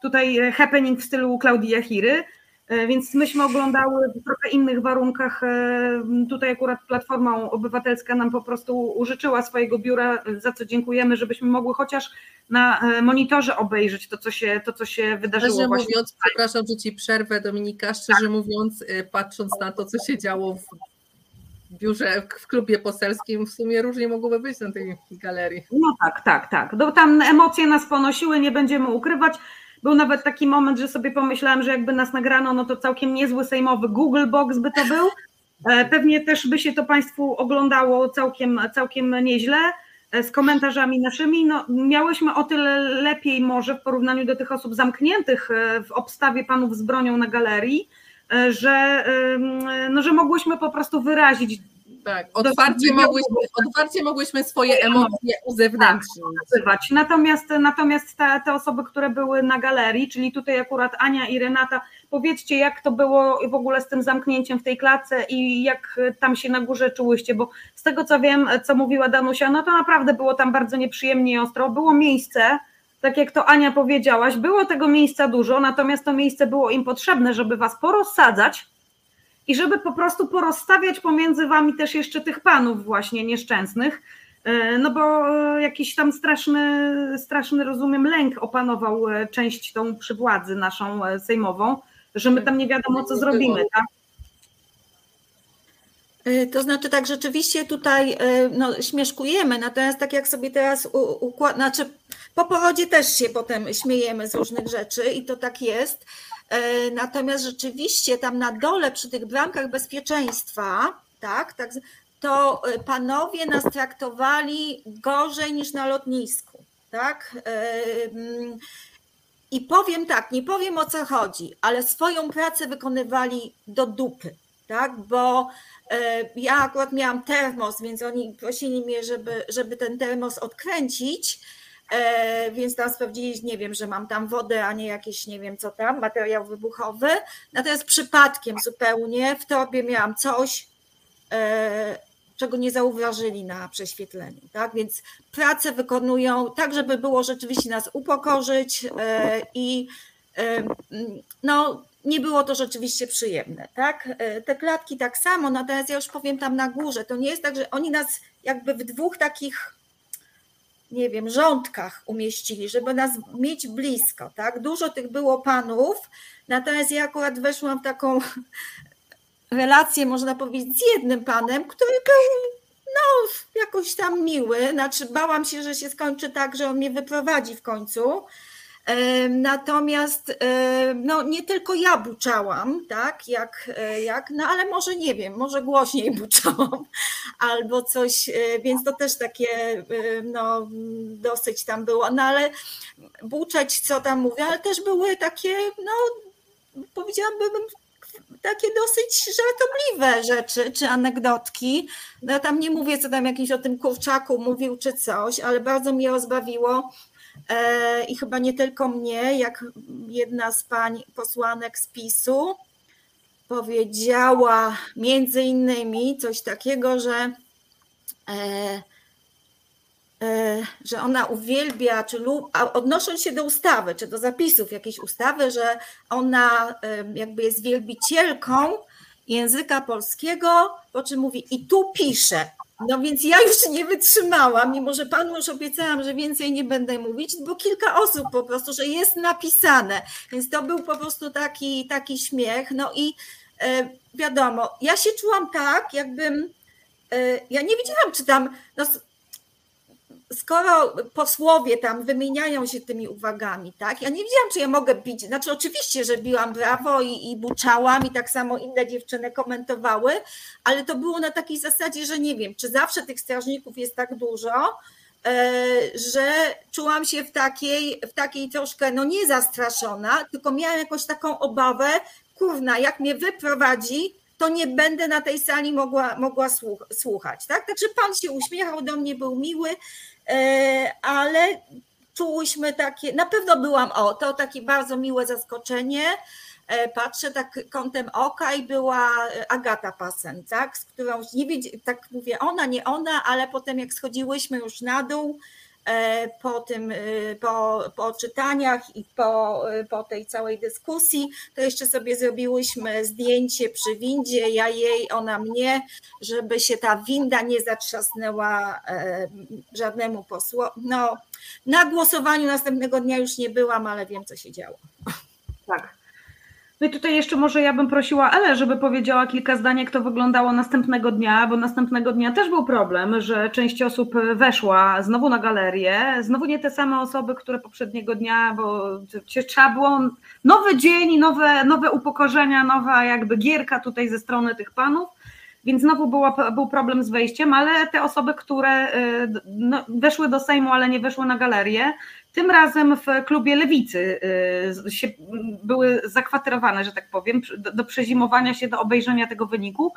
[0.02, 2.24] tutaj happening w stylu Klaudii Jachiry, E,
[2.88, 5.44] Więc myśmy oglądały w trochę innych warunkach.
[5.44, 11.50] e, Tutaj akurat Platforma Obywatelska nam po prostu użyczyła swojego biura, za co dziękujemy, żebyśmy
[11.50, 12.10] mogły chociaż
[12.50, 15.54] na e, monitorze obejrzeć to, co się, to, co się wydarzyło.
[15.54, 15.88] Szczerze właśnie.
[15.90, 20.56] mówiąc, przepraszam, że ci przerwę, Dominika, szczerze mówiąc, y, patrząc na to, co się działo
[20.56, 20.66] w
[21.72, 25.64] biurze, w klubie poselskim, w sumie różnie mogłoby być na tej galerii.
[25.72, 26.74] No tak, tak, tak.
[26.78, 29.38] No, tam emocje nas ponosiły, nie będziemy ukrywać.
[29.84, 33.46] Był nawet taki moment, że sobie pomyślałam, że jakby nas nagrano, no to całkiem niezły
[33.46, 35.08] sejmowy Google Box by to był.
[35.66, 39.58] E, Pewnie też by się to Państwu oglądało całkiem, całkiem nieźle
[40.12, 41.46] e, z komentarzami naszymi.
[41.46, 46.44] No, miałyśmy o tyle lepiej może w porównaniu do tych osób zamkniętych e, w obstawie
[46.44, 47.90] panów z bronią na galerii,
[48.50, 49.06] że,
[49.90, 51.60] no, że mogłyśmy po prostu wyrazić
[52.04, 53.36] Tak, otwarcie mogłyśmy,
[53.68, 56.26] otwarcie mogłyśmy swoje emocje uzewnętrznić.
[56.52, 56.88] nazywać.
[56.92, 61.82] Natomiast, natomiast te, te osoby, które były na galerii, czyli tutaj akurat Ania i Renata,
[62.10, 66.36] powiedzcie, jak to było w ogóle z tym zamknięciem w tej klatce i jak tam
[66.36, 70.14] się na górze czułyście, bo z tego co wiem, co mówiła Danusia, no to naprawdę
[70.14, 71.70] było tam bardzo nieprzyjemnie i ostro.
[71.70, 72.60] Było miejsce,
[73.02, 77.34] tak jak to Ania powiedziałaś, było tego miejsca dużo, natomiast to miejsce było im potrzebne,
[77.34, 78.71] żeby was porozsadzać
[79.48, 84.02] i żeby po prostu porozstawiać pomiędzy wami też jeszcze tych panów właśnie nieszczęsnych,
[84.44, 90.16] E, no bo e, jakiś tam straszny, straszny, rozumiem, lęk opanował e, część tą przy
[90.16, 91.78] władzy naszą sejmową,
[92.16, 93.86] że my tam nie wiadomo co zrobimy, tak?
[96.52, 98.18] To znaczy tak, rzeczywiście tutaj
[98.52, 100.88] no, śmieszkujemy, natomiast tak jak sobie teraz
[101.20, 101.90] układ, znaczy
[102.36, 106.06] po porodzie też się potem śmiejemy z różnych rzeczy i to tak jest.
[106.54, 111.72] Y, Natomiast rzeczywiście tam na dole przy tych bramkach bezpieczeństwa, tak, tak
[112.20, 117.36] to y, panowie nas traktowali gorzej niż na lotnisku, tak?
[117.36, 118.60] Y, mm,
[119.52, 124.36] I powiem tak, nie powiem o co chodzi, ale swoją pracę wykonywali do dupy,
[124.68, 125.00] tak?
[125.00, 125.50] Bo
[125.92, 131.40] e, ja akurat miałam termos, więc oni prosili mnie, żeby, żeby ten termos odkręcić, e,
[132.52, 135.72] więc tam sprawdzili, nie wiem, że mam tam wodę, a nie jakieś, nie wiem co
[135.72, 137.10] tam, materiał wybuchowy.
[137.54, 140.68] Natomiast przypadkiem zupełnie w torbie miałam coś,
[141.32, 142.00] e,
[142.38, 144.42] czego nie zauważyli na prześwietleniu.
[144.54, 144.76] Tak?
[144.76, 149.88] Więc pracę wykonują tak, żeby było rzeczywiście nas upokorzyć e, i
[150.38, 150.64] e,
[151.44, 153.68] no, nie było to rzeczywiście przyjemne.
[153.76, 154.10] Tak?
[154.18, 157.44] E, Te klatki tak samo, natomiast ja już powiem tam na górze, to nie jest
[157.44, 158.08] tak, że oni nas
[158.44, 159.76] jakby w dwóch takich
[160.92, 164.60] nie wiem, rządkach umieścili, żeby nas mieć blisko, tak?
[164.60, 165.98] Dużo tych było panów,
[166.48, 168.20] natomiast ja akurat weszłam w taką
[169.52, 172.52] relację, można powiedzieć, z jednym panem, który był
[172.96, 174.72] no, jakoś tam miły.
[174.72, 178.24] Znaczy, bałam się, że się skończy tak, że on mnie wyprowadzi w końcu.
[179.30, 180.38] Natomiast
[180.96, 185.62] no, nie tylko ja buczałam, tak, jak, e, jak, no ale może nie wiem, może
[185.62, 186.86] głośniej buczałam
[187.40, 189.84] albo coś, e, więc to też takie e,
[190.24, 190.68] no,
[191.12, 192.50] dosyć tam było, no ale
[193.24, 195.92] buczeć, co tam mówię, ale też były takie, no
[196.94, 197.52] powiedziałabym,
[198.42, 201.88] takie dosyć żartobliwe rzeczy, czy anegdotki.
[202.22, 205.60] No, ja tam nie mówię, co tam jakiś o tym kurczaku mówił, czy coś, ale
[205.60, 206.92] bardzo mnie rozbawiło
[208.08, 209.66] i chyba nie tylko mnie, jak
[210.08, 212.56] jedna z pań posłanek z PiSu
[213.52, 217.34] powiedziała między innymi coś takiego, że
[218.30, 218.82] e,
[220.22, 225.52] e, że ona uwielbia, czy lub, odnosząc się do ustawy, czy do zapisów jakiejś ustawy,
[225.52, 225.80] że
[226.10, 226.76] ona
[227.14, 228.74] jakby jest wielbicielką
[229.28, 232.52] języka polskiego, po czym mówi i tu pisze.
[232.88, 237.00] No więc ja już nie wytrzymałam, mimo że panu już obiecałam, że więcej nie będę
[237.00, 240.02] mówić, bo kilka osób po prostu, że jest napisane.
[240.32, 242.72] Więc to był po prostu taki, taki śmiech.
[242.72, 243.14] No i
[243.60, 246.54] e, wiadomo, ja się czułam tak, jakbym.
[247.12, 248.56] E, ja nie wiedziałam, czy tam.
[248.78, 248.86] No,
[250.34, 254.02] skoro posłowie tam wymieniają się tymi uwagami, tak?
[254.02, 255.22] Ja nie wiedziałam, czy ja mogę bić.
[255.22, 260.14] Znaczy, oczywiście, że biłam brawo i, i buczałam, i tak samo inne dziewczyny komentowały,
[260.64, 264.16] ale to było na takiej zasadzie, że nie wiem, czy zawsze tych strażników jest tak
[264.16, 264.78] dużo,
[265.26, 265.54] e,
[265.96, 271.40] że czułam się w takiej, w takiej troszkę, no nie zastraszona, tylko miałam jakąś taką
[271.40, 271.90] obawę,
[272.36, 277.48] kurna, jak mnie wyprowadzi, to nie będę na tej sali mogła, mogła słuch- słuchać.
[277.48, 277.68] Tak?
[277.68, 279.70] Także pan się uśmiechał do mnie, był miły,
[281.02, 281.62] ale
[282.14, 286.04] czułyśmy takie, na pewno byłam, o, to takie bardzo miłe zaskoczenie,
[286.72, 289.10] E, patrzę tak kątem oka i była
[289.50, 293.94] Agata Pasen, tak, z którą nie wiedziałam, tak mówię, ona, nie ona, ale potem jak
[293.94, 295.40] schodziłyśmy już na dół, e,
[296.42, 296.96] po tym, e,
[297.36, 303.96] po, po czytaniach i po, po tej całej dyskusji, to jeszcze sobie zrobiłyśmy zdjęcie przy
[303.96, 305.82] windzie, ja jej, ona mnie,
[306.22, 308.82] żeby się ta winda nie zatrzasnęła
[309.74, 310.82] żadnemu posłowi.
[310.84, 311.18] No,
[311.66, 314.78] na głosowaniu następnego dnia już nie byłam, ale wiem, co się działo.
[315.68, 316.01] Tak.
[316.82, 320.02] No i tutaj jeszcze może ja bym prosiła Elę, żeby powiedziała kilka zdań, jak to
[320.02, 325.40] wyglądało następnego dnia, bo następnego dnia też był problem, że część osób weszła znowu na
[325.40, 328.90] galerię, znowu nie te same osoby, które poprzedniego dnia, bo
[329.26, 330.00] trzeba było
[330.44, 335.10] nowy dzień, nowe, nowe upokorzenia, nowa jakby gierka tutaj ze strony tych panów,
[335.66, 340.40] więc znowu była, był problem z wejściem, ale te osoby, które y, no, weszły do
[340.40, 341.94] Sejmu, ale nie weszły na galerię,
[342.34, 344.20] tym razem w klubie Lewicy
[344.88, 345.08] y, się,
[345.64, 347.42] były zakwaterowane, że tak powiem,
[347.74, 349.94] do, przezimowania się, do obejrzenia tego wyniku.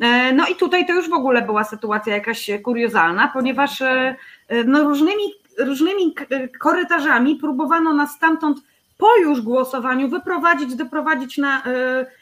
[0.00, 3.82] E, no i tutaj to już w ogóle była sytuacja jakaś kuriozalna, ponieważ
[4.66, 5.24] no różnymi,
[5.58, 6.14] różnymi
[6.60, 8.58] korytarzami próbowano nas stamtąd
[9.00, 12.19] po już głosowaniu wyprowadzić, doprowadzić na Y,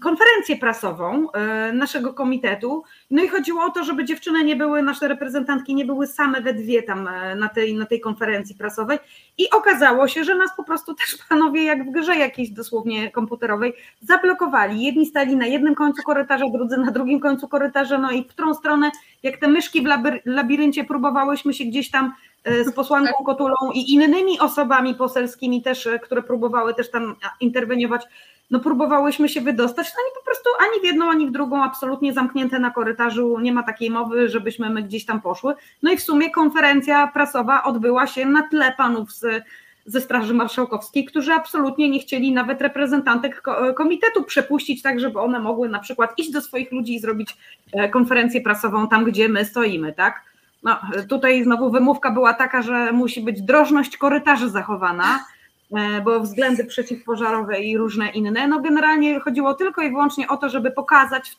[0.00, 2.82] konferencję prasową y, naszego komitetu.
[3.10, 6.54] No i chodziło o to, żeby dziewczyny nie były, nasze reprezentantki nie były same we
[6.54, 8.98] dwie tam y, na tej, na tej konferencji prasowej.
[9.38, 13.72] I okazało się, że nas po prostu też panowie, jak w grze jakiejś dosłownie komputerowej,
[14.00, 14.82] zablokowali.
[14.82, 18.54] Jedni stali na jednym końcu korytarza, drudzy na drugim końcu korytarza, no i w którą
[18.54, 18.90] stronę,
[19.22, 19.86] jak te myszki w
[20.24, 22.12] labiryncie próbowałyśmy się gdzieś tam
[22.44, 28.06] z posłanką Kotulą i innymi osobami poselskimi też, które próbowały też tam interweniować,
[28.50, 32.12] no próbowałyśmy się wydostać, no i po prostu ani w jedną, ani w drugą, absolutnie
[32.12, 35.54] zamknięte na korytarzu, nie ma takiej mowy, żebyśmy my gdzieś tam poszły.
[35.82, 39.44] No i w sumie konferencja prasowa odbyła się na tle panów z,
[39.86, 43.42] ze Straży Marszałkowskiej, którzy absolutnie nie chcieli nawet reprezentantek
[43.76, 47.36] komitetu przepuścić, tak żeby one mogły na przykład iść do swoich ludzi i zrobić
[47.72, 50.22] e, konferencję prasową tam, gdzie my stoimy, tak?
[50.62, 55.24] No, tutaj znowu wymówka była taka, że musi być drożność korytarzy zachowana,
[56.04, 58.48] bo względy przeciwpożarowe i różne inne.
[58.48, 61.36] No generalnie chodziło tylko i wyłącznie o to, żeby pokazać,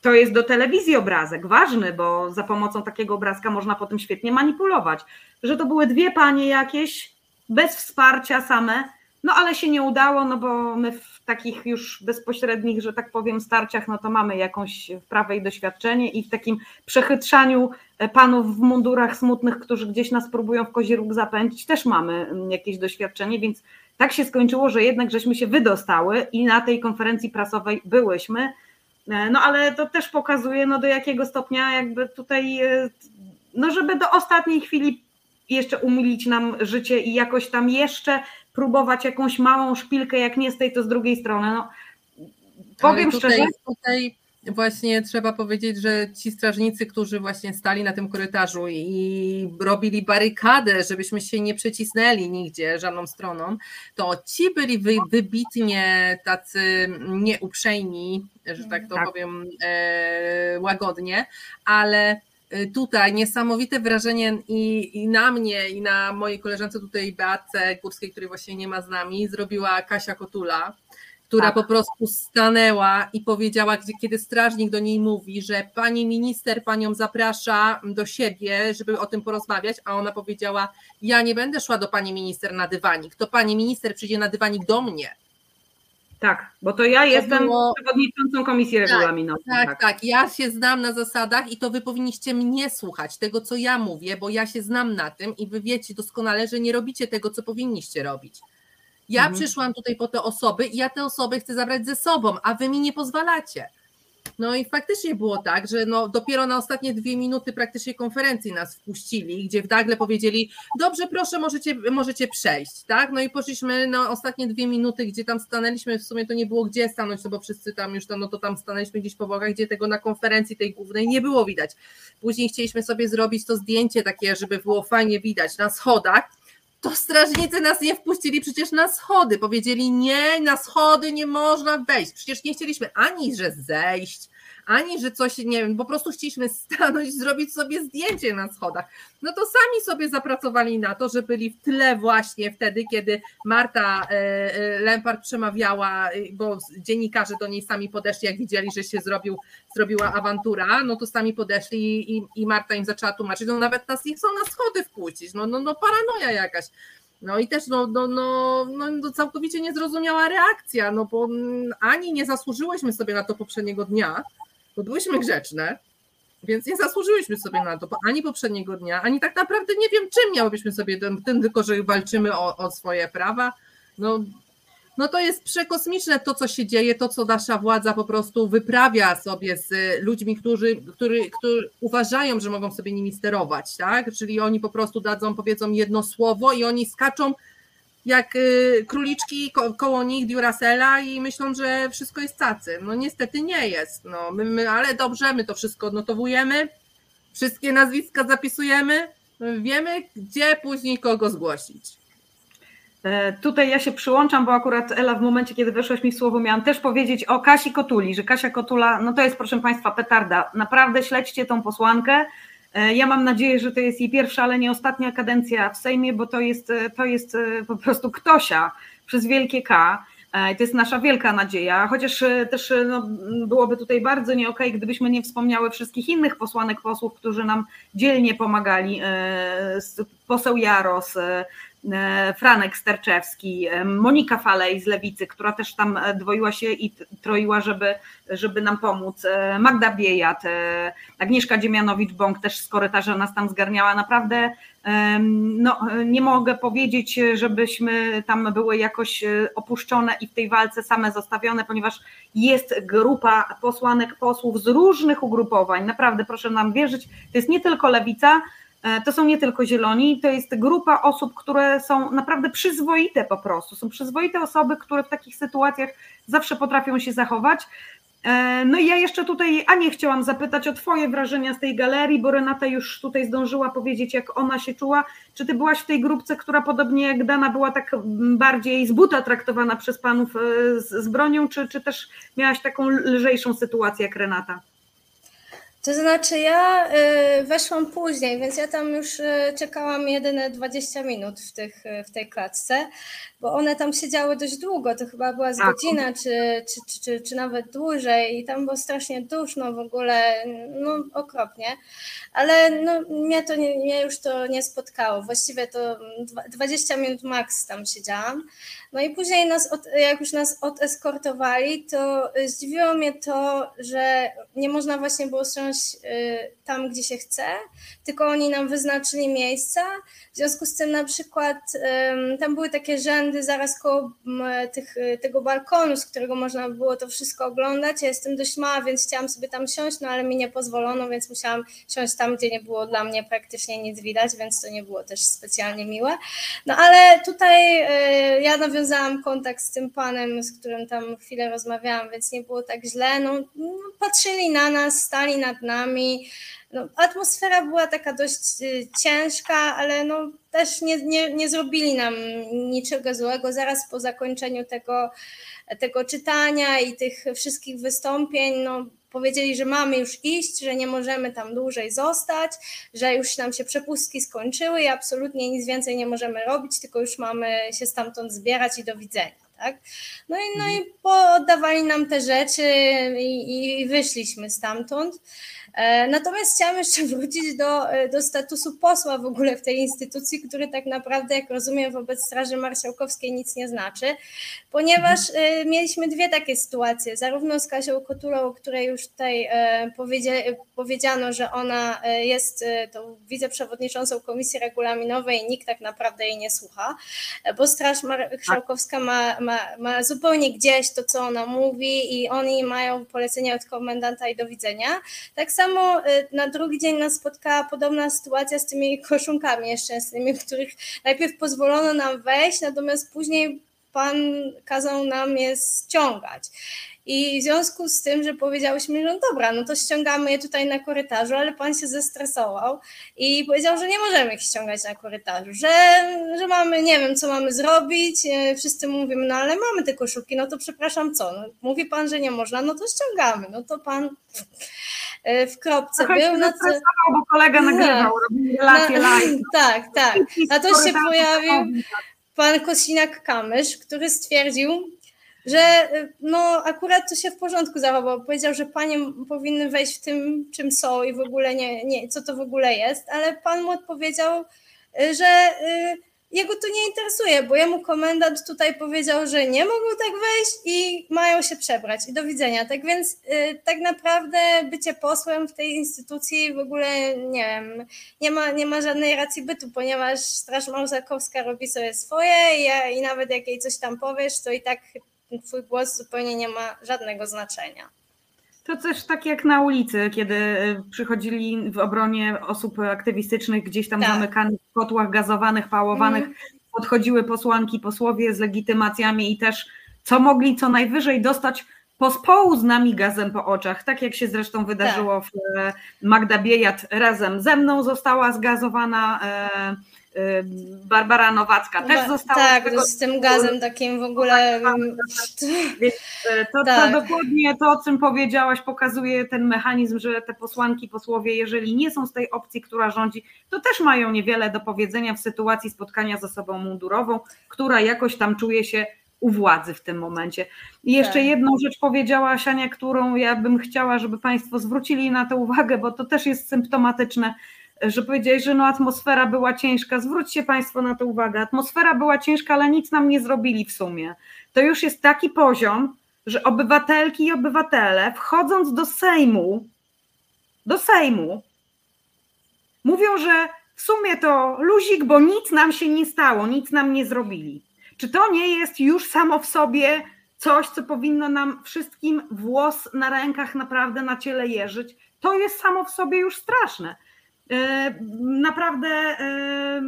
[0.00, 5.04] to jest do telewizji obrazek, ważny, bo za pomocą takiego obrazka można potem świetnie manipulować,
[5.42, 7.12] że to były dwie panie jakieś,
[7.48, 8.84] bez wsparcia same,
[9.24, 13.40] no ale się nie udało, no bo my w takich już bezpośrednich, że tak powiem,
[13.40, 18.60] starciach, no to mamy jakąś wprawę i doświadczenie i w takim przechytrzaniu e, panów w
[18.60, 23.38] mundurach smutnych, którzy gdzieś nas próbują w kozi róg zapędzić, też mamy mm, jakieś doświadczenie,
[23.38, 23.62] więc
[23.96, 28.52] tak się skończyło, że jednak żeśmy się wydostały i na tej konferencji prasowej byłyśmy,
[29.08, 32.90] e, no ale to też pokazuje, no do jakiego stopnia jakby tutaj, e,
[33.54, 35.02] no żeby do ostatniej chwili
[35.50, 38.20] jeszcze umilić nam życie i jakoś tam jeszcze
[38.58, 41.50] próbować jakąś małą szpilkę, jak nie z tej, to z drugiej strony.
[41.50, 41.68] No,
[42.80, 43.46] powiem tutaj, szczerze.
[43.66, 50.02] Tutaj właśnie trzeba powiedzieć, że ci strażnicy, którzy właśnie stali na tym korytarzu i robili
[50.02, 53.56] barykadę, żebyśmy się nie przecisnęli nigdzie żadną stroną,
[53.94, 59.06] to ci byli wy, wybitnie tacy nieuprzejmi, że tak to tak.
[59.06, 61.26] powiem e, łagodnie,
[61.64, 62.20] ale
[62.74, 68.28] tutaj niesamowite wrażenie i, i, na mnie, i na mojej koleżance tutaj Beatce Górskiej, której
[68.28, 70.76] właśnie nie ma z nami, zrobiła Kasia Kotula,
[71.28, 71.54] która tak.
[71.54, 76.94] po prostu stanęła i powiedziała, gdzie, kiedy strażnik do niej mówi, że pani minister panią
[76.94, 80.72] zaprasza do siebie, żeby o tym porozmawiać, a ona powiedziała,
[81.02, 84.66] ja nie będę szła do pani minister na dywanik, to pani minister przyjdzie na dywanik
[84.66, 85.16] do mnie.
[86.20, 87.74] Tak, bo to ja to jestem było...
[87.74, 89.44] przewodniczącą komisji tak, regulaminowej.
[89.46, 93.40] Tak, tak, tak, ja się znam na zasadach i to wy powinniście mnie słuchać, tego
[93.40, 96.72] co ja mówię, bo ja się znam na tym i wy wiecie doskonale, że nie
[96.72, 98.40] robicie tego, co powinniście robić.
[99.08, 99.40] Ja mhm.
[99.40, 102.68] przyszłam tutaj po te osoby i ja te osoby chcę zabrać ze sobą, a wy
[102.68, 103.68] mi nie pozwalacie.
[104.38, 108.76] No i faktycznie było tak, że no dopiero na ostatnie dwie minuty praktycznie konferencji nas
[108.76, 113.12] wpuścili, gdzie w nagle powiedzieli, dobrze, proszę, możecie, możecie przejść, tak?
[113.12, 116.64] No i poszliśmy na ostatnie dwie minuty, gdzie tam stanęliśmy, w sumie to nie było
[116.64, 119.52] gdzie stanąć, no bo wszyscy tam już tam, no to tam stanęliśmy gdzieś po bokach,
[119.52, 121.70] gdzie tego na konferencji tej głównej nie było widać.
[122.20, 126.37] Później chcieliśmy sobie zrobić to zdjęcie takie, żeby było fajnie widać na schodach,
[126.80, 129.38] to strażnicy nas nie wpuścili przecież na schody.
[129.38, 132.12] Powiedzieli, nie, na schody nie można wejść.
[132.12, 134.28] Przecież nie chcieliśmy ani że zejść,
[134.68, 138.84] ani że coś, nie wiem, po prostu chcieliśmy stanąć, zrobić sobie zdjęcie na schodach.
[139.22, 144.06] No to sami sobie zapracowali na to, że byli w tle właśnie wtedy, kiedy Marta
[144.10, 144.14] e,
[144.54, 149.38] e, Lempart przemawiała, bo dziennikarze do niej sami podeszli, jak widzieli, że się zrobił,
[149.76, 154.04] zrobiła awantura, no to sami podeszli i, i Marta im zaczęła tłumaczyć, no nawet nas
[154.04, 156.64] nie chcą na schody wpuścić, no, no, no paranoja jakaś.
[157.22, 161.28] No i też no, no, no, no, całkowicie niezrozumiała reakcja, no bo
[161.80, 164.22] ani nie zasłużyłyśmy sobie na to poprzedniego dnia,
[164.78, 165.78] bo byłyśmy grzeczne,
[166.42, 170.34] więc nie zasłużyłyśmy sobie na to ani poprzedniego dnia, ani tak naprawdę nie wiem, czym
[170.36, 173.52] miałybyśmy sobie tym, tym tylko, że walczymy o, o swoje prawa.
[173.98, 174.24] No,
[174.98, 179.16] no to jest przekosmiczne to, co się dzieje, to, co nasza władza po prostu wyprawia
[179.16, 179.72] sobie z
[180.02, 184.12] ludźmi, którzy, którzy, którzy uważają, że mogą sobie nimi sterować, tak?
[184.12, 187.34] Czyli oni po prostu dadzą, powiedzą jedno słowo i oni skaczą
[188.06, 192.78] jak y, króliczki ko koło nich Duracella i myślą, że wszystko jest cacy.
[192.82, 196.68] No niestety nie jest, no, my, my, ale dobrze, my to wszystko odnotowujemy,
[197.32, 199.08] wszystkie nazwiska zapisujemy,
[199.60, 201.98] wiemy, gdzie później kogo zgłosić.
[203.02, 206.62] E, tutaj ja się przyłączam, bo akurat Ela w momencie, kiedy weszłaś mi słowo, miałam
[206.62, 210.50] też powiedzieć o Kasi Kotuli, że Kasia Kotula, no to jest proszę Państwa petarda.
[210.54, 212.26] Naprawdę śledźcie tą posłankę.
[212.74, 216.12] E, ja mam nadzieję, że to jest jej pierwsza, ale nie ostatnia kadencja w Sejmie,
[216.12, 218.72] bo to jest, e, to jest po prostu ktosia
[219.06, 220.04] przez wielkie K.
[220.32, 223.08] To jest nasza wielka nadzieja, chociaż też no,
[223.46, 227.64] byłoby tutaj bardzo nie okay, gdybyśmy nie wspomniały wszystkich innych posłanek, posłów, którzy nam
[227.94, 229.00] dzielnie pomagali.
[230.26, 231.44] Poseł Jaros, E,
[232.36, 237.60] Franek Sterczewski, e, Monika Falej z Lewicy, która też tam e, dwoiła się i troiła,
[237.60, 237.94] żeby,
[238.30, 239.26] żeby nam pomóc,
[239.58, 240.42] Magda Biejat,
[241.18, 243.94] Agnieszka Dziemianowicz-Bąk też z korytarza nas tam zgarniała.
[243.94, 244.50] Naprawdę
[245.58, 249.24] no, nie mogę powiedzieć, żebyśmy tam były jakoś
[249.54, 252.00] opuszczone i w tej walce same zostawione, ponieważ
[252.34, 255.84] jest grupa posłanek, posłów z różnych ugrupowań.
[255.84, 258.67] Naprawdę proszę nam wierzyć, to jest nie tylko lewica, E,
[259.04, 263.76] to są nie tylko zieloni, to jest grupa osób, które są naprawdę przyzwoite po prostu.
[263.76, 265.90] Są przyzwoite osoby, które w takich sytuacjach
[266.26, 267.66] zawsze potrafią się zachować.
[268.24, 272.20] E, no i ja jeszcze tutaj Anię chciałam zapytać o Twoje wrażenia z tej galerii,
[272.20, 275.04] bo Renata już tutaj zdążyła powiedzieć, jak ona się czuła.
[275.34, 277.96] Czy Ty byłaś w tej grupce, która podobnie jak Dana była tak
[278.36, 283.54] bardziej z buta traktowana przez panów e, z bronią, czy, czy też miałaś taką lżejszą
[283.54, 284.60] sytuację jak Renata?
[285.88, 286.88] To znaczy, ja
[287.40, 292.04] y, weszłam później, więc ja tam już y, czekałam jedyne 20 minut w, tych, y,
[292.04, 292.88] w tej klatce,
[293.40, 297.36] bo one tam siedziały dość długo, to chyba była z godzina, czy, czy, czy, czy
[297.36, 301.66] nawet dłużej i tam było strasznie duszno w ogóle, no okropnie,
[302.32, 305.98] ale no, mnie to nie, mnie już to nie spotkało, właściwie to
[306.50, 308.42] 20 minut max tam siedziałam,
[308.92, 314.68] no i później nas, od, jak już nas odeskortowali, to zdziwiło mnie to, że nie
[314.68, 315.98] można właśnie było siąść y,
[316.64, 317.44] tam, gdzie się chce,
[318.04, 319.80] tylko oni nam wyznaczyli miejsca.
[320.32, 321.56] W związku z tym na przykład
[322.40, 324.12] tam były takie rzędy zaraz koło
[324.72, 328.02] tych, tego balkonu, z którego można było to wszystko oglądać.
[328.02, 331.30] Ja jestem dość mała, więc chciałam sobie tam siąść, no ale mi nie pozwolono, więc
[331.30, 335.04] musiałam siąść tam, gdzie nie było dla mnie praktycznie nic widać, więc to nie było
[335.04, 336.18] też specjalnie miłe.
[336.66, 337.82] No ale tutaj
[338.38, 342.42] y, ja nawiązałam nawiązałam kontakt z tym panem, z którym tam chwilę rozmawiałam, więc nie
[342.42, 343.20] było tak źle.
[343.20, 346.30] No, no patrzyli na nas, stali nad nami.
[346.72, 352.14] No, atmosfera była taka dość y, ciężka, ale no, też nie, nie, nie zrobili nam
[352.52, 353.52] niczego złego.
[353.52, 355.10] Zaraz po zakończeniu tego,
[355.80, 361.32] tego czytania i tych wszystkich wystąpień, no, powiedzieli, że mamy już iść, że nie możemy
[361.32, 362.52] tam dłużej zostać,
[362.94, 367.18] że już nam się przepustki skończyły i absolutnie nic więcej nie możemy robić, tylko już
[367.18, 369.48] mamy się stamtąd zbierać i do widzenia.
[369.58, 369.76] Tak?
[370.28, 372.62] No i, no i oddawali nam te rzeczy
[373.18, 375.14] i, i wyszliśmy stamtąd.
[375.78, 380.40] E, natomiast chciałam jeszcze wrócić do, e, do statusu posła w ogóle w tej instytucji,
[380.40, 384.06] który tak naprawdę, jak rozumiem, wobec Straży Marszałkowskiej nic nie znaczy,
[384.70, 389.48] ponieważ e, mieliśmy dwie takie sytuacje, zarówno z Kasią Kotulą, o której już tutaj
[390.76, 396.96] powiedziano, że ona jest tą wiceprzewodniczącą Komisji Regulaminowej i nikt tak naprawdę jej nie słucha,
[397.56, 403.04] bo Straż Marszałkowska ma, ma, ma zupełnie gdzieś to, co ona mówi i oni mają
[403.06, 404.88] polecenia od komendanta i do widzenia.
[405.34, 405.67] Tak samo
[405.98, 410.70] y, na drugi dzień nas spotkała podobna sytuacja z tymi koszunkami nieszczęsnymi, których
[411.04, 413.62] najpierw pozwolono nam wejść, natomiast później
[413.92, 414.16] pan
[414.64, 416.42] kazał nam je ściągać.
[417.10, 420.66] I w związku z tym, że powiedziałyśmy, że no dobra, no to ściągamy je tutaj
[420.66, 422.80] na korytarzu, ale pan się zestresował
[423.16, 425.68] i powiedział, że nie możemy ich ściągać na korytarzu, że,
[426.38, 428.26] że mamy, nie wiem, co mamy zrobić.
[428.26, 431.32] E, wszyscy mówimy, no ale mamy te koszulki, no to przepraszam, co?
[431.32, 433.46] No, mówi pan, że nie można, no to ściągamy.
[433.50, 434.10] No to pan
[435.24, 436.38] w kropce Trochę był.
[436.38, 436.80] No to...
[437.12, 439.40] bo kolega nagrywał, robił relacje no, live.
[439.52, 440.18] Tak, tak.
[440.50, 441.82] A to się pojawił
[442.34, 444.90] pan Kosinak-Kamysz, który stwierdził,
[445.46, 445.88] że
[446.20, 448.24] no akurat to się w porządku zachował.
[448.24, 448.98] Powiedział, że panie
[449.28, 452.74] powinny wejść w tym, czym są i w ogóle nie, nie co to w ogóle
[452.74, 454.44] jest, ale pan mu odpowiedział,
[454.98, 460.12] że y, jego to nie interesuje, bo jemu komendant tutaj powiedział, że nie mogą tak
[460.12, 462.64] wejść i mają się przebrać i do widzenia.
[462.64, 464.38] Tak więc y, tak naprawdę
[464.70, 467.86] bycie posłem w tej instytucji w ogóle nie wiem,
[468.20, 473.00] nie ma, nie ma żadnej racji bytu, ponieważ Straż Marszałkowska robi sobie swoje i, i
[473.00, 474.78] nawet jak jej coś tam powiesz, to i tak
[475.46, 477.97] twój głos zupełnie nie ma żadnego znaczenia.
[478.68, 484.00] To też tak jak na ulicy, kiedy y, przychodzili w obronie osób aktywistycznych, gdzieś tam
[484.00, 484.10] tak.
[484.10, 486.34] zamykanych w kotłach gazowanych, pałowanych, mm.
[486.76, 489.66] podchodziły posłanki, posłowie z legitymacjami i też
[490.02, 491.66] co mogli co najwyżej dostać
[491.98, 495.30] pospołu z nami gazem po oczach, tak jak się zresztą wydarzyło tak.
[495.30, 499.76] w e, Magda Biejat razem ze mną została zgazowana e,
[500.84, 502.40] Barbara Nowacka też została.
[502.40, 502.82] Tak, tego...
[502.82, 504.60] z tym gazem takim w ogóle.
[505.80, 505.94] Więc
[506.30, 506.92] e, to, tak.
[506.92, 511.90] to dokładnie to, o czym powiedziałaś, pokazuje ten mechanizm, że te posłanki, posłowie, jeżeli nie
[511.90, 516.18] są z tej opcji, która rządzi, to też mają niewiele do powiedzenia w sytuacji spotkania
[516.18, 518.86] z osobą mundurową, która jakoś tam czuje się
[519.20, 520.46] u władzy w tym momencie.
[520.84, 521.24] I jeszcze tak.
[521.24, 525.92] jedną rzecz powiedziała Ania, którą ja bym chciała, żeby Państwo zwrócili na to uwagę, bo
[525.92, 527.34] to też jest symptomatyczne
[527.82, 530.00] że powiedziałeś, że no atmosfera była ciężka.
[530.00, 531.40] Zwróćcie Państwo na to uwagę.
[531.40, 534.14] Atmosfera była ciężka, ale nic nam nie zrobili w sumie.
[534.52, 539.66] To już jest taki poziom, że obywatelki i obywatele, wchodząc do Sejmu,
[540.66, 541.42] do Sejmu,
[542.84, 547.06] mówią, że w sumie to luzik, bo nic nam się nie stało, nic nam nie
[547.06, 547.62] zrobili.
[547.96, 550.02] Czy to nie jest już samo w sobie
[550.36, 554.96] coś, co powinno nam wszystkim włos na rękach naprawdę na ciele jeżyć?
[555.20, 556.96] To jest samo w sobie już straszne.
[557.50, 559.82] E, naprawdę e,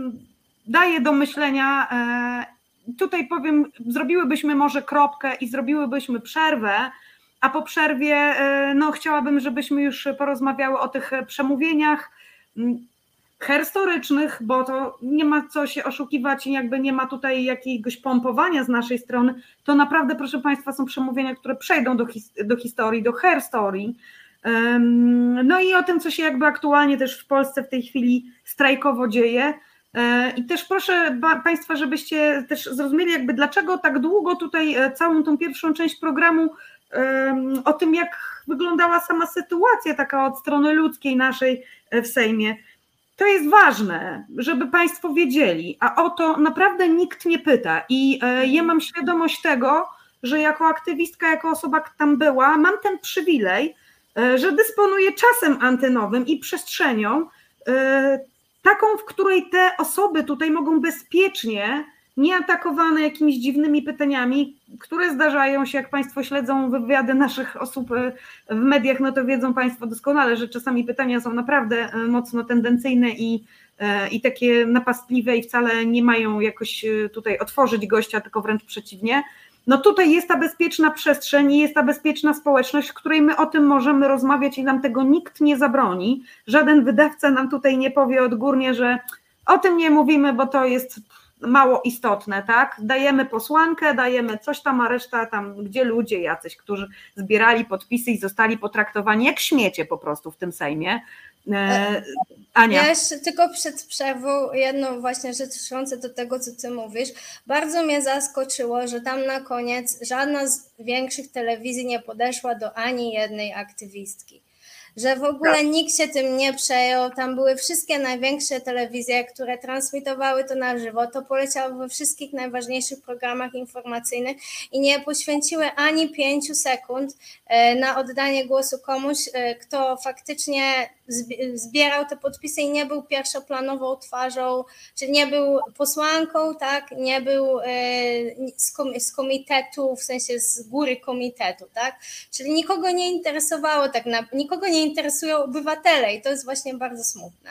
[0.66, 1.88] daje do myślenia.
[1.90, 6.90] E, tutaj powiem, zrobiłybyśmy może kropkę i zrobiłybyśmy przerwę,
[7.40, 8.34] a po przerwie
[8.74, 12.10] no, chciałabym, żebyśmy już porozmawiały o tych przemówieniach
[13.40, 18.64] herstorycznych, bo to nie ma co się oszukiwać i jakby nie ma tutaj jakiegoś pompowania
[18.64, 19.34] z naszej strony,
[19.64, 23.96] to naprawdę, proszę Państwa, są przemówienia, które przejdą do, his do historii, do herstorii,
[25.44, 29.08] no i o tym, co się jakby aktualnie też w Polsce w tej chwili strajkowo
[29.08, 29.54] dzieje.
[29.94, 35.22] E, I też proszę Państwa, żebyście też zrozumieli, jakby dlaczego tak długo tutaj e, całą
[35.22, 36.50] tą pierwszą część programu
[37.64, 42.56] o tym, jak wyglądała sama sytuacja taka od strony ludzkiej naszej e, w Sejmie.
[43.16, 47.82] To jest ważne, żeby Państwo wiedzieli, a o to naprawdę nikt nie pyta.
[47.88, 49.88] I ja mam świadomość tego,
[50.22, 53.74] że jako aktywistka, jako osoba, która tam była, mam ten przywilej,
[54.16, 57.26] że dysponuje czasem antenowym i przestrzenią,
[57.68, 58.20] e,
[58.62, 61.84] taką, w której te osoby tutaj mogą bezpiecznie,
[62.16, 68.12] nieatakowane jakimiś dziwnymi pytaniami, które zdarzają się, jak Państwo śledzą wywiady naszych osób e,
[68.50, 73.44] w mediach, no to wiedzą Państwo doskonale, że czasami pytania są naprawdę mocno tendencyjne i,
[74.10, 79.22] i takie napastliwe i wcale nie mają jakoś tutaj otworzyć gościa, tylko wręcz przeciwnie
[79.66, 83.46] no tutaj jest ta bezpieczna przestrzeń i jest ta bezpieczna społeczność, w której my o
[83.46, 86.22] tym możemy rozmawiać i nam tego nikt nie zabroni.
[86.46, 88.98] Żaden wydawca nam tutaj nie powie odgórnie, że
[89.46, 91.00] o tym nie mówimy, bo to jest
[91.40, 92.76] mało istotne, tak?
[92.78, 98.18] Dajemy posłankę, dajemy coś tam, a reszta tam, gdzie ludzie jacyś, którzy zbierali podpisy i
[98.18, 101.00] zostali potraktowani jak śmiecie po prostu w tym Sejmie,
[101.52, 102.02] E,
[102.54, 102.82] Ania.
[102.82, 105.70] Ja jeszcze tylko przed przerwą jedną właśnie rzecz
[106.02, 107.08] do tego, co ty mówisz.
[107.46, 113.12] Bardzo mnie zaskoczyło, że tam na koniec żadna z większych telewizji nie podeszła do ani
[113.12, 114.40] jednej aktywistki
[114.96, 115.66] że w ogóle tak.
[115.66, 117.10] nikt się tym nie przejął.
[117.10, 121.06] Tam były wszystkie największe telewizje, które transmitowały to na żywo.
[121.06, 124.36] To poleciało we wszystkich najważniejszych programach informacyjnych
[124.72, 127.16] i nie poświęciły ani pięciu sekund
[127.46, 130.90] e, na oddanie głosu komuś, e, kto faktycznie
[131.54, 134.64] zbierał te podpisy i nie był pierwszoplanową twarzą,
[134.94, 137.66] czy nie był posłanką, tak, nie był e,
[138.96, 141.98] z komitetu, w sensie z góry komitetu, tak,
[142.30, 147.04] czyli nikogo nie interesowało tak na, nikogo nie interesują obywatele i to jest właśnie bardzo
[147.04, 147.50] smutne.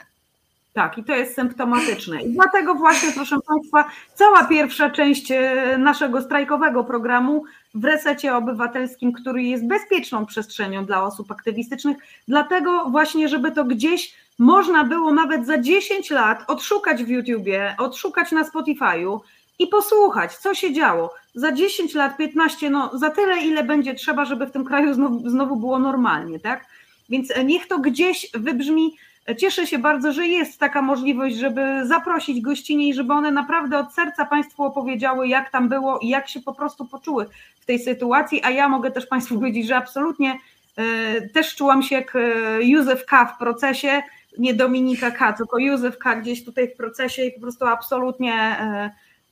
[0.74, 2.22] Tak, i to jest symptomatyczne.
[2.24, 7.44] I dlatego właśnie, proszę Państwa, cała pierwsza część e, naszego strajkowego programu
[7.76, 14.16] w resecie obywatelskim, który jest bezpieczną przestrzenią dla osób aktywistycznych, dlatego właśnie, żeby to gdzieś
[14.40, 19.20] można było nawet za 10 lat odszukać w YouTubie, odszukać na Spotify'u
[19.60, 21.14] i posłuchać, co się działo.
[21.36, 25.30] Za 10 lat, 15, no za tyle, ile będzie trzeba, żeby w tym kraju znowu,
[25.30, 26.66] znowu było normalnie, tak?
[27.10, 28.92] Więc niech to gdzieś wybrzmi
[29.38, 33.94] Cieszę się bardzo, że jest taka możliwość, żeby zaprosić gościnie i żeby one naprawdę od
[33.94, 37.26] serca Państwu opowiedziały, jak tam było i jak się po prostu poczuły
[37.60, 38.42] w tej sytuacji.
[38.44, 40.38] A ja mogę też Państwu powiedzieć, że absolutnie
[40.78, 42.20] e, też czułam się jak e,
[42.64, 43.26] Józef K.
[43.26, 44.02] w procesie,
[44.38, 46.16] nie Dominika K., tylko Józef K.
[46.16, 48.92] gdzieś tutaj w procesie i po prostu absolutnie e,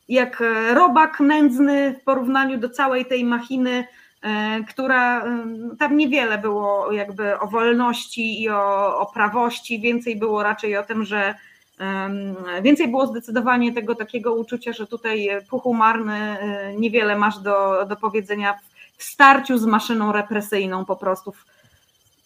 [0.09, 3.87] jak robak nędzny w porównaniu do całej tej machiny E,
[4.69, 5.23] która
[5.79, 11.05] tam niewiele było jakby o wolności i o, o prawości, więcej było raczej o tym,
[11.05, 11.35] że
[12.61, 17.95] Więcej było zdecydowanie tego takiego uczucia, że tutaj puchu marny e, niewiele masz do, do
[17.95, 18.59] powiedzenia
[18.97, 21.45] w starciu z maszyną represyjną po prostu, w,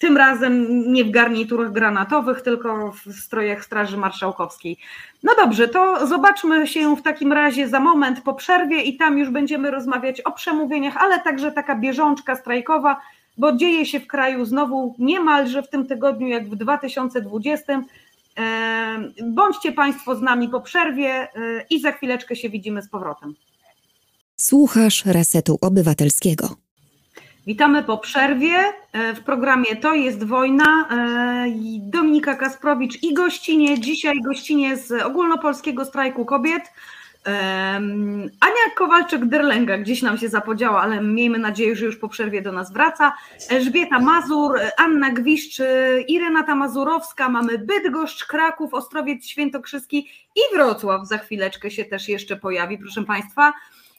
[0.01, 4.77] tym razem nie w garniturach granatowych, tylko w strojach Straży Marszałkowskiej.
[5.23, 9.29] No dobrze, to zobaczmy się w takim razie za moment po przerwie i tam już
[9.29, 13.01] będziemy rozmawiać o przemówieniach, ale także taka bieżączka strajkowa,
[13.37, 17.81] bo dzieje się w kraju znowu niemalże w tym tygodniu jak w 2020.
[19.23, 21.27] Bądźcie Państwo z nami po przerwie e,
[21.69, 23.35] i za chwileczkę się widzimy z powrotem.
[24.35, 26.70] Słuchasz Resetu Obywatelskiego.
[27.47, 28.57] Witamy po przerwie
[28.93, 30.87] e, w programie To jest wojna.
[30.91, 31.45] E,
[31.79, 33.79] Dominika Kasprowicz i gościnie.
[33.79, 36.63] Dzisiaj gościnie z ogólnopolskiego strajku kobiet.
[38.39, 42.73] Ania Kowalczyk-Derlęga gdzieś nam się zapodziała, ale miejmy nadzieję, że już po przerwie do nas
[42.73, 43.13] wraca.
[43.49, 45.61] Elżbieta Mazur, Anna Gwiszcz,
[46.07, 52.35] i Renata Mazurowska, mamy Bydgoszcz, Kraków, Ostrowiec Świętokrzyski i Wrocław za chwileczkę się też jeszcze
[52.35, 53.53] pojawi, proszę Państwa.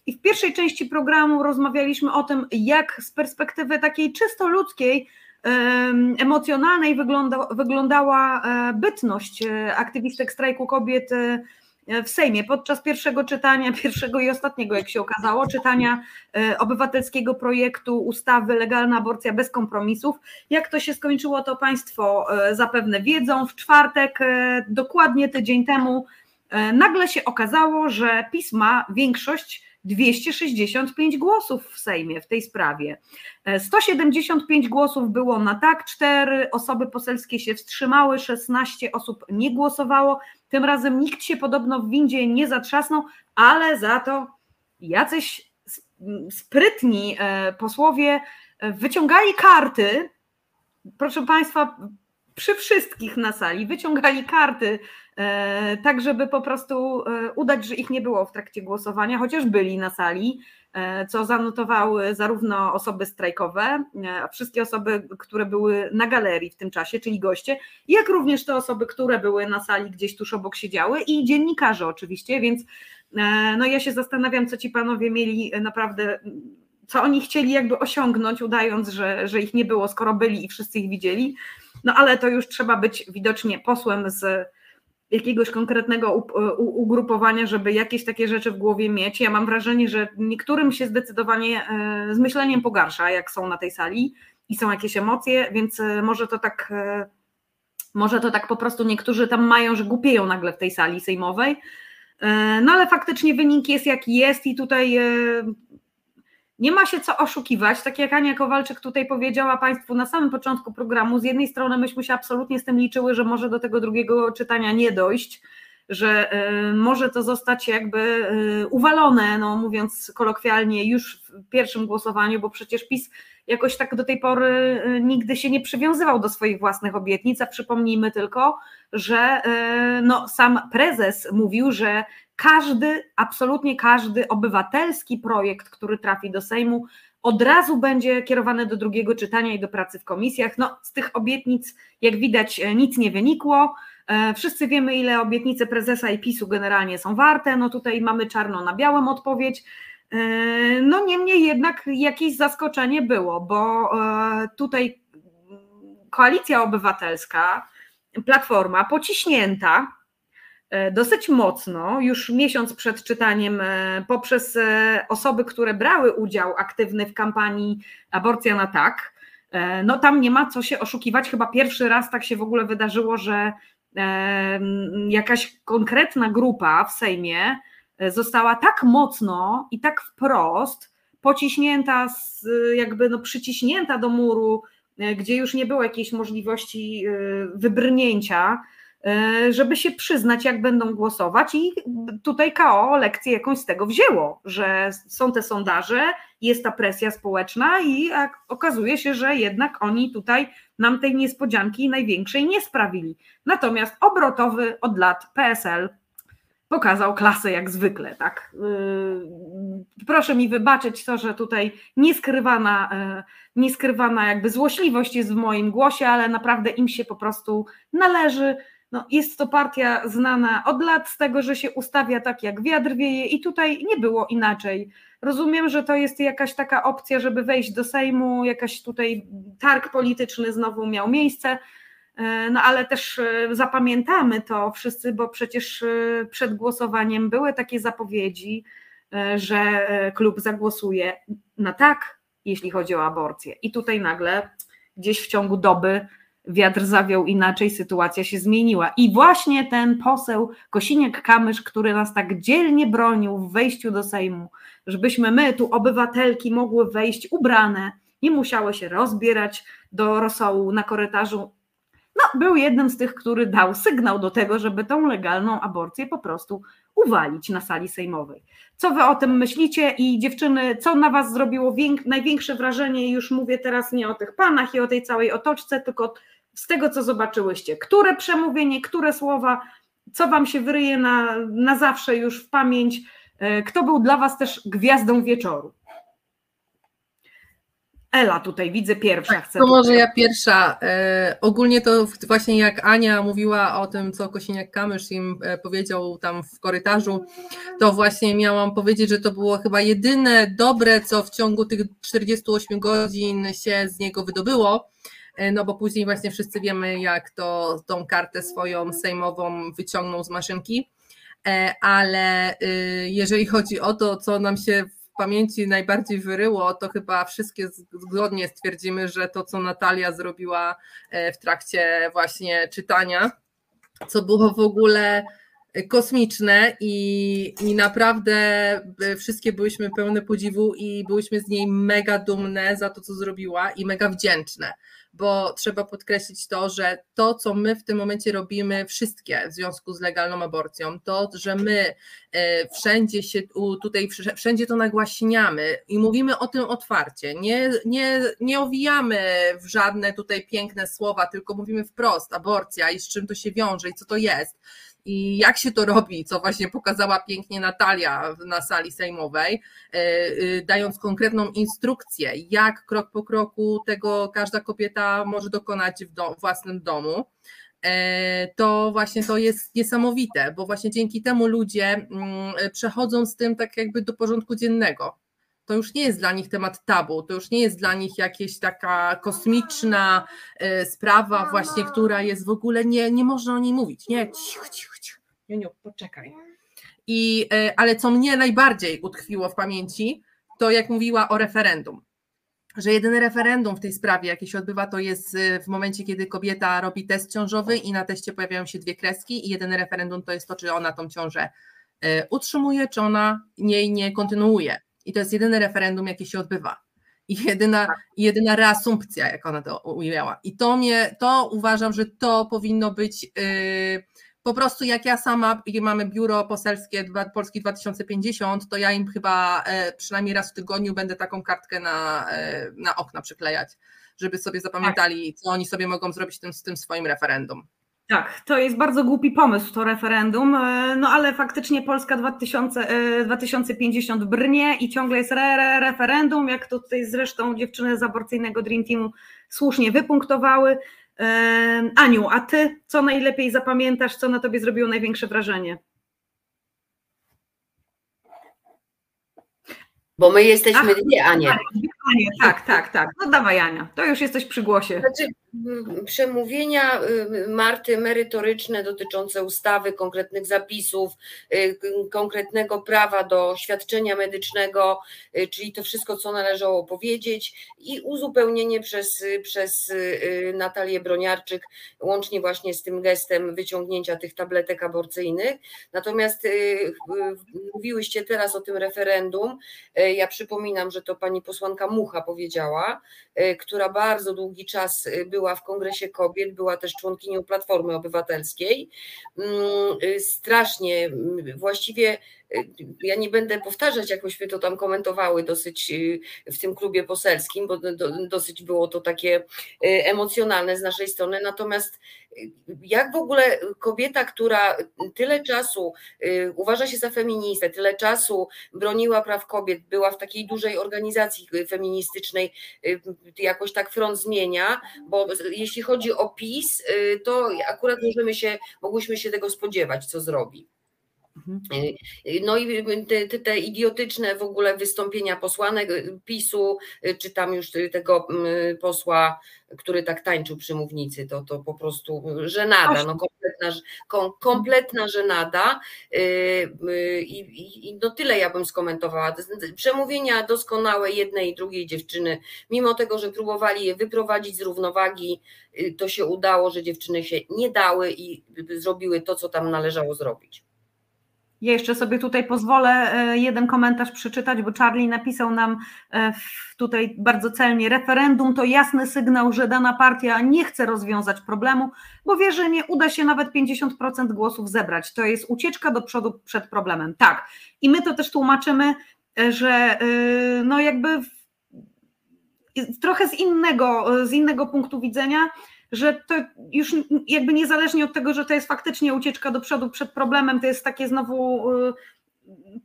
[0.06, 5.08] I w pierwszej części programu rozmawialiśmy o tym, jak z perspektywy takiej czysto ludzkiej,
[6.18, 11.42] emocjonalnej wygląda, wyglądała e, bytność e, aktywistek strajku kobiet e,
[12.04, 16.02] w Sejmie podczas pierwszego czytania, pierwszego i ostatniego, jak się okazało, czytania
[16.58, 20.16] obywatelskiego projektu ustawy Legalna aborcja bez kompromisów.
[20.50, 23.46] Jak to się skończyło, to Państwo zapewne wiedzą.
[23.46, 24.18] W czwartek,
[24.68, 26.06] dokładnie tydzień temu,
[26.72, 32.98] nagle się okazało, że PiS ma większość 265 głosów w Sejmie w tej sprawie.
[33.58, 40.20] 175 głosów było na tak, 4 osoby poselskie się wstrzymały, 16 osób nie głosowało.
[40.48, 43.04] Tym razem nikt się podobno w windzie nie zatrzasnął,
[43.34, 44.26] ale za to
[44.80, 45.52] jacyś
[46.30, 48.20] sprytni e, posłowie
[48.58, 50.10] e, wyciągali karty.
[50.98, 51.76] Proszę Państwa,
[52.34, 54.78] przy wszystkich na sali wyciągali karty, e,
[55.82, 59.78] tak żeby po prostu e, udać, że ich nie było w trakcie głosowania, chociaż byli
[59.78, 60.40] na sali,
[60.72, 63.84] e, co zanotowały zarówno osoby strajkowe,
[64.32, 67.58] wszystkie osoby, które były na galerii w tym czasie, czyli goście,
[67.88, 72.40] jak również te osoby, które były na sali gdzieś tuż obok siedziały i dziennikarze oczywiście,
[72.40, 72.62] więc
[73.58, 76.18] no ja się zastanawiam, co ci panowie mieli naprawdę
[76.86, 80.78] co oni chcieli jakby osiągnąć, udając, że, że ich nie było, skoro byli i wszyscy
[80.78, 81.36] ich widzieli.
[81.84, 84.48] No ale to już trzeba być widocznie posłem z
[85.12, 86.26] jakiegoś konkretnego
[86.58, 89.20] ugrupowania, żeby jakieś takie rzeczy w głowie mieć.
[89.20, 93.70] Ja mam wrażenie, że niektórym się zdecydowanie e, z myśleniem pogarsza, jak są na tej
[93.70, 94.14] sali
[94.48, 97.06] i są jakieś emocje, więc e, może to tak e,
[97.94, 101.56] może to tak po prostu niektórzy tam mają, że głupieją nagle w tej sali sejmowej.
[102.62, 104.98] No ale faktycznie wynik jest jaki jest i tutaj
[106.62, 110.72] nie ma się co oszukiwać, tak jak Ania Kowalczyk tutaj powiedziała Państwu na samym początku
[110.72, 114.32] programu, z jednej strony myśmy się absolutnie z tym liczyły, że może do tego drugiego
[114.32, 115.42] czytania nie dojść,
[115.88, 116.32] że
[116.70, 117.98] y, może to zostać jakby
[118.62, 123.10] y, uwalone, no mówiąc kolokwialnie, już w pierwszym głosowaniu, bo przecież PiS
[123.46, 127.46] jakoś tak do tej pory y, nigdy się nie przywiązywał do swoich własnych obietnic, a
[127.46, 128.58] przypomnijmy tylko,
[128.92, 129.42] że
[130.02, 132.04] no, sam prezes mówił, że
[132.42, 136.86] każdy, absolutnie każdy obywatelski projekt, który trafi do Sejmu,
[137.22, 140.58] od razu będzie kierowany do drugiego czytania i do pracy w komisjach.
[140.58, 143.74] No, z tych obietnic, jak widać, e, nic nie wynikło.
[144.06, 147.56] E, wszyscy wiemy, ile obietnice prezesa i PiSu generalnie są warte.
[147.56, 149.64] No tutaj mamy czarno na białym odpowiedź.
[150.10, 150.16] E,
[150.82, 153.90] no niemniej jednak jakieś zaskoczenie było, bo
[154.56, 155.02] tutaj
[156.10, 157.68] koalicja obywatelska,
[158.24, 160.01] platforma pociśnięta,
[160.92, 167.14] dosyć mocno, już miesiąc przed czytaniem, e, poprzez e, osoby, które brały udział aktywny w
[167.14, 167.78] kampanii
[168.10, 169.12] Aborcja na tak.
[169.84, 173.16] No tam nie ma co się oszukiwać, chyba pierwszy raz tak się w ogóle wydarzyło,
[173.16, 173.52] że
[175.08, 177.56] jakaś konkretna grupa w Sejmie
[177.98, 182.06] e, została tak mocno i tak wprost pociśnięta,
[182.74, 184.62] jakby no przyciśnięta do muru,
[184.98, 187.12] e, gdzie już nie było jakiejś możliwości e,
[187.54, 188.62] wybrnięcia,
[189.50, 191.72] żeby się przyznać, jak będą głosować, i
[192.22, 196.02] tutaj KO lekcję jakąś z tego wzięło, że są te sondaże,
[196.40, 198.10] jest ta presja społeczna, i
[198.48, 200.48] okazuje się, że jednak oni tutaj
[200.78, 203.16] nam tej niespodzianki największej nie sprawili.
[203.46, 205.88] Natomiast obrotowy od lat PSL
[206.72, 208.50] pokazał klasę jak zwykle, tak.
[208.54, 213.22] Yy, proszę mi wybaczyć to, że tutaj nieskrywana, yy,
[213.56, 218.56] nieskrywana jakby złośliwość jest w moim głosie, ale naprawdę im się po prostu należy.
[218.92, 222.94] No, jest to partia znana od lat z tego, że się ustawia tak jak wiatr
[222.96, 224.90] wieje i tutaj nie było inaczej.
[225.22, 229.26] Rozumiem, że to jest jakaś taka opcja, żeby wejść do Sejmu, jakaś tutaj
[229.60, 231.58] targ polityczny znowu miał miejsce,
[232.16, 237.80] e, no ale też e, zapamiętamy to wszyscy, bo przecież e, przed głosowaniem były takie
[237.80, 238.64] zapowiedzi,
[239.36, 241.16] że klub zagłosuje
[241.58, 243.54] na tak, jeśli chodzi o aborcję.
[243.62, 244.50] I tutaj nagle
[244.96, 246.06] gdzieś w ciągu doby
[246.48, 248.92] wiatr zawiał inaczej, sytuacja się zmieniła.
[248.96, 254.48] I właśnie ten poseł Kosiniak-Kamysz, który nas tak dzielnie bronił w wejściu do Sejmu,
[254.86, 257.92] żebyśmy my, tu obywatelki, mogły wejść ubrane,
[258.22, 261.50] nie musiały się rozbierać do rosołu na korytarzu.
[262.16, 266.18] No, był jednym z tych, który dał sygnał do tego, żeby tą legalną aborcję po
[266.18, 266.62] prostu
[266.94, 268.44] uwalić na sali sejmowej.
[268.76, 271.74] Co wy o tym myślicie i dziewczyny, co na was zrobiło
[272.06, 273.12] największe wrażenie?
[273.12, 276.14] Już mówię teraz nie o tych panach i o tej całej otoczce, tylko
[276.54, 277.76] z tego, co zobaczyłyście.
[277.76, 279.60] Które przemówienie, które słowa,
[280.12, 283.00] co wam się wyryje na, na zawsze już w pamięć?
[283.38, 285.74] E, kto był dla was też gwiazdą wieczoru?
[288.12, 289.40] Ela tutaj widzę pierwsza.
[289.40, 290.78] Chcę to może ja pierwsza.
[290.82, 296.42] E, ogólnie to właśnie jak Ania mówiła o tym, co Kosiniak-Kamysz im e, powiedział tam
[296.42, 297.24] w korytarzu,
[297.80, 302.80] to właśnie miałam powiedzieć, że to było chyba jedyne dobre, co w ciągu tych 48
[302.80, 304.90] godzin się z niego wydobyło,
[305.52, 310.90] no bo później właśnie wszyscy wiemy, jak to tą kartę swoją sejmową wyciągnął z maszynki,
[311.46, 314.84] e, ale y, jeżeli chodzi o to, co nam się
[315.18, 320.76] pamięci najbardziej wyryło, to chyba wszystkie zgodnie stwierdzimy, że to, co Natalia zrobiła
[321.10, 323.30] e, w trakcie właśnie czytania,
[324.08, 325.24] co było w ogóle
[325.88, 328.34] kosmiczne i, i naprawdę
[329.02, 333.70] e, wszystkie byliśmy pełne podziwu i byliśmy z niej mega dumne za to, co zrobiła
[333.70, 334.72] i mega wdzięczne
[335.12, 339.92] bo trzeba podkreślić to, że to, co my w tym momencie robimy, wszystkie w związku
[339.92, 341.94] z legalną aborcją, to, że my
[342.32, 343.42] e, wszędzie się
[343.82, 349.20] tutaj, wszędzie to nagłaśniamy i mówimy o tym otwarcie, nie, nie, nie owijamy
[349.60, 353.88] w żadne tutaj piękne słowa, tylko mówimy wprost, aborcja i z czym to się wiąże
[353.88, 354.56] i co to jest
[355.04, 359.62] i jak się to robi, co właśnie pokazała pięknie Natalia na sali sejmowej,
[359.94, 366.40] e, e, dając konkretną instrukcję, jak krok po kroku tego każda kobieta może dokonać w
[366.40, 367.24] własnym domu
[367.82, 373.56] e, to właśnie to jest niesamowite, bo właśnie dzięki temu ludzie mm, przechodzą z tym
[373.56, 375.21] tak jakby do porządku dziennego
[375.64, 378.58] to już nie jest dla nich temat tabu, to już nie jest dla nich jakaś
[378.58, 380.26] taka kosmiczna
[380.56, 384.68] e, sprawa właśnie, która jest w ogóle, nie, nie można o niej mówić, nie, cicho,
[384.68, 386.34] cicho, cicho, Juniu, poczekaj.
[387.06, 390.22] I, e, ale co mnie najbardziej utkwiło w pamięci,
[390.58, 392.02] to jak mówiła o referendum,
[392.76, 396.26] że jedyne referendum w tej sprawie, jakie się odbywa, to jest e, w momencie, kiedy
[396.26, 400.32] kobieta robi test ciążowy i na teście pojawiają się dwie kreski i jedyne referendum to
[400.32, 401.48] jest to, czy ona tą ciążę
[402.30, 404.80] utrzymuje, czy ona jej nie kontynuuje.
[405.06, 406.76] I to jest jedyne referendum, jakie się odbywa.
[407.28, 407.96] I jedyna, tak.
[408.16, 410.40] jedyna reasumpcja, jak ona to ujęła.
[410.44, 414.04] I to mnie, to uważam, że to powinno być yy,
[414.42, 417.04] po prostu jak ja sama, mamy biuro poselskie
[417.34, 422.26] Polski 2050, to ja im chyba yy, przynajmniej raz w tygodniu będę taką kartkę na,
[422.32, 423.78] yy, na okna przyklejać,
[424.20, 427.66] żeby sobie zapamiętali, co oni sobie mogą zrobić tym, z tym swoim referendum.
[428.12, 432.86] Tak, to jest bardzo głupi pomysł, to referendum, e, no ale faktycznie Polska 2000,
[433.24, 438.02] 2050 e, brnie i ciągle jest re, re, referendum, jak to tutaj zresztą dziewczyny z
[438.02, 439.10] aborcyjnego Dream Teamu
[439.48, 440.78] słusznie wypunktowały.
[441.20, 445.78] E, Aniu, a ty co najlepiej zapamiętasz, co na tobie zrobiło największe wrażenie?
[450.18, 451.58] Bo my jesteśmy Ach, dwie, Anie.
[452.40, 453.08] Tak, tak, tak.
[453.20, 455.00] No dawaj Ania, to już jesteś przy głosie.
[455.00, 455.32] Znaczy,
[456.04, 461.12] przemówienia y, Marty merytoryczne dotyczące ustawy, konkretnych zapisów,
[461.54, 461.78] y,
[462.10, 465.00] konkretnego prawa do świadczenia medycznego,
[465.38, 469.92] y, czyli to wszystko, co należało powiedzieć i uzupełnienie przez, przez
[470.54, 471.62] Natalię Broniarczyk,
[472.00, 475.56] łącznie właśnie z tym gestem wyciągnięcia tych tabletek aborcyjnych.
[475.92, 476.48] Natomiast
[477.74, 479.58] mówiłyście teraz o tym referendum.
[480.14, 483.00] Ja przypominam, że to pani posłanka Mucha powiedziała,
[483.40, 488.90] y, która bardzo długi czas y, była w Kongresie Kobiet, była też członkinią Platformy Obywatelskiej.
[489.38, 489.50] Mm,
[490.02, 492.18] y, Strasznie, mm, właściwie
[493.02, 496.20] ja nie będę powtarzać, jak myśmy to tam komentowały dosyć y,
[496.52, 499.44] w tym klubie poselskim, bo do, dosyć było to takie y,
[499.82, 501.40] emocjonalne z naszej strony.
[501.42, 502.00] Natomiast
[502.38, 502.52] y,
[502.82, 504.76] jak w ogóle kobieta, która
[505.14, 505.92] tyle czasu
[506.56, 512.52] uważa się za feministę, tyle czasu broniła praw kobiet, była w takiej dużej organizacji feministycznej,
[513.38, 516.82] jakoś tak front zmienia, bo jeśli chodzi o PiS,
[517.24, 520.68] to akurat możemy się, mogłyśmy się tego spodziewać, co zrobi.
[522.26, 527.30] Y, No i te, te, te idiotyczne w ogóle wystąpienia posłanek y, PiSu, y, czy
[527.30, 529.40] tam już y, tego mm, posła,
[529.78, 533.82] który tak tańczył przy mównicy, to, to po prostu żenada, no kompletna,
[534.40, 535.80] kompletna żenada
[536.14, 536.18] Y,
[536.88, 539.36] y, i, i, i no tyle ja bym skomentowała.
[539.76, 542.40] Przemówienia doskonałe jednej i drugiej dziewczyny,
[542.70, 545.40] mimo tego, że próbowali je wyprowadzić z równowagi,
[545.80, 548.44] y, to się udało, że dziewczyny się nie dały i
[548.76, 550.64] zrobiły to, co tam należało zrobić.
[551.62, 555.78] Ja jeszcze sobie tutaj pozwolę e, jeden komentarz przeczytać, bo Charlie napisał nam
[556.12, 556.32] e,
[556.76, 561.90] tutaj bardzo celnie: referendum to jasny sygnał, że dana partia nie chce rozwiązać problemu,
[562.24, 565.14] bo wie, że nie uda się nawet 50% głosów zebrać.
[565.14, 567.14] To jest ucieczka do przodu przed problemem.
[567.18, 567.48] Tak.
[567.82, 568.94] I my to też tłumaczymy,
[569.38, 569.98] e, że
[570.64, 571.20] no jakby
[573.02, 575.38] trochę z innego, z innego punktu widzenia,
[575.92, 576.34] że to
[576.72, 576.94] już
[577.28, 580.84] jakby niezależnie od tego, że to jest faktycznie ucieczka do przodu przed problemem, to jest
[580.84, 581.92] takie znowu y,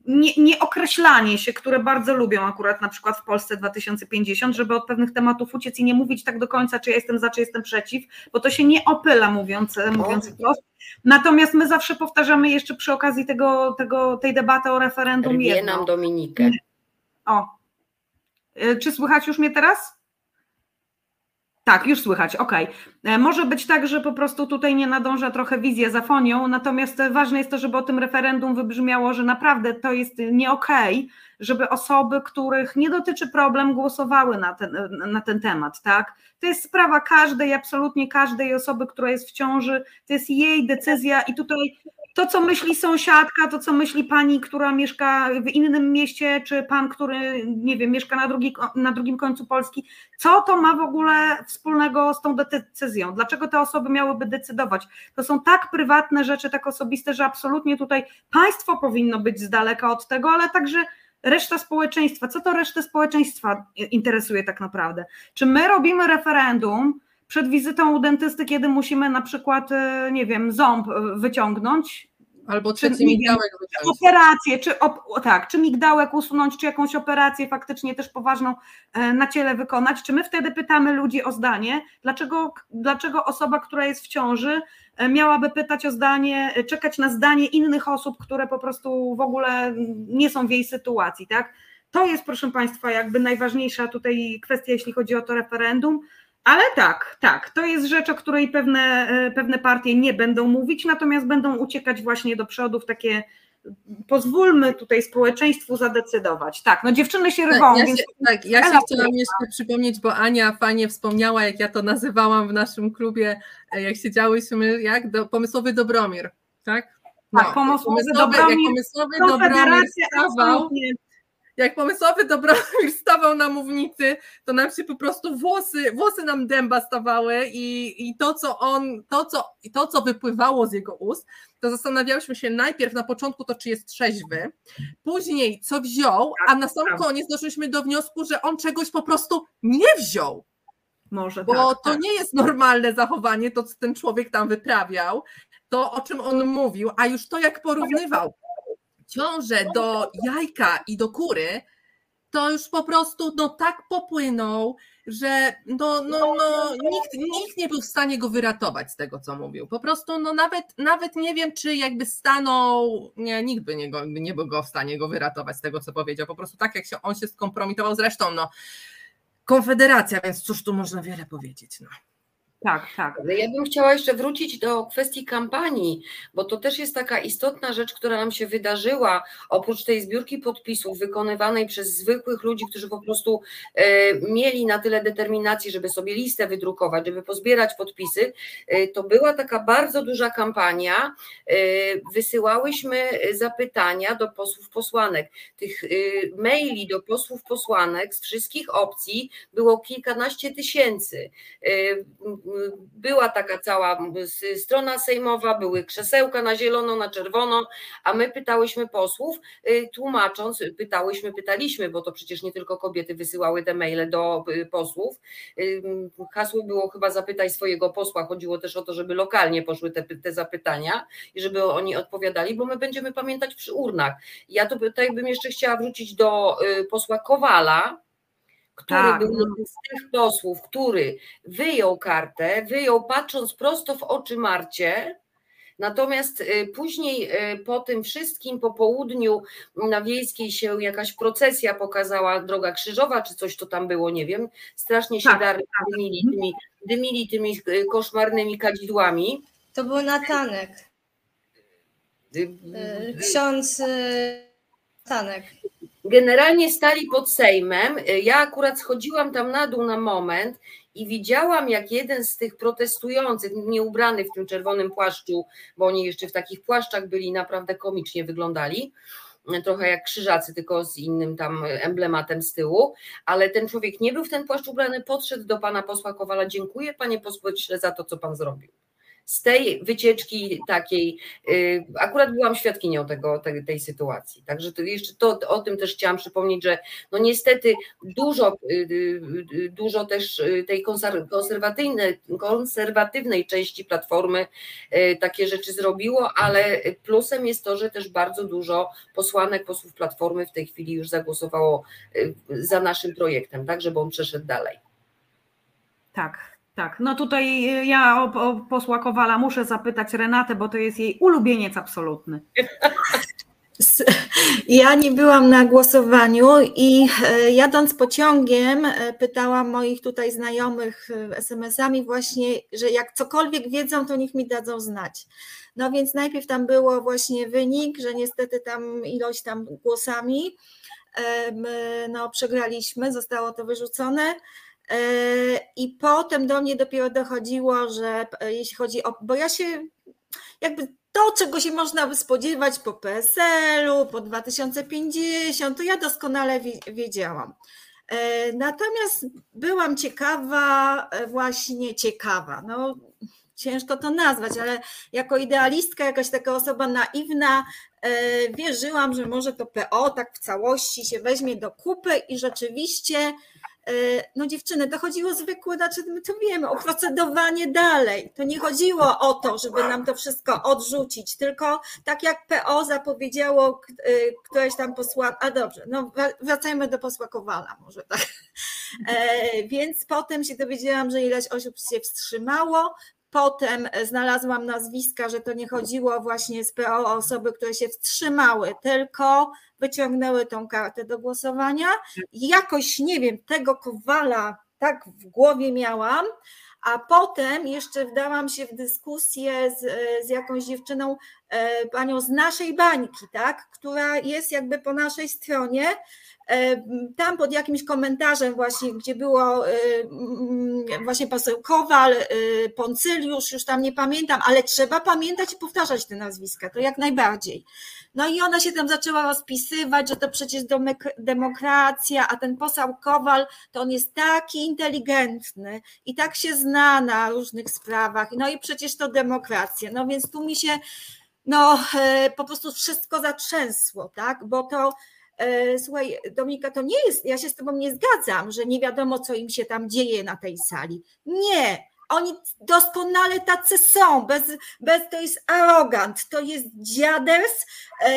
[0.06, 5.14] nie, nieokreślanie się, które bardzo lubią akurat na przykład w Polsce 2050, żeby od pewnych
[5.14, 8.04] tematów uciec i nie mówić tak do końca, czy ja jestem za, czy jestem przeciw,
[8.34, 10.62] bo to się nie opyla, mówiąc, mówiąc wprost.
[11.04, 15.86] Natomiast my zawsze powtarzamy jeszcze przy okazji tego, tego, tej debaty o referendum Rwie nam
[15.86, 16.52] Dominikę.
[17.26, 17.46] O.
[18.64, 19.97] Y, Czy słychać już mnie teraz?
[21.68, 22.68] Tak, już słychać, okej.
[23.04, 27.02] E, Może być tak, że po prostu tutaj nie nadąża trochę wizja za fonią, natomiast
[27.12, 31.70] ważne jest to, żeby o tym referendum wybrzmiało, że naprawdę to jest nie okej, żeby
[31.70, 34.78] osoby, których nie dotyczy problem, głosowały na ten,
[35.12, 36.14] na ten temat, tak?
[36.40, 41.22] To jest sprawa każdej, absolutnie każdej osoby, która jest w ciąży, to jest jej decyzja
[41.22, 41.78] i tutaj
[42.18, 46.90] to, co myśli sąsiadka, to, co myśli pani, która mieszka w innym mieście, czy pan,
[46.90, 49.86] który, nie wiem, mieszka na, drugi, na drugim końcu Polski,
[50.18, 53.14] co to ma w ogóle wspólnego z tą decyzją?
[53.14, 54.88] Dlaczego te osoby miałyby decydować?
[55.16, 59.92] To są tak prywatne rzeczy, tak osobiste, że absolutnie tutaj państwo powinno być z daleka
[59.92, 60.86] od tego, ale także
[61.24, 62.28] reszta społeczeństwa.
[62.28, 65.06] Co to resztę społeczeństwa interesuje tak naprawdę?
[65.34, 70.52] Czy my robimy referendum przed wizytą u dentysty, kiedy musimy na przykład, e, nie wiem,
[70.52, 72.10] ząb e, wyciągnąć,
[72.48, 73.98] Albo Czy wiem, migdałek wyciąć.
[73.98, 78.56] operację, czy op, tak, czy migdałek usunąć, czy jakąś operację faktycznie też poważną
[78.94, 83.86] e, na ciele wykonać, czy my wtedy pytamy ludzi o zdanie, dlaczego, dlaczego osoba, która
[83.86, 84.62] jest w ciąży,
[85.10, 89.74] miałaby pytać o zdanie, e, czekać na zdanie innych osób, które po prostu w ogóle
[90.08, 91.54] nie są w jej sytuacji, tak?
[91.92, 96.00] To jest, proszę Państwa, jakby najważniejsza tutaj kwestia, jeśli chodzi o to referendum.
[96.44, 100.86] Ale tak, tak, to jest rzecz, o której pewne, e, pewne partie nie będą mówić,
[100.86, 103.24] natomiast będą uciekać właśnie do przodu w takie
[104.08, 106.64] pozwólmy tutaj społeczeństwu zadecydować.
[106.64, 110.00] Tak, no dziewczyny się rwą, Tak, ja więc się, tak, ja się chciałam jeszcze przypomnieć,
[110.00, 113.42] bo Ania fajnie wspomniała, jak ja to nazywałam w naszym klubie,
[113.72, 116.32] e, jak siedziałyśmy, jak do, pomysłowy Dobromir,
[116.64, 116.98] tak?
[117.38, 119.84] Tak, pomysłowy jak Dobromir, pomysłowy Dobromir
[120.14, 120.70] stawał,
[121.58, 126.82] jak pomysłowy Dobromir stawał na mównicy, to nam się po prostu włosy, włosy nam dęba
[126.82, 131.28] stawały i, i to, co on, to co, i to, co wypływało z jego ust,
[131.60, 134.52] to zastanawiałyśmy się najpierw na początku to, czy jest trzeźwy,
[135.04, 136.98] później co wziął, a na sam tak.
[136.98, 140.46] koniec doszliśmy do wniosku, że on czegoś po prostu nie wziął,
[141.12, 142.00] może bo tak, to tak.
[142.00, 145.24] nie jest normalne zachowanie, to co ten człowiek tam wyprawiał,
[145.70, 148.34] to o czym on mówił, a już to jak porównywał
[149.08, 151.62] ciążę do jajka i do kury,
[152.30, 154.76] to już po prostu no tak popłynął,
[155.08, 159.36] że no, no, no, nikt, nikt nie był w stanie go wyratować z tego, co
[159.36, 159.68] mówił.
[159.68, 164.06] Po prostu no nawet, nawet nie wiem, czy jakby stanął, nie, nikt by nie, go,
[164.06, 166.28] nie był go w stanie go wyratować z tego, co powiedział.
[166.28, 167.96] Po prostu tak, jak się on się skompromitował.
[167.96, 168.50] Zresztą no,
[169.48, 171.80] Konfederacja, więc cóż tu można wiele powiedzieć.
[171.80, 171.88] No.
[172.68, 173.20] Tak, tak.
[173.20, 176.02] Ale ja bym chciała jeszcze wrócić do kwestii kampanii,
[176.34, 181.00] bo to też jest taka istotna rzecz, która nam się wydarzyła, oprócz tej zbiórki podpisów
[181.00, 183.42] wykonywanej przez zwykłych ludzi, którzy po prostu
[183.76, 188.34] e, mieli na tyle determinacji, żeby sobie listę wydrukować, żeby pozbierać podpisy,
[188.68, 191.16] e, to była taka bardzo duża kampania.
[191.48, 191.56] E,
[192.14, 195.32] wysyłałyśmy zapytania do posłów, posłanek.
[195.58, 195.88] Tych e,
[196.38, 201.30] maili do posłów, posłanek z wszystkich opcji było kilkanaście tysięcy.
[202.94, 204.00] Była taka cała
[204.56, 207.68] strona sejmowa, były krzesełka na zielono, na czerwono,
[208.04, 209.40] a my pytałyśmy posłów,
[209.70, 214.66] y, tłumacząc, pytałyśmy, pytaliśmy, bo to przecież nie tylko kobiety wysyłały te maile do y,
[214.66, 215.20] posłów.
[215.60, 215.82] Y,
[216.34, 220.34] hasło było chyba zapytaj swojego posła, chodziło też o to, żeby lokalnie poszły te, te
[220.34, 224.14] zapytania i żeby oni odpowiadali, bo my będziemy pamiętać przy urnach.
[224.50, 226.58] Ja tutaj bym jeszcze chciała wrócić do
[226.90, 228.07] posła Kowala,
[228.78, 234.38] który Tak, był jednym z tych posłów, który wyjął kartę, wyjął patrząc prosto w oczy
[234.38, 235.20] Marcie,
[235.80, 239.42] Natomiast y, później y, po tym wszystkim po południu
[239.76, 244.50] na wiejskiej się jakaś procesja pokazała, droga krzyżowa, czy coś to tam było, nie wiem.
[244.76, 246.54] Strasznie się Tak, dar, dymili, tymi,
[246.86, 249.44] dymili tymi y, koszmarnymi kadzidłami.
[249.74, 250.70] To był Natanek,
[253.20, 253.82] ksiądz
[255.06, 255.44] Natanek.
[256.08, 257.96] Generalnie stali pod Sejmem.
[258.24, 260.60] Ja akurat schodziłam tam na dół na moment
[260.96, 265.46] i widziałam, jak jeden z tych protestujących, nie ubrany w tym czerwonym płaszczu,
[265.78, 268.94] bo oni jeszcze w takich płaszczach byli, naprawdę komicznie wyglądali,
[269.64, 272.94] trochę jak krzyżacy, tylko z innym tam emblematem z tyłu,
[273.26, 276.94] ale ten człowiek nie był w ten płaszcz ubrany, podszedł do pana posła Kowala, dziękuję
[276.94, 278.72] panie pośle za to, co pan zrobił.
[279.28, 281.18] Z tej wycieczki takiej,
[281.50, 285.94] y, akurat byłam świadkinią tego, tej, tej sytuacji, także to jeszcze to, o tym też
[285.94, 286.78] chciałam przypomnieć, że
[287.12, 287.74] no niestety
[288.04, 288.88] dużo, y,
[289.54, 294.48] y, dużo też tej konser- konserwatywnej, konserwatywnej części Platformy
[295.20, 300.52] takie rzeczy zrobiło, ale plusem jest to, że też bardzo dużo posłanek, posłów Platformy w
[300.52, 301.84] tej chwili już zagłosowało
[302.50, 304.80] za naszym projektem, tak, żeby on przeszedł dalej.
[306.14, 307.00] Tak, tak.
[307.00, 311.18] No tutaj y, ja o, o posła Kowala muszę zapytać Renatę, bo to jest jej
[311.20, 312.42] ulubieniec absolutny.
[314.68, 321.38] Ja nie byłam na głosowaniu i e, jadąc pociągiem e, pytałam moich tutaj znajomych e,
[321.38, 325.26] SMS-ami właśnie, że jak cokolwiek wiedzą, to niech mi dadzą znać.
[325.76, 330.56] No więc najpierw tam było właśnie wynik, że niestety tam ilość tam głosami
[332.10, 334.36] no przegraliśmy, zostało to wyrzucone.
[335.76, 339.88] I potem do mnie dopiero dochodziło, że e, jeśli chodzi o, bo ja się
[340.62, 346.80] jakby to, czego się można by spodziewać po PSL-u, po 2050, to ja doskonale wi-
[346.88, 347.54] wiedziałam.
[348.08, 352.96] E, Natomiast byłam ciekawa, e, właśnie ciekawa, no
[353.56, 354.80] ciężko to nazwać, ale
[355.14, 357.66] jako idealistka, jakaś taka osoba naiwna,
[358.54, 363.34] wierzyłam, że może to PO tak w całości się weźmie do kupy i rzeczywiście
[364.36, 368.34] no dziewczyny, to chodziło zwykłe, znaczy my to wiemy, o procedowanie dalej.
[368.36, 373.82] To nie chodziło o to, żeby nam to wszystko odrzucić, tylko tak jak PO zapowiedziało
[374.10, 378.28] y, któreś tam posła, a dobrze, no wra- wracajmy do posła Kowala może tak.
[379.08, 382.96] E, Więc potem się dowiedziałam, że ileś osób się wstrzymało,
[383.30, 388.74] Potem znalazłam nazwiska, że to nie chodziło właśnie z PO o osoby, które się wstrzymały,
[388.82, 391.88] tylko wyciągnęły tą kartę do głosowania.
[392.34, 396.26] Jakoś, nie wiem, tego kowala tak w głowie miałam,
[396.86, 399.86] a potem jeszcze wdałam się w dyskusję z,
[400.28, 401.47] z jakąś dziewczyną, e,
[401.92, 405.96] panią z naszej bańki, tak, która jest jakby po naszej stronie.
[406.48, 406.84] E,
[407.18, 412.26] Tam pod jakimś komentarzem właśnie, gdzie było e, mm, właśnie poseł Kowal, e,
[412.76, 417.66] Poncyliusz, już tam nie pamiętam, ale trzeba pamiętać i powtarzać te nazwiska, to jak najbardziej.
[418.16, 420.64] No i ona się tam zaczęła rozpisywać, że to przecież
[421.18, 427.30] demokracja, a ten poseł Kowal to on jest taki inteligentny i tak się zna na
[427.30, 429.90] różnych sprawach, no i przecież to demokracja.
[429.94, 430.80] No więc tu mi się
[431.48, 434.94] no e, po prostu wszystko zatrzęsło, tak, bo to
[435.38, 439.20] e, Słuchaj, Dominika, to nie jest, ja się z Tobą nie zgadzam, że nie wiadomo,
[439.20, 441.04] co im się tam dzieje na tej sali.
[441.26, 444.44] Nie, oni doskonale tacy są, bez,
[444.80, 447.66] bez to jest arogant, to jest dziaders,
[448.02, 448.10] e,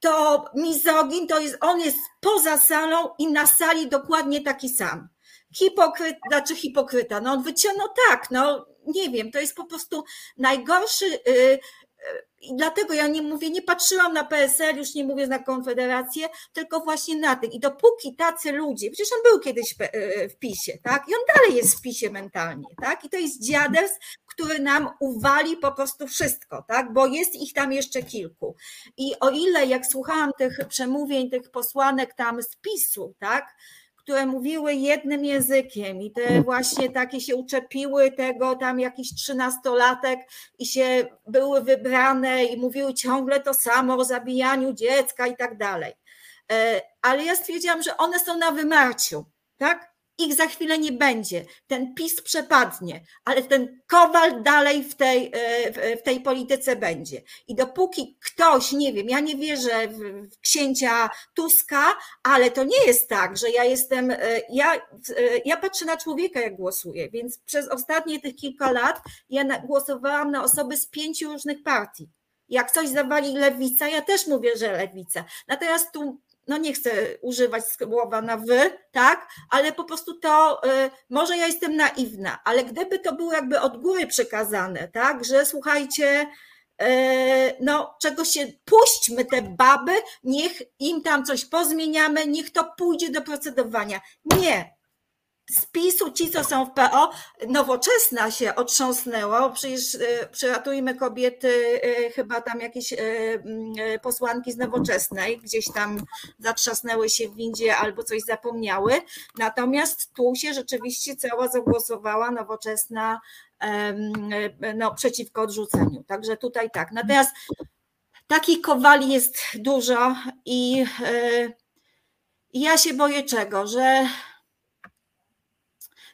[0.00, 5.08] to mizogin, to jest, on jest poza salą i na sali dokładnie taki sam.
[5.54, 10.04] Hipokryta, znaczy hipokryta, no on wyciągnął tak, no nie wiem, to jest po prostu
[10.36, 11.58] najgorszy, y,
[12.42, 16.80] i dlatego ja nie mówię, nie patrzyłam na PSL, już nie mówię na Konfederację, tylko
[16.80, 17.54] właśnie na tych.
[17.54, 19.74] I dopóki tacy ludzie, przecież on był kiedyś
[20.30, 21.08] w PiSie, tak?
[21.08, 23.04] I on dalej jest w PiSie mentalnie, tak?
[23.04, 23.92] I to jest dziaders,
[24.26, 26.92] który nam uwali po prostu wszystko, tak?
[26.92, 28.56] Bo jest ich tam jeszcze kilku.
[28.96, 33.56] I o ile jak słuchałam tych przemówień tych posłanek tam z PiSu, tak?
[34.10, 40.20] Które mówiły jednym językiem i te właśnie takie się uczepiły tego tam jakiś trzynastolatek
[40.58, 45.92] i się były wybrane i mówiły ciągle to samo o zabijaniu dziecka i tak dalej.
[46.52, 49.24] E, ale ja stwierdziłam, że one są na wymarciu,
[49.58, 49.89] tak?
[50.20, 51.44] Ich za chwilę nie będzie.
[51.66, 57.22] Ten PiS przepadnie, ale ten Kowal dalej w tej, e, w tej polityce będzie.
[57.48, 61.84] I dopóki ktoś, nie wiem, ja nie wierzę w księcia Tuska,
[62.22, 64.18] ale to nie jest tak, że ja jestem, e,
[64.50, 64.80] ja, e,
[65.44, 70.44] ja patrzę na człowieka, jak głosuję, więc przez ostatnie tych kilka lat ja głosowałam na
[70.44, 72.08] osoby z pięciu różnych partii.
[72.48, 75.24] Jak coś zawali lewica, ja też mówię, że lewica.
[75.48, 76.90] Natomiast tu no nie chcę
[77.22, 82.64] używać słowa na wy, tak, ale po prostu to, y, może ja jestem naiwna, ale
[82.64, 86.26] gdyby to było jakby od góry przekazane, tak, że słuchajcie,
[86.82, 86.86] y,
[87.60, 89.92] no czego się, puśćmy te baby,
[90.24, 94.00] niech im tam coś pozmieniamy, niech to pójdzie do procedowania.
[94.24, 94.79] Nie,
[95.50, 97.10] z PiSu, ci co są w PO,
[97.48, 101.48] nowoczesna się otrząsnęło, przecież y, przyratujmy kobiety,
[101.84, 102.98] y, chyba tam jakieś y,
[104.02, 106.04] posłanki z nowoczesnej, gdzieś tam
[106.38, 108.92] zatrzasnęły się w windzie albo coś zapomniały,
[109.38, 113.20] natomiast tu się rzeczywiście cała zagłosowała nowoczesna
[114.74, 117.30] no, przeciwko odrzuceniu, także tutaj tak, natomiast
[118.26, 120.14] takich kowali jest dużo
[120.44, 120.84] i
[122.52, 124.06] ja się boję czego, że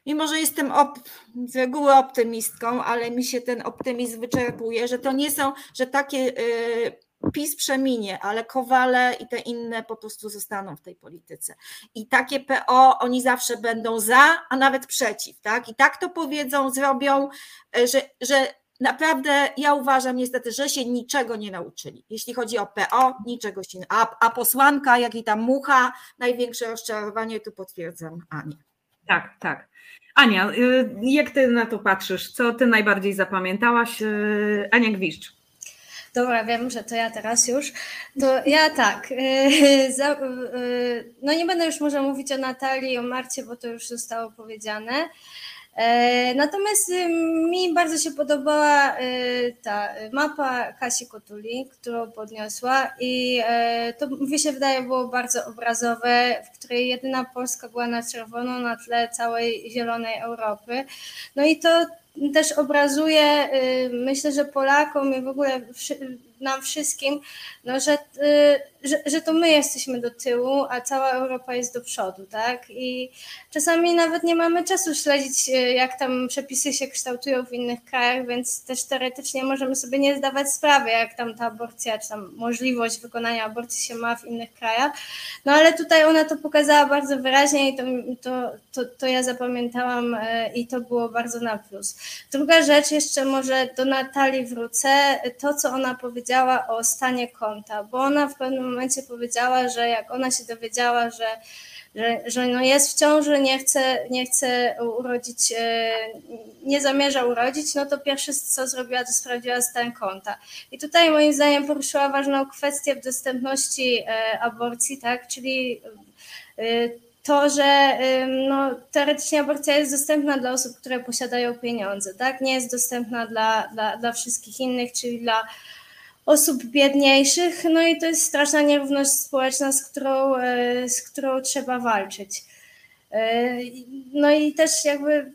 [0.06, 0.98] mimo że jestem op,
[1.46, 6.18] z reguły optymistką, ale mi się ten optymizm wyczerpuje, że to nie są, że takie
[6.18, 11.54] y, PiS przeminie, ale Kowale i te inne po prostu zostaną w tej polityce.
[11.94, 15.68] I takie PO oni zawsze będą za, a nawet przeciw, tak?
[15.68, 17.28] I tak to powiedzą, zrobią,
[17.78, 22.04] y, że, że naprawdę ja uważam niestety, że się niczego nie nauczyli.
[22.10, 23.86] Jeśli chodzi o PO, niczego się nie.
[23.88, 28.65] A, a posłanka, jak i ta mucha, największe rozczarowanie, tu potwierdzam Anię.
[29.06, 29.68] Tak, tak.
[30.14, 32.32] Ania, y, jak ty na to patrzysz?
[32.32, 34.02] Co ty najbardziej zapamiętałaś?
[34.02, 35.36] Y, Ania Gwiszcz.
[36.14, 37.72] Dobra, wiem, że to ja teraz już.
[38.20, 39.12] To ja tak.
[39.12, 39.94] Y,
[41.22, 45.08] no nie będę już może mówić o Natalii o Marcie, bo to już zostało powiedziane.
[45.76, 47.08] E, natomiast y,
[47.50, 54.38] mi bardzo się podobała y, ta mapa Kasi Kotuli, którą podniosła i e, to mi
[54.38, 59.70] się wydaje było bardzo obrazowe, w której jedyna Polska była na czerwono na tle całej
[59.70, 60.84] zielonej Europy.
[61.36, 61.86] No i to
[62.34, 65.60] też obrazuje, y, myślę, że Polakom i w ogóle
[66.40, 67.20] nam wszystkim,
[67.64, 67.98] no, że,
[68.86, 72.70] że, że to my jesteśmy do tyłu, a cała Europa jest do przodu, tak?
[72.70, 73.10] I
[73.50, 78.26] czasami nawet nie mamy czasu śledzić, y, jak tam przepisy się kształtują w innych krajach,
[78.26, 83.00] więc też teoretycznie możemy sobie nie zdawać sprawy, jak tam ta aborcja, czy tam możliwość
[83.00, 84.92] wykonania aborcji się ma w innych krajach.
[85.44, 87.82] No ale tutaj ona to pokazała bardzo wyraźnie i to,
[88.22, 90.18] to, to, to ja zapamiętałam y,
[90.54, 91.96] i to było bardzo na plus.
[92.32, 94.88] Druga rzecz, jeszcze może do Natalii wrócę,
[95.38, 100.10] to co ona powiedziała o stanie konta, bo ona w pewnym momencie powiedziała, że jak
[100.10, 101.26] ona się dowiedziała, że,
[101.94, 105.92] że, że no jest w ciąży, nie chce, nie chce urodzić, e,
[106.62, 110.38] nie zamierza urodzić, no to pierwsze co zrobiła, to sprawdziła stan konta.
[110.72, 115.80] I tutaj moim zdaniem poruszyła ważną kwestię w dostępności e, aborcji, tak, czyli
[116.58, 116.64] e,
[117.22, 117.98] to, że
[118.48, 122.40] no, teoretycznie aborcja jest dostępna dla osób, które posiadają pieniądze, tak?
[122.40, 125.46] Nie jest dostępna dla, dla, dla wszystkich innych, czyli dla
[126.26, 131.78] osób biedniejszych, no i to jest straszna nierówność społeczna, z którą, e, z którą trzeba
[131.78, 132.44] walczyć.
[133.10, 133.54] E,
[134.12, 135.32] no i też jakby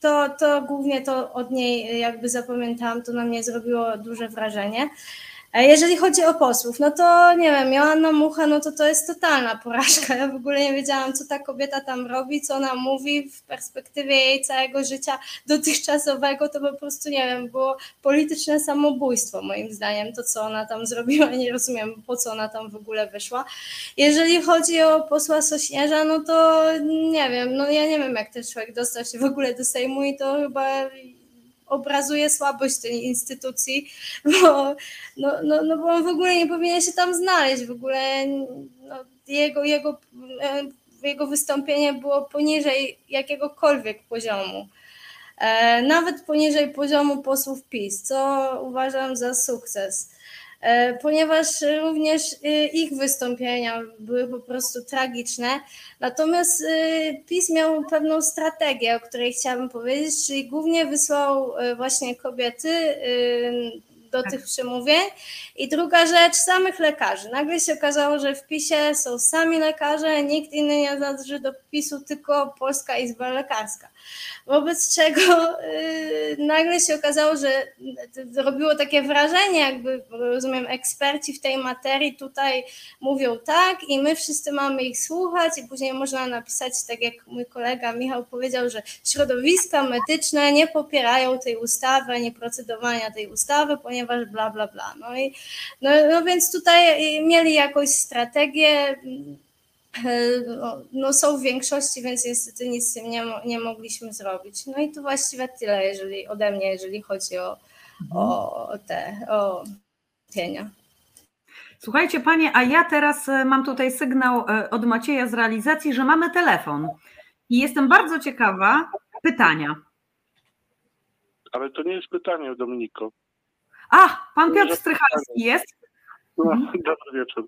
[0.00, 4.88] to, to głównie to od niej jakby zapamiętałam, to na mnie zrobiło duże wrażenie.
[5.54, 9.56] Jeżeli chodzi o posłów, no to nie wiem, Joanna Mucha, no to to jest totalna
[9.56, 10.16] porażka.
[10.16, 14.16] Ja w ogóle nie wiedziałam, co ta kobieta tam robi, co ona mówi w perspektywie
[14.16, 20.22] jej całego życia dotychczasowego, to po prostu, nie wiem, było polityczne samobójstwo moim zdaniem, to
[20.22, 23.44] co ona tam zrobiła, nie rozumiem, po co ona tam w ogóle wyszła.
[23.96, 26.64] Jeżeli chodzi o posła Sośnierza, no to
[27.10, 30.02] nie wiem, no ja nie wiem, jak ten człowiek dostał się w ogóle do Sejmu
[30.02, 30.90] i to chyba
[31.70, 33.90] obrazuje słabość tej instytucji,
[34.42, 34.76] bo,
[35.16, 39.04] no, no, no bo on w ogóle nie powinien się tam znaleźć, w ogóle no,
[39.26, 40.00] jego, jego,
[41.02, 44.68] jego wystąpienie było poniżej jakiegokolwiek poziomu.
[45.38, 50.10] e, nawet poniżej poziomu posłów PiS, co uważam za sukces.
[50.60, 51.46] E, ponieważ
[51.82, 55.60] również e, ich wystąpienia były po prostu tragiczne.
[56.00, 62.68] Natomiast e, PiS miał pewną strategię, o której chciałabym powiedzieć, czyli głównie wysłał właśnie kobiety
[64.10, 65.02] do tych przemówień.
[65.56, 67.28] I druga rzecz, samych lekarzy.
[67.28, 72.00] Nagle się okazało, że w PiSie są sami lekarze, nikt inny nie należy do PiSu,
[72.00, 73.88] tylko Polska Izba Lekarska.
[74.46, 77.50] Wobec czego yy, nagle się okazało, że
[78.36, 82.64] robiło takie wrażenie, jakby rozumiem, eksperci w tej materii tutaj
[83.00, 87.46] mówią tak i my wszyscy mamy ich słuchać i później można napisać, tak jak mój
[87.46, 93.99] kolega Michał powiedział, że środowiska medyczne nie popierają tej ustawy, nie procedowania tej ustawy, ponieważ
[94.06, 94.94] bla, bla, bla.
[95.00, 95.34] No, i,
[95.82, 96.96] no, no więc tutaj
[97.26, 98.96] mieli jakąś strategię,
[100.92, 104.66] no, są w większości, więc niestety nic z tym nie, nie mogliśmy zrobić.
[104.66, 107.56] No i to właściwie tyle jeżeli, ode mnie, jeżeli chodzi o,
[108.14, 109.64] o te o
[110.34, 110.70] pienia.
[111.78, 116.04] Słuchajcie Panie, a ja teraz e, mam tutaj sygnał e, od Macieja z realizacji, że
[116.04, 116.88] mamy telefon.
[117.50, 118.90] I jestem bardzo ciekawa
[119.22, 119.76] pytania.
[121.52, 123.12] Ale to nie jest pytanie, Dominiko.
[123.90, 125.80] A, pan Piotr Strychalski jest?
[126.38, 126.44] No,
[126.86, 127.46] dobry wieczór.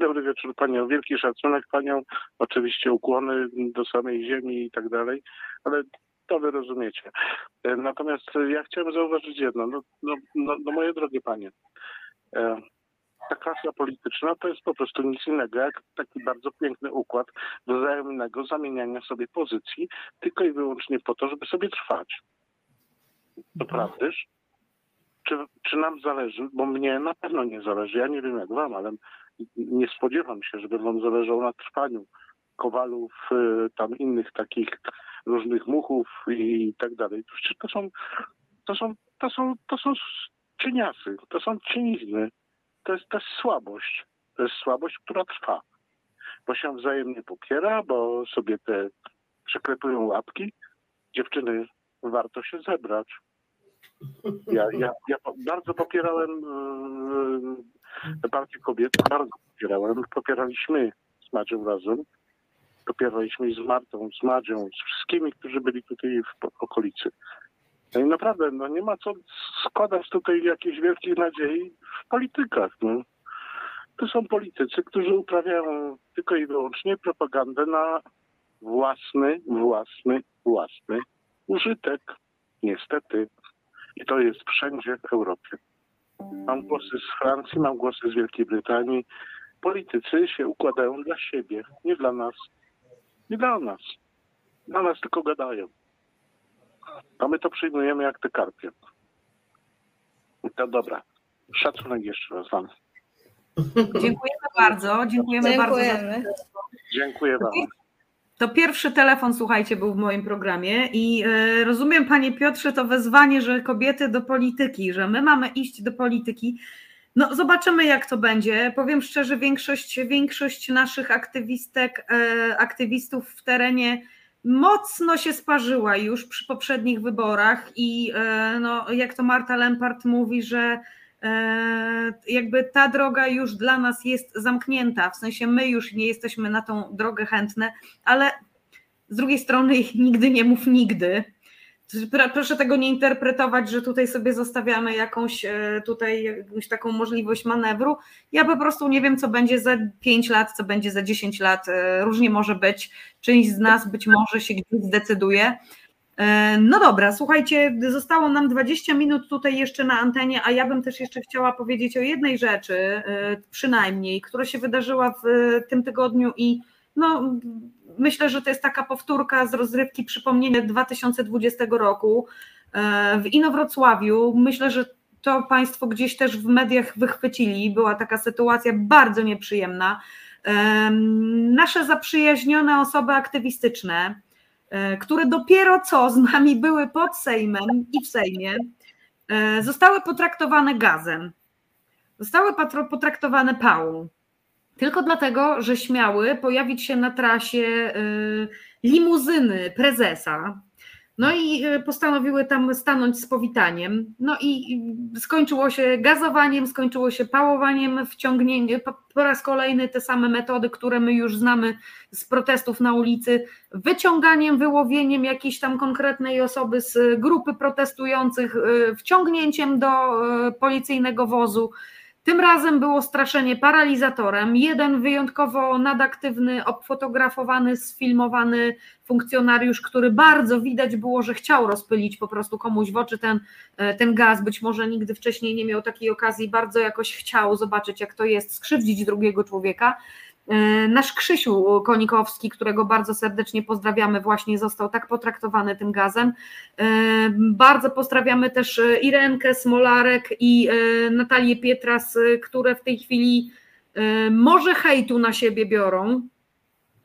[0.00, 0.88] Dobry wieczór Panią.
[0.88, 2.02] Wielki szacunek Panią.
[2.38, 5.22] Oczywiście ukłony do samej ziemi i tak dalej,
[5.64, 5.82] ale
[6.26, 7.10] to Wy rozumiecie.
[7.64, 9.66] Natomiast ja chciałem zauważyć jedno.
[9.66, 11.50] No, no, no, no moje drogie Panie,
[12.36, 12.60] e,
[13.28, 17.26] ta klasa polityczna to jest po prostu nic innego jak taki bardzo piękny układ
[17.66, 19.88] wzajemnego zamieniania sobie pozycji
[20.20, 22.22] tylko i wyłącznie po to, żeby sobie trwać.
[23.58, 24.26] To prawdaż?
[25.24, 28.74] Czy, czy nam zależy, bo mnie na pewno nie zależy, ja nie wiem jak wam,
[28.74, 28.92] ale
[29.56, 32.06] nie spodziewam się, żeby wam zależało na trwaniu
[32.56, 34.68] kowalów, y, tam innych takich
[35.26, 37.24] różnych muchów i tak dalej.
[37.58, 37.88] To są,
[38.66, 39.92] to są, to są, to są
[40.62, 42.28] cieniasy, to są cienizny.
[42.82, 44.06] To jest, to jest słabość.
[44.36, 45.60] To jest słabość, która trwa.
[46.46, 48.88] Bo się wzajemnie popiera, bo sobie te
[49.44, 50.52] przeklepują łapki.
[51.16, 51.66] Dziewczyny,
[52.02, 53.08] warto się zebrać.
[54.52, 56.30] Ja, ja, ja bardzo popierałem
[58.24, 60.02] e, Partię Kobiet, bardzo popierałem.
[60.14, 60.92] Popieraliśmy
[61.28, 62.02] z Madzią razem.
[62.86, 67.10] Popieraliśmy z Martą, z Madzią, z wszystkimi, którzy byli tutaj w okolicy.
[67.94, 69.12] No i naprawdę, no nie ma co
[69.66, 71.70] składać tutaj jakichś wielkich nadziei
[72.04, 72.76] w politykach.
[72.82, 73.02] No.
[73.96, 78.00] To są politycy, którzy uprawiają tylko i wyłącznie propagandę na
[78.62, 80.98] własny, własny, własny
[81.46, 82.00] użytek.
[82.62, 83.28] Niestety.
[83.96, 85.56] I to jest wszędzie w Europie.
[86.46, 89.06] Mam głosy z Francji, mam głosy z Wielkiej Brytanii.
[89.60, 92.34] Politycy się układają dla siebie, nie dla nas.
[93.30, 93.80] Nie dla nas.
[94.68, 95.68] Dla nas tylko gadają.
[97.18, 98.70] A my to przyjmujemy jak te karpie.
[100.56, 101.02] To dobra.
[101.54, 102.68] Szacunek jeszcze raz wam.
[103.76, 105.06] Dziękujemy bardzo.
[105.06, 106.12] Dziękujemy, Dziękujemy.
[106.12, 106.30] bardzo.
[106.36, 106.60] Za...
[106.94, 107.50] Dziękuję wam.
[108.42, 113.42] To pierwszy telefon, słuchajcie, był w moim programie i e, rozumiem, panie Piotrze, to wezwanie,
[113.42, 116.58] że kobiety do polityki, że my mamy iść do polityki.
[117.16, 118.72] No, zobaczymy, jak to będzie.
[118.76, 124.02] Powiem szczerze, większość, większość naszych aktywistek, e, aktywistów w terenie
[124.44, 130.42] mocno się sparzyła już przy poprzednich wyborach i e, no, jak to Marta Lempart mówi,
[130.42, 130.80] że
[132.28, 136.62] jakby ta droga już dla nas jest zamknięta, w sensie my już nie jesteśmy na
[136.62, 137.72] tą drogę chętne,
[138.04, 138.30] ale
[139.08, 141.24] z drugiej strony nigdy nie mów nigdy.
[142.34, 145.46] Proszę tego nie interpretować, że tutaj sobie zostawiamy jakąś
[145.86, 147.96] tutaj jakąś taką możliwość manewru.
[148.32, 151.66] Ja po prostu nie wiem, co będzie za 5 lat, co będzie za 10 lat.
[152.00, 152.90] Różnie może być.
[153.20, 155.56] Część z nas być może się gdzieś zdecyduje.
[156.60, 161.00] No dobra, słuchajcie, zostało nam 20 minut tutaj jeszcze na antenie, a ja bym też
[161.00, 163.02] jeszcze chciała powiedzieć o jednej rzeczy,
[163.50, 165.26] przynajmniej, która się wydarzyła w
[165.68, 166.60] tym tygodniu i
[166.96, 167.34] no,
[167.98, 172.26] myślę, że to jest taka powtórka z rozrywki przypomnienia 2020 roku
[173.22, 174.34] w Inowrocławiu.
[174.36, 174.84] Myślę, że
[175.22, 177.70] to Państwo gdzieś też w mediach wychwycili.
[177.70, 180.00] Była taka sytuacja bardzo nieprzyjemna.
[181.52, 184.20] Nasze zaprzyjaźnione osoby aktywistyczne,
[185.00, 188.56] które dopiero co z nami były pod Sejmem i w Sejmie,
[189.60, 191.32] zostały potraktowane gazem,
[192.18, 192.54] zostały
[192.90, 194.08] potraktowane pałą.
[194.76, 197.92] Tylko dlatego, że śmiały pojawić się na trasie
[198.82, 200.60] limuzyny prezesa,
[201.18, 204.14] No i e, postanowiły tam stanąć z powitaniem.
[204.20, 204.80] No i
[205.18, 208.80] skończyło się gazowaniem, skończyło się pałowaniem, wciągnięciem,
[209.14, 211.78] po raz kolejny te same metody, które my już znamy
[212.10, 219.78] z protestów na ulicy, wyciąganiem, wyłowieniem jakiejś tam konkretnej osoby z grupy protestujących, e, wciągnięciem
[219.78, 221.70] do e, policyjnego wozu.
[222.24, 224.56] Tym razem było straszenie paralizatorem.
[224.56, 232.58] Jeden wyjątkowo nadaktywny, obfotografowany, sfilmowany funkcjonariusz, który bardzo widać było, że chciał rozpylić po prostu
[232.58, 233.40] komuś w oczy ten,
[233.76, 234.44] e, ten gaz.
[234.44, 238.54] Być może nigdy wcześniej nie miał takiej okazji, bardzo jakoś chciał zobaczyć, jak to jest
[238.54, 239.96] skrzywdzić drugiego człowieka.
[240.48, 246.32] E, nasz Krzysiu Konikowski, którego bardzo serdecznie pozdrawiamy, właśnie został tak potraktowany tym gazem.
[246.78, 246.84] E,
[247.38, 253.50] bardzo pozdrawiamy też Irenkę Smolarek i e, Natalię Pietras, które w tej chwili
[254.30, 256.28] może hejtu na siebie biorą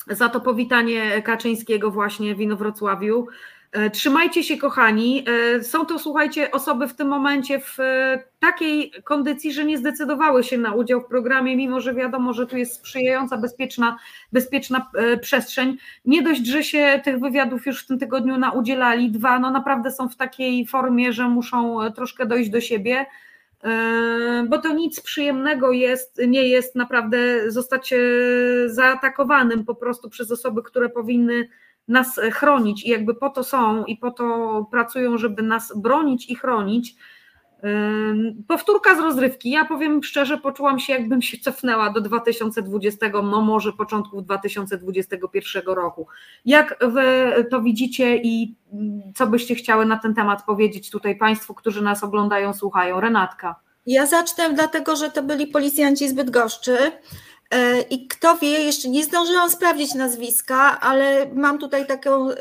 [0.08, 3.28] za to powitanie Kaczyńskiego właśnie w Inowrocławiu.
[3.72, 5.26] E, trzymajcie się, kochani.
[5.56, 10.44] E, są to, słuchajcie, osoby w tym momencie w e, takiej kondycji, że nie zdecydowały
[10.44, 13.98] się na udział w programie, mimo że wiadomo, że tu jest sprzyjająca, bezpieczna,
[14.31, 14.91] bezpieczna
[15.22, 15.77] przestrzeń.
[16.06, 20.10] Nie dość, że się tych wywiadów już w tym tygodniu naudzielali, dwa, no naprawdę są
[20.10, 23.06] w takiej formie, że muszą troszkę dojść do siebie
[24.49, 27.94] bo to nic przyjemnego jest, nie jest naprawdę zostać
[28.65, 31.49] zaatakowanym po prostu przez osoby, które powinny
[31.88, 36.36] nas chronić i jakby po to są i po to pracują, żeby nas bronić i
[36.36, 36.96] chronić.
[38.48, 39.50] Powtórka z rozrywki.
[39.50, 46.08] Ja powiem szczerze, poczułam się, jakbym się cofnęła do 2020, no może początków 2021 roku.
[46.46, 48.56] Jak wy to widzicie i
[49.16, 53.00] co byście chciały na ten temat powiedzieć tutaj Państwu, którzy nas oglądają, słuchają?
[53.00, 53.56] Renatka.
[53.86, 56.78] Ja zacznę dlatego, że to byli policjanci z Bydgoszczy.
[57.52, 62.36] E, I kto wie, jeszcze nie zdążyłam sprawdzić nazwiska, ale mam tutaj taką e,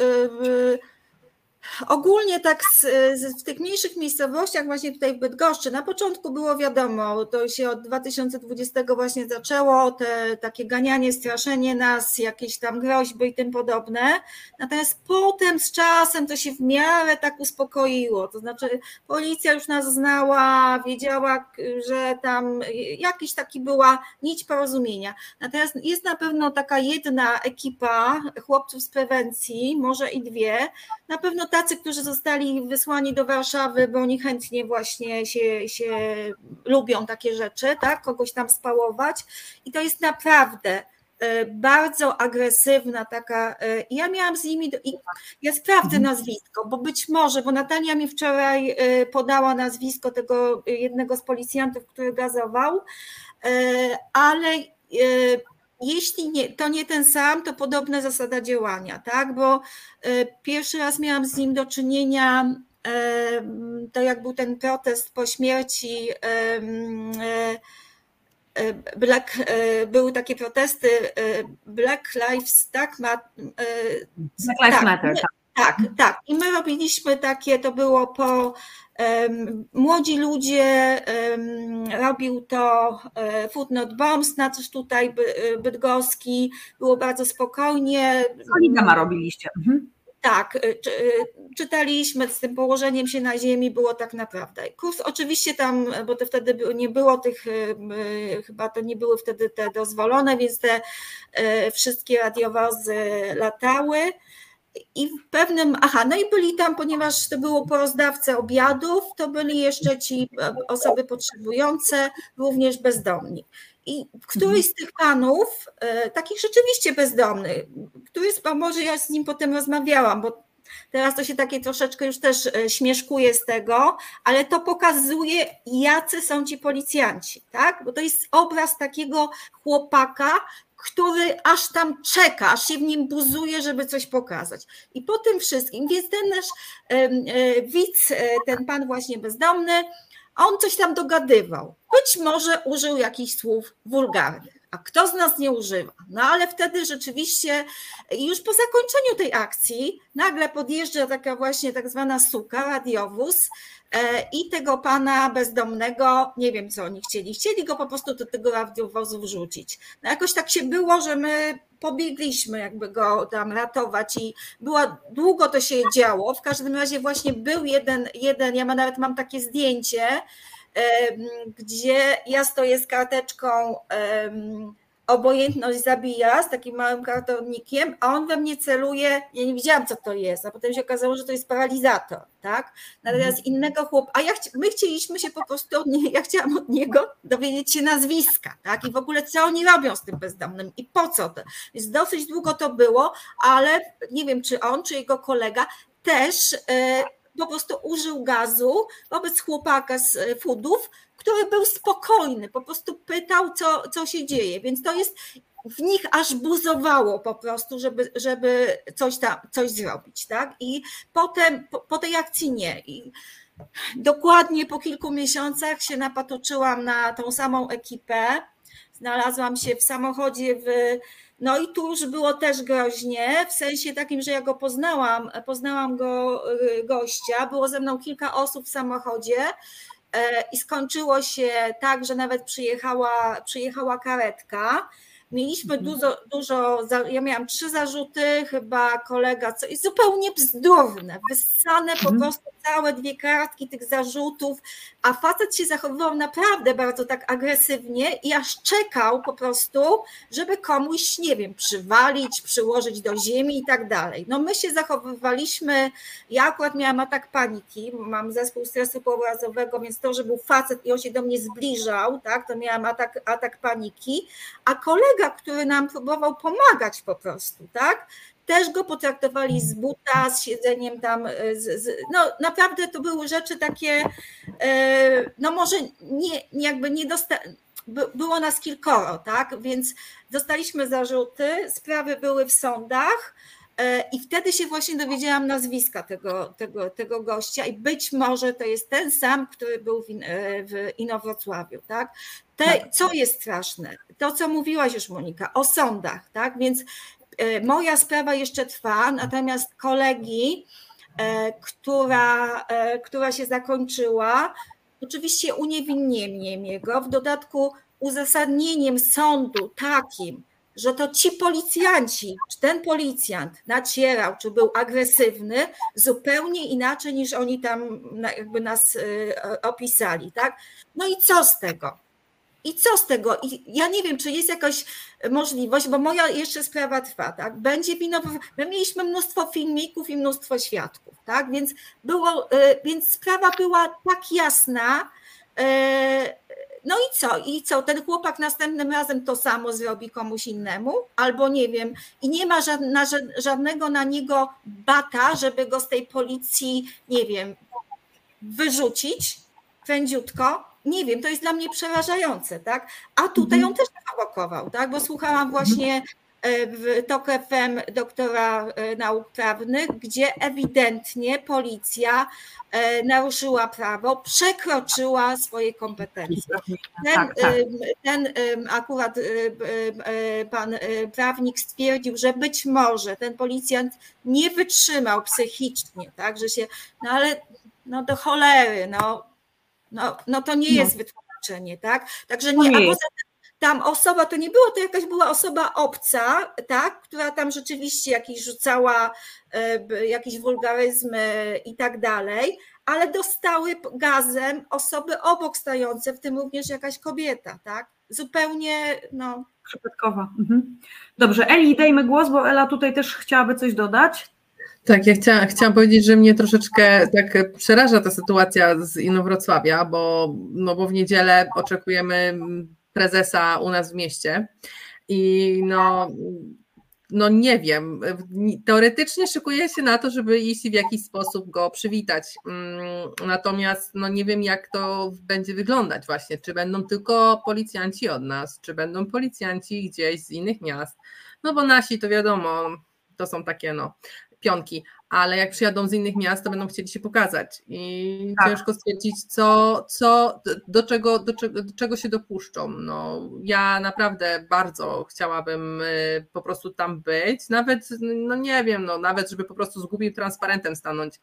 [1.88, 2.80] Ogólnie tak z,
[3.20, 7.70] z, w tych mniejszych miejscowościach, właśnie tutaj w Bydgoszczy, na początku było wiadomo, to się
[7.70, 14.20] od 2020 właśnie zaczęło, te takie ganianie, straszenie nas, jakieś tam groźby i tym podobne.
[14.59, 19.94] Natomiast potem z czasem to się w miarę tak uspokoiło, to znaczy policja już nas
[19.94, 21.51] znała, wiedziała,
[21.88, 22.60] że tam
[22.98, 25.14] jakiś taki była nić porozumienia.
[25.40, 30.59] Natomiast jest na pewno taka jedna ekipa chłopców z prewencji, może i dwie,
[31.09, 35.94] na pewno tacy, którzy zostali wysłani do Warszawy, bo oni chętnie właśnie się, się
[36.64, 38.02] lubią takie rzeczy, tak?
[38.02, 39.24] kogoś tam spałować.
[39.64, 40.82] I to jest naprawdę
[41.18, 43.56] e, bardzo agresywna taka.
[43.60, 44.78] E, ja miałam z nimi, do,
[45.42, 46.02] ja sprawdzę mhm.
[46.02, 51.86] nazwisko, bo być może, bo Natalia mi wczoraj e, podała nazwisko tego jednego z policjantów,
[51.86, 52.80] który gazował,
[54.12, 54.48] ale
[55.80, 59.34] jeśli nie, to nie ten sam, to podobna zasada działania, tak?
[59.34, 59.60] Bo
[60.02, 62.54] e, pierwszy raz miałam z nim do czynienia,
[62.86, 63.42] e,
[63.92, 66.08] to jak był ten protest po śmierci.
[66.22, 66.60] E,
[68.96, 69.38] Black,
[69.86, 70.88] były takie protesty
[71.66, 72.98] Black Lives, tak?
[72.98, 75.30] Ma, Black Lives tak, Matter, tak.
[75.56, 76.20] Tak, tak.
[76.26, 78.54] I my robiliśmy takie, to było po
[79.73, 81.01] Młodzi ludzie,
[82.01, 85.14] robił to e, Footnote Bombs, na coś tutaj
[85.62, 88.24] Bydgoski, było bardzo spokojnie.
[88.55, 89.48] Solidama robiliście.
[89.56, 89.90] Mhm.
[90.20, 90.74] Tak, e, e,
[91.56, 94.62] czytaliśmy z tym położeniem się na ziemi, było tak naprawdę.
[94.70, 97.44] Kurs oczywiście tam, bo to wtedy nie było tych,
[98.47, 100.81] chyba to nie były wtedy te dozwolone, więc te
[101.73, 102.94] wszystkie radiowozy
[103.36, 103.98] latały.
[104.94, 109.28] I w pewnym, aha, no i byli tam, ponieważ to było po rozdawce obiadów, to
[109.28, 113.44] byli jeszcze ci e, osoby potrzebujące, również bezdomni.
[113.86, 117.64] I któryś z tych panów, e, takich rzeczywiście bezdomnych,
[118.10, 120.45] któryś, może ja z nim potem rozmawiałam, bo
[120.93, 126.22] teraz to się takie troszeczkę już też e, śmieszkuje z tego, ale to pokazuje, jacy
[126.22, 127.84] są ci policjanci, tak?
[127.84, 130.30] Bo to jest obraz takiego chłopaka,
[130.76, 134.66] który aż tam czeka, aż się w nim buzuje, żeby coś pokazać.
[134.94, 136.47] I po tym wszystkim, więc ten nasz
[136.88, 139.84] e, widz, e, ten pan właśnie bezdomny,
[140.36, 141.74] on coś tam dogadywał.
[141.93, 144.55] Być może użył jakichś słów wulgarnych.
[144.70, 145.93] A kto z nas nie używa?
[146.09, 147.64] No ale wtedy rzeczywiście
[148.18, 153.48] już po zakończeniu tej akcji nagle podjeżdża taka właśnie tak zwana suka, radiowóz
[153.93, 158.26] e, i tego pana bezdomnego, nie wiem co oni chcieli, chcieli go po prostu do
[158.26, 159.78] tego radiowozu wrzucić.
[160.02, 165.48] No jakoś tak się było, że my pobiegliśmy jakby go tam ratować i była, długo
[165.48, 170.09] to się działo, w każdym razie właśnie był jeden, jeden ja nawet mam takie zdjęcie,
[171.58, 173.76] gdzie ja stoję z karteczką
[175.06, 179.96] obojętność zabija z takim małym kartonikiem, a on we mnie celuje, ja nie wiedziałam co
[179.96, 182.72] to jest, a potem się okazało, że to jest paralizator, tak?
[183.02, 183.44] Natomiast Mhm.
[183.46, 186.68] innego chłop, a ja chci- my chcieliśmy się po prostu od nie, ja chciałam od
[186.68, 188.84] niego dowiedzieć się nazwiska, tak?
[188.84, 191.42] I w ogóle co oni robią z tym bezdomnym i po co to.
[191.74, 193.12] Więc dosyć długo to było,
[193.44, 193.80] ale
[194.10, 195.66] nie wiem, czy on, czy jego kolega
[196.02, 197.04] też e,
[197.36, 203.52] po prostu użył gazu wobec chłopaka z e, foodów, który był spokojny, po prostu pytał,
[203.52, 204.60] co, co się dzieje.
[204.60, 205.16] Więc to jest
[205.70, 210.26] w nich aż buzowało po prostu, żeby, żeby coś tam coś zrobić.
[210.26, 210.56] Tak?
[210.60, 210.82] I
[211.12, 212.82] potem po, po tej akcji nie.
[212.86, 213.12] I
[213.96, 218.42] dokładnie po kilku miesiącach się napatoczyłam na tą samą ekipę.
[218.92, 220.64] Znalazłam się w samochodzie w.
[221.38, 225.96] No i tu już było też groźnie, w sensie takim, że ja go poznałam, poznałam
[225.96, 229.36] go y, gościa, było ze mną kilka osób w samochodzie
[230.12, 234.88] e, i skończyło się tak, że nawet przyjechała, przyjechała karetka.
[235.32, 241.92] Mieliśmy dużo, dużo, za- ja miałam trzy zarzuty, chyba kolega, co i zupełnie bzdurne, wyssane
[241.92, 242.18] po Mhm.
[242.20, 244.58] prostu całe dwie kartki tych zarzutów,
[245.02, 249.80] a facet się zachowywał naprawdę bardzo tak agresywnie i aż czekał po prostu,
[250.30, 254.24] żeby komuś, nie wiem, przywalić, przyłożyć do ziemi i tak dalej.
[254.28, 255.90] No my się zachowywaliśmy,
[256.30, 260.92] ja akurat miałam atak paniki, mam zespół stresu poobrazowego, więc to, że był facet i
[260.92, 264.28] on się do mnie zbliżał, tak, to miałam atak, atak paniki,
[264.64, 268.06] a kolega, który nam próbował pomagać po prostu, tak,
[268.47, 273.56] też go potraktowali z buta, z siedzeniem tam, z, z, no naprawdę to były rzeczy
[273.59, 274.05] takie,
[274.60, 277.38] e, no może nie, jakby nie dosta,
[277.86, 279.94] by- było nas kilkoro, tak, więc
[280.30, 283.65] dostaliśmy zarzuty, sprawy były w sądach, e,
[284.12, 288.90] i wtedy się właśnie dowiedziałam nazwiska tego, tego, tego gościa i być może to jest
[288.90, 292.12] ten sam, który był w, In- e, w Inowrocławiu, tak?
[292.56, 293.96] Te, co jest straszne?
[294.18, 296.58] To, co mówiłaś już, Monika, o sądach, tak?
[296.58, 296.84] Więc
[297.38, 300.66] e, moja sprawa jeszcze trwa, natomiast kolegi,
[301.18, 304.54] e, która, e, która się zakończyła,
[305.00, 310.42] oczywiście uniewinnieniem jego, w dodatku uzasadnieniem sądu takim,
[310.76, 317.60] że to ci policjanci, czy ten policjant nacierał, czy był agresywny, zupełnie inaczej niż oni
[317.60, 318.00] tam
[318.36, 320.56] jakby nas y, opisali, tak?
[320.96, 321.98] No i co z tego?
[322.64, 323.36] I co z tego?
[323.42, 324.84] I ja nie wiem, czy jest jakaś
[325.30, 327.56] możliwość, bo moja jeszcze sprawa trwa, tak?
[327.56, 328.20] Będzie wino.
[328.58, 331.50] My mieliśmy mnóstwo filmików i mnóstwo świadków, tak?
[331.50, 331.70] Więc
[332.04, 335.10] było, y, więc sprawa była tak jasna.
[336.86, 337.38] No i co?
[337.38, 337.82] I co?
[337.82, 340.94] Ten chłopak następnym razem to samo zrobi komuś innemu?
[341.16, 343.04] Albo nie wiem, i nie ma żadna,
[343.38, 347.56] żadnego na niego bata, żeby go z tej policji, nie wiem,
[348.42, 349.40] wyrzucić
[349.86, 350.64] prędziutko.
[350.84, 352.88] Nie wiem, to jest dla mnie przerażające, tak?
[353.16, 354.90] A tutaj on też prowokował, tak?
[354.90, 356.02] Bo słuchałam właśnie
[356.66, 362.27] w TOK FM doktora e, nauk prawnych, gdzie ewidentnie policja
[362.70, 366.56] e, naruszyła prawo, przekroczyła swoje kompetencje.
[367.05, 367.55] Ten, Tak, tak.
[368.05, 368.28] ten
[368.70, 370.78] akurat e, pan e,
[371.09, 373.93] prawnik stwierdził, że być może ten policjant
[374.24, 376.66] nie wytrzymał psychicznie, tak, że się,
[377.02, 377.40] no ale
[377.86, 379.27] no do cholery, no,
[379.93, 380.74] no, no to nie No.
[380.82, 382.09] jest wytłumaczenie, tak?
[382.27, 383.06] Także nie, a poza
[383.66, 388.44] tam osoba, to nie było, to jakaś była osoba obca, tak, która tam rzeczywiście jakieś
[388.44, 389.10] rzucała
[389.52, 396.68] e, jakieś wulgaryzmy i tak dalej, ale dostały gazem osoby obok stojące, w tym również
[396.68, 397.86] jakaś kobieta, tak?
[398.09, 400.28] Zupełnie, no, Przypadkowa.
[400.38, 400.78] Mhm.
[401.18, 404.30] Dobrze, Eli, dajmy głos, bo Ela tutaj też chciałaby coś dodać.
[404.84, 410.34] Tak, ja chciałam, chciałam powiedzieć, że mnie troszeczkę tak przeraża ta sytuacja z Inowrocławia, bo,
[410.52, 412.38] no bo w niedzielę oczekujemy
[412.97, 414.48] prezesa u nas w mieście.
[415.09, 416.09] I no,
[417.10, 418.01] no nie wiem,
[418.66, 424.09] teoretycznie szykuję się na to, żeby iść w jakiś sposób go przywitać, Mm, natomiast no
[424.09, 429.06] nie wiem jak to będzie wyglądać właśnie, czy będą tylko policjanci od nas, czy będą
[429.06, 430.98] policjanci gdzieś z innych miast,
[431.44, 432.68] no bo nasi to wiadomo,
[433.16, 433.94] to są takie no
[434.40, 437.62] pionki, ale jak przyjadą z innych miast, to będą chcieli się pokazać.
[437.66, 438.48] I Tak.
[438.48, 442.68] ciężko stwierdzić, co, co do, czego, do, czego, do czego się dopuszczą.
[442.68, 448.98] No, ja naprawdę bardzo chciałabym y, po prostu tam być, nawet, no nie wiem, no,
[448.98, 451.20] nawet żeby po prostu z głupim transparentem stanąć,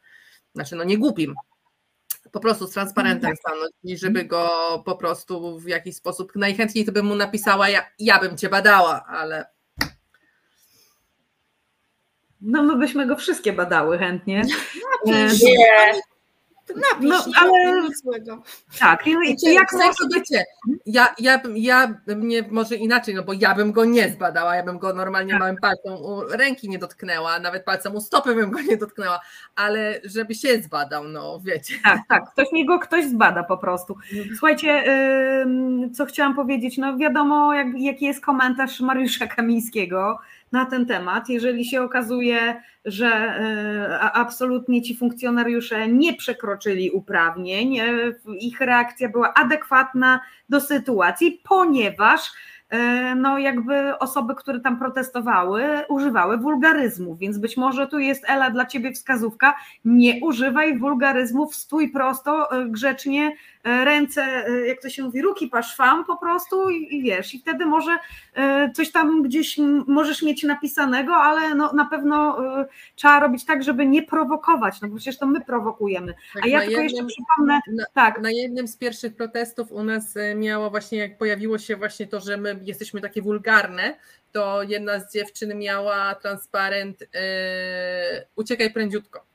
[0.55, 1.35] znaczy no nie głupim,
[2.31, 4.49] po prostu z transparentem stanąć i żeby go
[4.85, 9.05] po prostu w jakiś sposób, najchętniej to bym mu napisała, ja, ja bym cię badała,
[9.05, 9.45] ale
[12.43, 14.41] No my byśmy go wszystkie badały chętnie.
[15.05, 15.57] napisz, Nie.
[16.75, 18.43] Napisz, No, nie ale- złego.
[18.79, 20.43] Tak, i, Znaczy, jak w sensie, może wiecie,
[20.85, 24.55] ja, ja, bym- ja bym nie, może inaczej, no bo ja bym go nie zbadała,
[24.55, 25.39] ja bym go normalnie Tak.
[25.39, 29.19] małym palcem u ręki nie dotknęła, nawet palcem u stopy bym go nie dotknęła,
[29.55, 31.73] ale żeby się zbadał, no wiecie.
[31.83, 33.95] Tak, tak, ktoś mi go ktoś zbada po prostu.
[34.37, 34.83] Słuchajcie,
[35.41, 40.19] ym, co chciałam powiedzieć, no wiadomo jak, jaki jest komentarz Mariusza Kamińskiego
[40.53, 41.29] na ten temat.
[41.29, 43.09] Jeżeli się okazuje, że
[44.01, 50.19] a- absolutnie ci funkcjonariusze nie przekroczyli uprawnień, y, ich reakcja była adekwatna
[50.49, 52.21] do sytuacji, ponieważ
[53.15, 58.65] no jakby osoby, które tam protestowały, używały wulgaryzmów, więc być może tu jest Ela dla
[58.65, 59.53] ciebie wskazówka,
[59.85, 63.31] nie używaj wulgaryzmów, stój prosto, e, grzecznie,
[63.63, 67.39] e, ręce, e, jak to się mówi, ruki paszwam po prostu i, i wiesz, i
[67.39, 67.97] wtedy może
[68.35, 73.63] e, coś tam gdzieś możesz mieć napisanego, ale no, na pewno e, trzeba robić tak,
[73.63, 76.13] żeby nie prowokować, no bo przecież to my prowokujemy.
[76.33, 79.83] Tak, A ja tylko jeszcze jednym- przypomnę, na- tak, Na jednym z pierwszych protestów u
[79.83, 83.95] nas e, miało właśnie, jak pojawiło się właśnie to, że my jesteśmy takie wulgarne,
[84.31, 89.33] to jedna z dziewczyn miała transparent e, uciekaj prędziutko.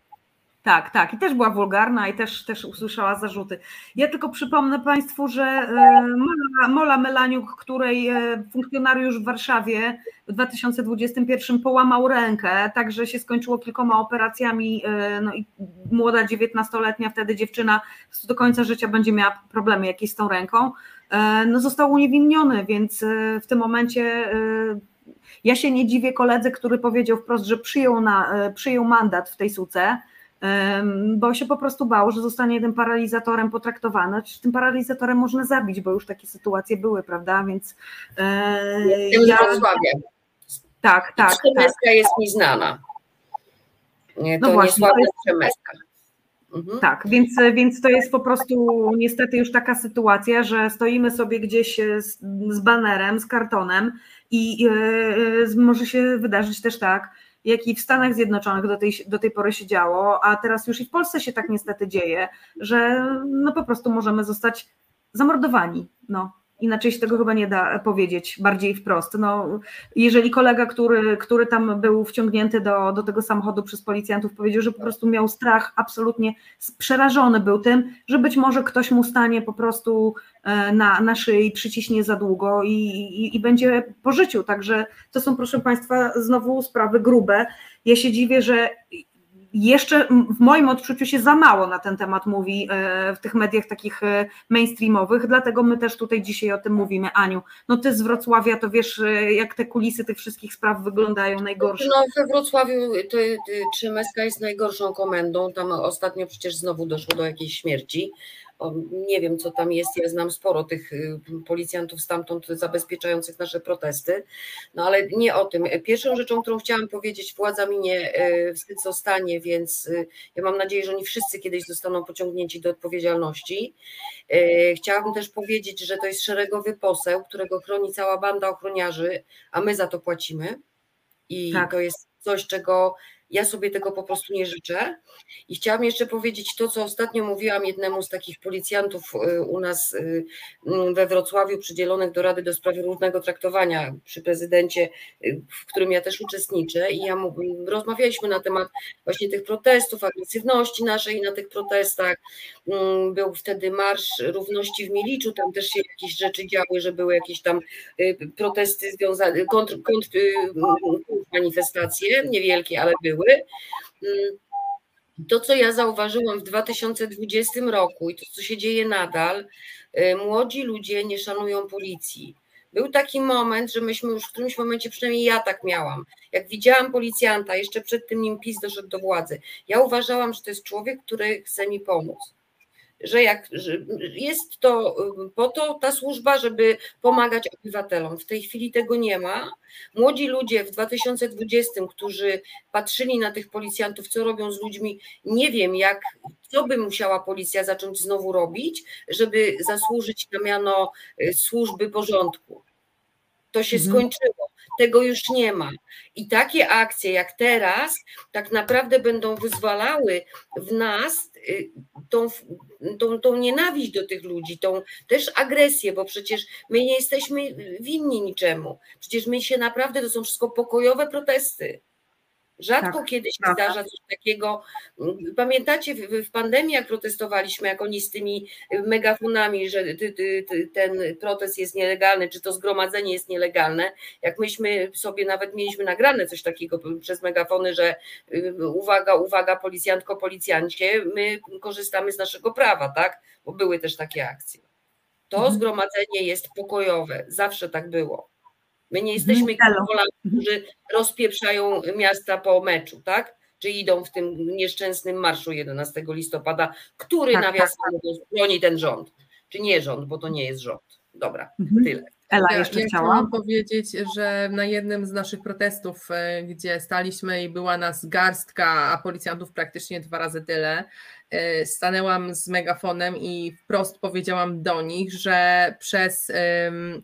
[0.68, 1.14] Tak, tak.
[1.14, 3.58] I też była wulgarna i też, też usłyszała zarzuty.
[3.96, 10.32] Ja tylko przypomnę Państwu, że e, Mola, Mola Melaniuk, której e, funkcjonariusz w Warszawie w
[10.32, 14.82] 2021 połamał rękę, także się skończyło kilkoma operacjami.
[14.86, 15.46] e, No i
[15.92, 17.80] młoda 19-letnia wtedy dziewczyna
[18.24, 20.72] do końca życia będzie miała problemy jakieś z tą ręką.
[21.10, 24.78] E, No został uniewinniony, więc e, w tym momencie e,
[25.44, 29.50] ja się nie dziwię koledze, który powiedział wprost, że przyjął, na, przyjął mandat w tej
[29.50, 29.98] suce,
[31.16, 34.22] bo się po prostu bał, że zostanie tym paralizatorem potraktowany.
[34.22, 37.44] Czy tym paralizatorem można zabić, bo już takie sytuacje były, prawda?
[37.44, 37.76] Więc
[39.26, 39.90] ja, Wrocławia.
[40.80, 41.32] tak, tak, tak.
[41.32, 42.78] Trzemeska jest mi znana.
[44.16, 45.72] Nie, No to właśnie, niesławna to jest- Trzemeska.
[46.54, 46.78] Mhm.
[46.78, 51.80] Tak, więc, więc to jest po prostu niestety już taka sytuacja, że stoimy sobie gdzieś
[51.80, 52.18] e, z,
[52.50, 53.92] z banerem, z kartonem
[54.30, 57.10] i e, może się wydarzyć też tak,
[57.44, 60.80] jak i w Stanach Zjednoczonych do tej, do tej pory się działo, a teraz już
[60.80, 62.28] i w Polsce się tak niestety dzieje,
[62.60, 64.68] że no po prostu możemy zostać
[65.12, 65.88] zamordowani.
[66.08, 66.37] No.
[66.60, 69.14] Inaczej się tego chyba nie da powiedzieć bardziej wprost.
[69.18, 69.60] No,
[69.96, 74.72] jeżeli kolega, który, który tam był wciągnięty do, do tego samochodu przez policjantów, powiedział, że
[74.72, 76.34] po prostu miał strach, absolutnie
[76.78, 81.50] przerażony był tym, że być może ktoś mu stanie po prostu e, na, na szyi,
[81.50, 84.44] przyciśnie za długo i, i, i będzie po życiu.
[84.44, 87.46] Także to są, proszę Państwa, znowu sprawy grube.
[87.84, 88.68] Ja się dziwię, że
[89.54, 93.66] jeszcze w moim odczuciu się za mało na ten temat mówi e, w tych mediach
[93.66, 97.08] takich e, mainstreamowych, dlatego my też tutaj dzisiaj o tym mówimy.
[97.14, 101.40] Aniu, no ty z Wrocławia to wiesz, e, jak te kulisy tych wszystkich spraw wyglądają
[101.40, 101.84] najgorsze.
[101.88, 103.16] No we Wrocławiu to,
[103.74, 105.52] Trzymeska jest najgorszą komendą.
[105.52, 108.12] Tam ostatnio przecież znowu doszło do jakiejś śmierci.
[108.90, 109.96] Nie wiem, co tam jest.
[109.96, 114.24] Ja znam sporo tych y, policjantów stamtąd zabezpieczających nasze protesty,
[114.74, 115.64] no ale nie o tym.
[115.84, 120.84] Pierwszą rzeczą, którą chciałam powiedzieć, władza minie y, wstyd zostanie, więc y, ja mam nadzieję,
[120.84, 123.74] że oni wszyscy kiedyś zostaną pociągnięci do odpowiedzialności.
[124.76, 129.74] Chciałabym też powiedzieć, że to jest szeregowy poseł, którego chroni cała banda ochroniarzy, a my
[129.74, 130.60] za to płacimy.
[131.28, 131.70] I Tak.
[131.70, 132.94] to jest coś, czego
[133.30, 134.96] ja sobie tego po prostu nie życzę.
[135.48, 139.92] I chciałam jeszcze powiedzieć to, co ostatnio mówiłam jednemu z takich policjantów y, u nas
[139.92, 140.24] y,
[140.66, 144.88] mm, we Wrocławiu, przydzielonych do Rady do Spraw Równego Traktowania przy prezydencie,
[145.24, 146.90] y, w którym ja też uczestniczę.
[146.90, 147.36] I ja mu,
[147.66, 148.68] rozmawialiśmy na temat
[149.04, 152.16] właśnie tych protestów, agresywności naszej na tych protestach.
[152.68, 157.14] Mm, Był wtedy Marsz Równości w Miliczu, tam też się jakieś rzeczy działy, że były
[157.14, 157.60] jakieś tam
[158.36, 160.34] protesty związane, kontr, kontr, y,
[161.32, 163.17] manifestacje, niewielkie, ale były.
[164.02, 164.38] Mm,
[165.28, 169.46] To, co ja zauważyłam w 2020 roku i to, co się dzieje nadal,
[169.98, 172.34] y, młodzi ludzie nie szanują policji.
[172.72, 176.92] Był taki moment, że myśmy już w którymś momencie, przynajmniej ja tak miałam, jak widziałam
[176.92, 181.00] policjanta, jeszcze przed tym nim PiS doszedł do władzy, ja uważałam, że to jest człowiek,
[181.06, 182.18] który chce mi pomóc
[183.00, 183.78] że jak że
[184.14, 184.96] jest to
[185.26, 188.18] y, po to ta służba, żeby pomagać obywatelom.
[188.18, 189.52] W tej chwili tego nie ma.
[189.94, 192.40] Młodzi ludzie w 2020, którzy
[192.72, 196.00] patrzyli na tych policjantów, co robią z ludźmi, nie wiem, jak,
[196.48, 200.92] co by musiała policja zacząć znowu robić, żeby zasłużyć na miano
[201.22, 202.62] y, służby porządku.
[203.52, 203.92] To się Mhm.
[203.94, 204.48] skończyło.
[204.78, 205.70] Tego już nie ma.
[206.16, 207.96] I takie akcje jak teraz
[208.32, 210.24] tak naprawdę będą wyzwalały
[210.56, 211.27] w nas
[212.08, 212.26] tą,
[212.98, 218.22] tą, tą nienawiść do tych ludzi, tą też agresję, bo przecież my nie jesteśmy winni
[218.22, 218.78] niczemu.
[219.00, 221.80] Przecież my się naprawdę, to są wszystko pokojowe protesty.
[222.58, 223.64] Rzadko Tak, kiedy się prawda.
[223.64, 224.62] zdarza coś takiego.
[225.36, 228.48] Pamiętacie, w, w pandemii, jak protestowaliśmy, jak oni z tymi
[228.86, 234.38] megafonami, że ty, ty, ty, ten protest jest nielegalny, czy to zgromadzenie jest nielegalne, jak
[234.38, 237.94] myśmy sobie nawet mieliśmy nagrane coś takiego przez megafony, że
[238.34, 243.20] y, uwaga, uwaga, policjantko, policjancie, my korzystamy z naszego prawa, tak?
[243.44, 244.60] Bo były też takie akcje.
[245.28, 245.54] To Mhm.
[245.54, 248.28] zgromadzenie jest pokojowe, zawsze tak było.
[248.90, 249.86] My nie jesteśmy Elo.
[249.86, 250.10] Polakami,
[250.42, 253.36] którzy rozpieprzają miasta po meczu, tak?
[253.58, 259.12] Czy idą w tym nieszczęsnym marszu 11 listopada, który Tak, nawiasem mówiąc broni ten rząd.
[259.48, 260.82] Czy nie rząd, bo to nie jest rząd.
[261.14, 261.84] Dobra, Mhm.
[261.84, 262.02] tyle.
[262.28, 263.02] Ela Ja, jeszcze ja chciała.
[263.08, 268.66] chciałam powiedzieć, że na jednym z naszych protestów, e, gdzie staliśmy i była nas garstka,
[268.92, 270.84] a policjantów praktycznie dwa razy tyle,
[271.64, 276.32] stanęłam z megafonem i wprost powiedziałam do nich, że przez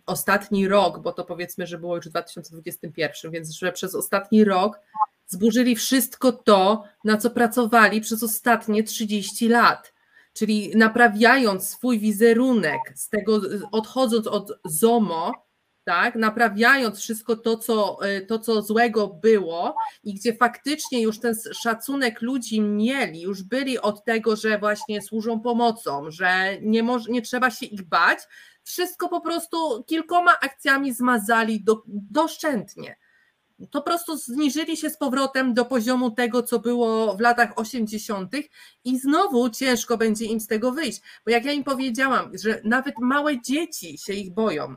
[0.07, 4.81] ostatni rok, bo to powiedzmy, że było już w 2021, więc że przez ostatni rok
[5.27, 9.95] zburzyli wszystko to, na co pracowali przez ostatnie 30 lat.
[10.33, 13.41] Czyli naprawiając swój wizerunek z tego,
[13.73, 15.33] odchodząc od ZOMO,
[15.85, 21.35] tak, naprawiając wszystko to co, y, to, co złego było i gdzie faktycznie już ten
[21.53, 27.23] szacunek ludzi mieli, już byli od tego, że właśnie służą pomocą, że nie, moż, nie
[27.23, 28.19] trzeba się ich bać,
[28.63, 32.97] wszystko po prostu kilkoma akcjami zmazali do, doszczętnie
[33.59, 38.33] to po prostu zniżyli się z powrotem do poziomu tego, co było w latach 80.
[38.85, 41.01] i znowu ciężko będzie im z tego wyjść.
[41.25, 44.75] Bo jak ja im powiedziałam, że nawet małe dzieci się ich boją.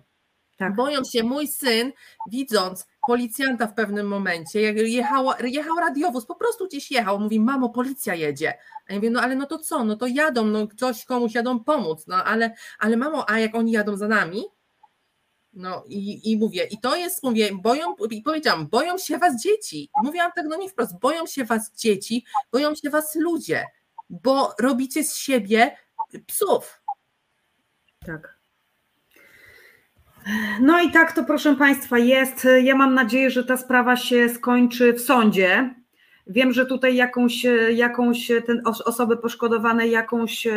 [0.57, 0.75] Tak.
[0.75, 1.91] Boją się mój syn,
[2.31, 7.69] widząc policjanta w pewnym momencie, jak jechał, jechał radiowóz, po prostu gdzieś jechał, mówi, mamo,
[7.69, 8.53] policja jedzie.
[8.87, 11.59] A ja mówię, no ale no to co, no to jadą, no ktoś komuś jadą
[11.59, 14.43] pomóc, no ale, ale mamo, a jak oni jadą za nami,
[15.53, 19.89] no i, i mówię, i to jest, mówię, boją, i powiedziałam, boją się was dzieci.
[20.03, 23.65] Mówiłam tak do nich wprost, boją się was dzieci, boją się was ludzie,
[24.09, 25.77] bo robicie z siebie
[26.27, 26.81] psów.
[28.05, 28.36] Tak.
[30.61, 32.47] No i tak to, proszę Państwa, jest.
[32.63, 35.75] Ja mam nadzieję, że ta sprawa się skończy w sądzie.
[36.29, 37.45] Wiem, że tutaj jakąś,
[37.75, 40.53] jakąś ten, osoby poszkodowane jakąś e,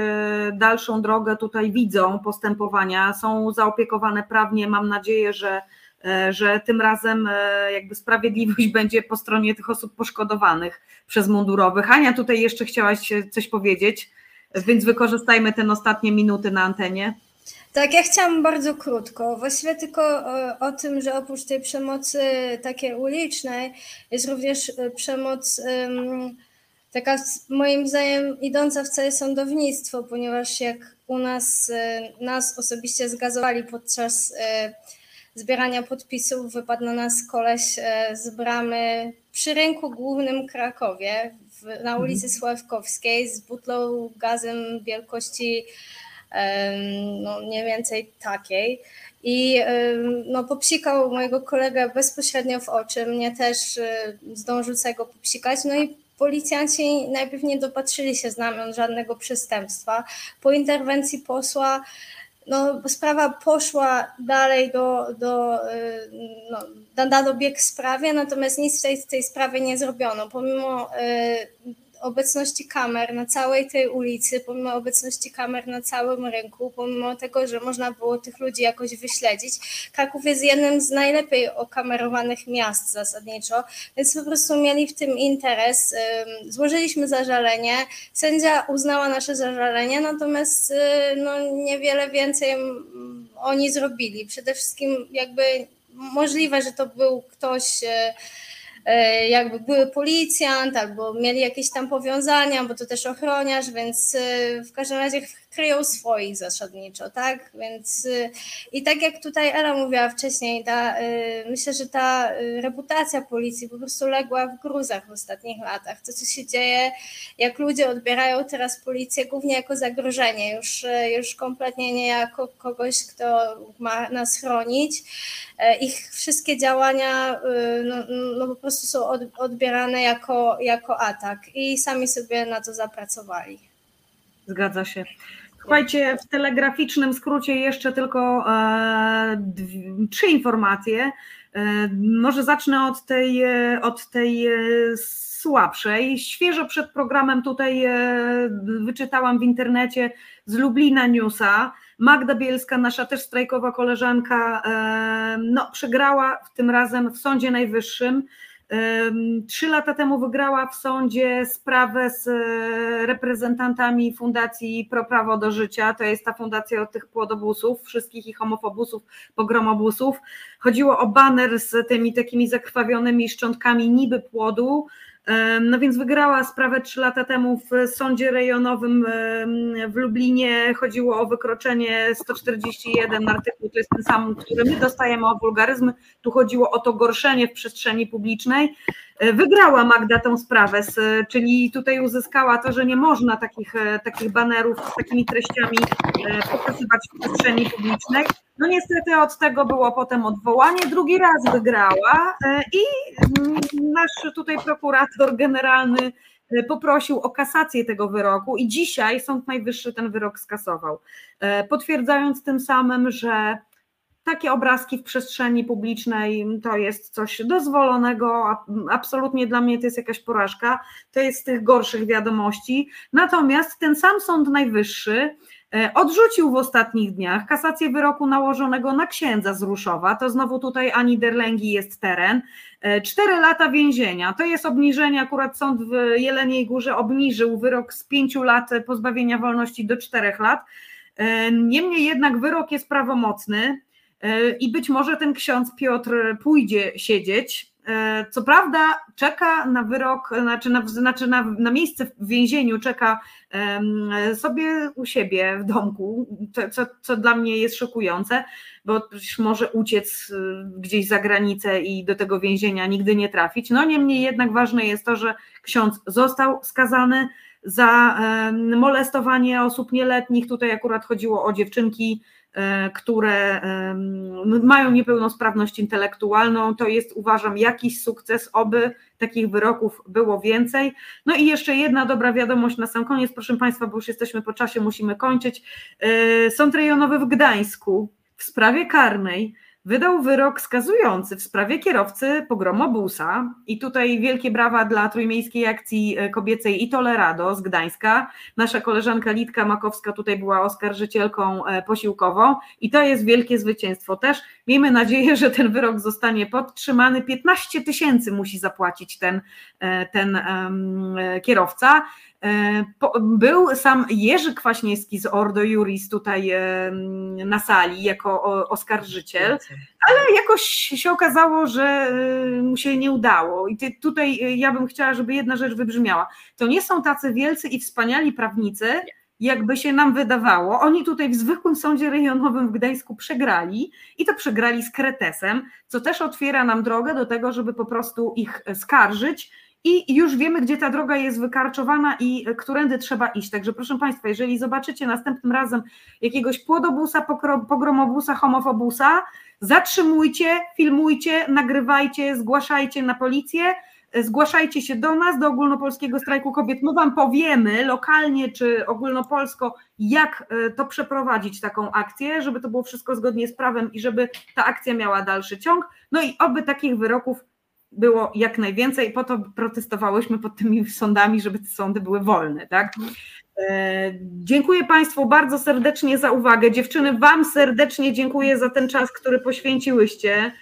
[0.55, 4.69] dalszą drogę tutaj widzą postępowania, są zaopiekowane prawnie.
[4.69, 5.63] Mam nadzieję, że,
[6.05, 11.91] e, że tym razem e, jakby sprawiedliwość będzie po stronie tych osób poszkodowanych przez mundurowych.
[11.91, 14.11] Ania, tutaj jeszcze chciałaś coś powiedzieć,
[14.67, 17.15] więc wykorzystajmy te ostatnie minuty na antenie.
[17.73, 19.37] Tak, ja chciałam bardzo krótko.
[19.37, 22.21] Właściwie tylko o, o, tym, że oprócz tej przemocy
[22.63, 23.73] takiej ulicznej
[24.11, 26.37] jest również przemoc um,
[26.93, 27.17] taka
[27.49, 31.73] moim zdaniem idąca w całe sądownictwo, ponieważ jak u nas
[32.21, 34.75] nas osobiście zgazowali podczas e,
[35.35, 41.99] zbierania podpisów, wypadł na nas koleś e, z bramy przy rynku głównym Krakowie w, na
[41.99, 45.65] ulicy Sławkowskiej z butlą gazem wielkości
[47.21, 48.81] no mniej więcej takiej.
[49.23, 49.63] I
[50.27, 53.81] no, popsikał mojego kolegę bezpośrednio w oczy, mnie też
[54.35, 55.65] zdążył tego popsikać.
[55.65, 60.05] No i policjanci najpierw nie dopatrzyli się znamion żadnego przestępstwa.
[60.41, 61.85] Po interwencji posła
[62.47, 65.59] no, sprawa poszła dalej do, do,
[66.51, 70.29] no, dano bieg sprawie, natomiast nic w tej, tej sprawie nie zrobiono.
[70.29, 70.91] Pomimo
[72.01, 77.61] obecności kamer na całej tej ulicy, pomimo obecności kamer na całym rynku, pomimo tego, że
[77.61, 79.55] można było tych ludzi jakoś wyśledzić.
[79.93, 83.65] Kraków jest jednym z najlepiej okamerowanych miast zasadniczo,
[83.97, 85.95] więc po prostu mieli w tym interes.
[86.49, 87.77] Złożyliśmy zażalenie,
[88.13, 90.73] sędzia uznała nasze zażalenie, natomiast
[91.17, 92.57] no, niewiele więcej
[93.37, 94.27] oni zrobili.
[94.27, 95.43] Przede wszystkim jakby
[95.95, 97.81] możliwe, że to był ktoś
[99.29, 104.17] jakby były policjant albo mieli jakieś tam powiązania, bo to też ochroniarz, więc
[104.69, 105.21] w każdym razie
[105.51, 107.51] kryją swoich zasadniczo, tak?
[107.55, 108.09] Więc
[108.73, 110.95] i tak jak tutaj Ela mówiła wcześniej, ta,
[111.51, 116.01] myślę, że ta reputacja policji po prostu legła w gruzach w ostatnich latach.
[116.01, 116.93] To, co się dzieje,
[117.39, 120.87] jak ludzie odbierają teraz policję głównie jako zagrożenie, już,
[121.17, 125.03] już kompletnie nie jako kogoś, kto ma nas chronić.
[125.81, 127.41] Ich wszystkie działania
[127.85, 127.97] no,
[128.39, 129.07] no po prostu są
[129.39, 133.59] odbierane jako, jako atak i sami sobie na to zapracowali.
[134.47, 135.05] Zgadza się.
[135.61, 139.43] Słuchajcie, w telegraficznym skrócie jeszcze tylko e,
[140.11, 141.13] trzy informacje.
[141.53, 141.89] E,
[142.23, 143.43] może zacznę od tej,
[143.83, 144.49] od tej
[145.41, 146.19] słabszej.
[146.19, 147.95] Świeżo przed programem tutaj e,
[148.81, 150.11] wyczytałam w internecie
[150.47, 151.73] z Lublina Newsa.
[151.99, 154.63] Magda Bielska, nasza też strajkowa koleżanka,
[155.39, 158.23] no, przegrała tym razem w Sądzie Najwyższym Ym,
[159.49, 165.95] Trzy lata temu wygrała w sądzie sprawę z e, reprezentantami Fundacji Pro Prawo do Życia.
[165.95, 169.03] To jest ta fundacja od tych płodobusów, wszystkich ich homofobusów,
[169.35, 170.21] pogromobusów.
[170.59, 174.87] Chodziło o baner z tymi takimi zakrwawionymi szczątkami niby płodu.
[175.61, 180.75] No więc wygrała sprawę trzy lata temu w sądzie rejonowym ym, w Lublinie.
[180.75, 185.93] Chodziło o wykroczenie 141 artykuł, to jest ten sam, który my dostajemy o wulgaryzm.
[186.21, 188.75] Tu chodziło o to gorszenie w przestrzeni publicznej.
[189.21, 190.81] E, Wygrała Magda tę sprawę,
[191.29, 195.79] czyli tutaj uzyskała to, że nie można takich, e, takich banerów z takimi treściami
[196.31, 198.25] e, pokazywać w przestrzeni publicznej.
[198.59, 202.37] No niestety od tego było potem odwołanie, drugi raz wygrała
[202.73, 202.83] i
[203.83, 206.13] nasz tutaj prokurator generalny
[206.69, 211.01] poprosił o kasację tego wyroku i dzisiaj Sąd Najwyższy ten wyrok skasował,
[211.69, 213.59] potwierdzając tym samym, że
[214.31, 219.97] takie obrazki w przestrzeni publicznej to jest coś dozwolonego, a- absolutnie dla mnie to jest
[219.97, 220.81] jakaś porażka,
[221.13, 222.89] to jest z tych gorszych wiadomości.
[223.13, 225.37] Natomiast ten sam Sąd Najwyższy
[225.75, 230.93] e, odrzucił w ostatnich dniach kasację wyroku nałożonego na księdza z Ruszowa, to znowu tutaj
[230.95, 232.43] Ani Derlęgi jest teren,
[232.81, 238.05] E, cztery lata więzienia, to jest obniżenie, akurat sąd w Jeleniej Górze obniżył wyrok z
[238.05, 240.61] pięciu lat pozbawienia wolności do czterech lat,
[241.17, 243.81] E, Niemniej jednak wyrok jest prawomocny
[244.61, 246.11] i być może ten ksiądz Piotr
[246.43, 247.73] pójdzie siedzieć.
[247.87, 248.79] E, Co prawda
[249.17, 253.21] czeka na wyrok, znaczy na, znaczy na, na miejsce w więzieniu, czeka
[254.35, 256.27] sobie u siebie w domku,
[256.73, 258.45] co, co, dla mnie jest szokujące,
[258.85, 260.37] bo może uciec y,
[260.77, 263.71] gdzieś za granicę i do tego więzienia nigdy nie trafić.
[263.71, 267.29] No niemniej jednak ważne jest to, że ksiądz został skazany
[267.63, 268.19] za
[268.77, 270.49] molestowanie osób nieletnich.
[270.49, 272.40] Tutaj akurat chodziło o dziewczynki, e,
[272.95, 276.75] które em, mają niepełnosprawność intelektualną.
[276.75, 280.93] To jest, uważam, jakiś sukces, oby takich wyroków było więcej.
[281.27, 284.53] No i jeszcze jedna dobra wiadomość na sam koniec, proszę Państwa, bo już jesteśmy po
[284.53, 285.63] czasie, musimy kończyć.
[286.01, 293.55] E, Sąd rejonowy w Gdańsku w sprawie karnej wydał wyrok skazujący w sprawie kierowcy pogromobusa
[293.67, 298.31] i tutaj wielkie brawa dla Trójmiejskiej Akcji Kobiecej i Tolerado z Gdańska.
[298.57, 304.39] Nasza koleżanka Litka Makowska tutaj była oskarżycielką e, posiłkową i to jest wielkie zwycięstwo też.
[304.71, 307.23] Miejmy nadzieję, że ten wyrok zostanie podtrzymany.
[307.23, 309.41] 15 tysięcy musi zapłacić ten,
[309.81, 312.03] e, ten e, kierowca.
[312.45, 312.85] E,
[313.21, 316.51] Był sam Jerzy Kwaśniewski z Ordo Juris tutaj
[317.47, 319.59] na sali jako oskarżyciel,
[320.09, 322.13] ale jakoś się okazało, że
[322.63, 323.69] mu się nie udało.
[323.69, 326.29] I tutaj ja bym chciała, żeby jedna rzecz wybrzmiała.
[326.57, 329.01] To nie są tacy wielcy i wspaniali prawnicy,
[329.41, 330.81] jakby się nam wydawało.
[330.81, 336.01] Oni tutaj w zwykłym sądzie rejonowym w Gdańsku przegrali i to przegrali z kretesem, co
[336.01, 339.51] też otwiera nam drogę do tego, żeby po prostu ich skarżyć.
[339.85, 343.51] I już wiemy, gdzie ta droga jest wykarczowana i którędy trzeba iść.
[343.51, 345.83] Także proszę Państwa, jeżeli zobaczycie następnym razem
[346.21, 347.27] jakiegoś płodobusa,
[347.69, 349.23] pogromobusa, homofobusa,
[349.61, 353.75] zatrzymujcie, filmujcie, nagrywajcie, zgłaszajcie na policję,
[354.15, 356.83] zgłaszajcie się do nas, do ogólnopolskiego strajku kobiet.
[356.83, 362.83] My Wam powiemy lokalnie czy ogólnopolsko, jak e, to przeprowadzić taką akcję, żeby to było
[362.83, 365.89] wszystko zgodnie z prawem i żeby ta akcja miała dalszy ciąg.
[366.13, 367.45] No i oby takich wyroków
[367.93, 369.13] było jak najwięcej.
[369.13, 372.93] Po to protestowałyśmy pod tymi sądami, żeby te sądy były wolne, tak?
[373.69, 376.71] E, Dziękuję Państwu bardzo serdecznie za uwagę.
[376.71, 380.53] Dziewczyny, Wam serdecznie dziękuję za ten czas, który poświęciłyście.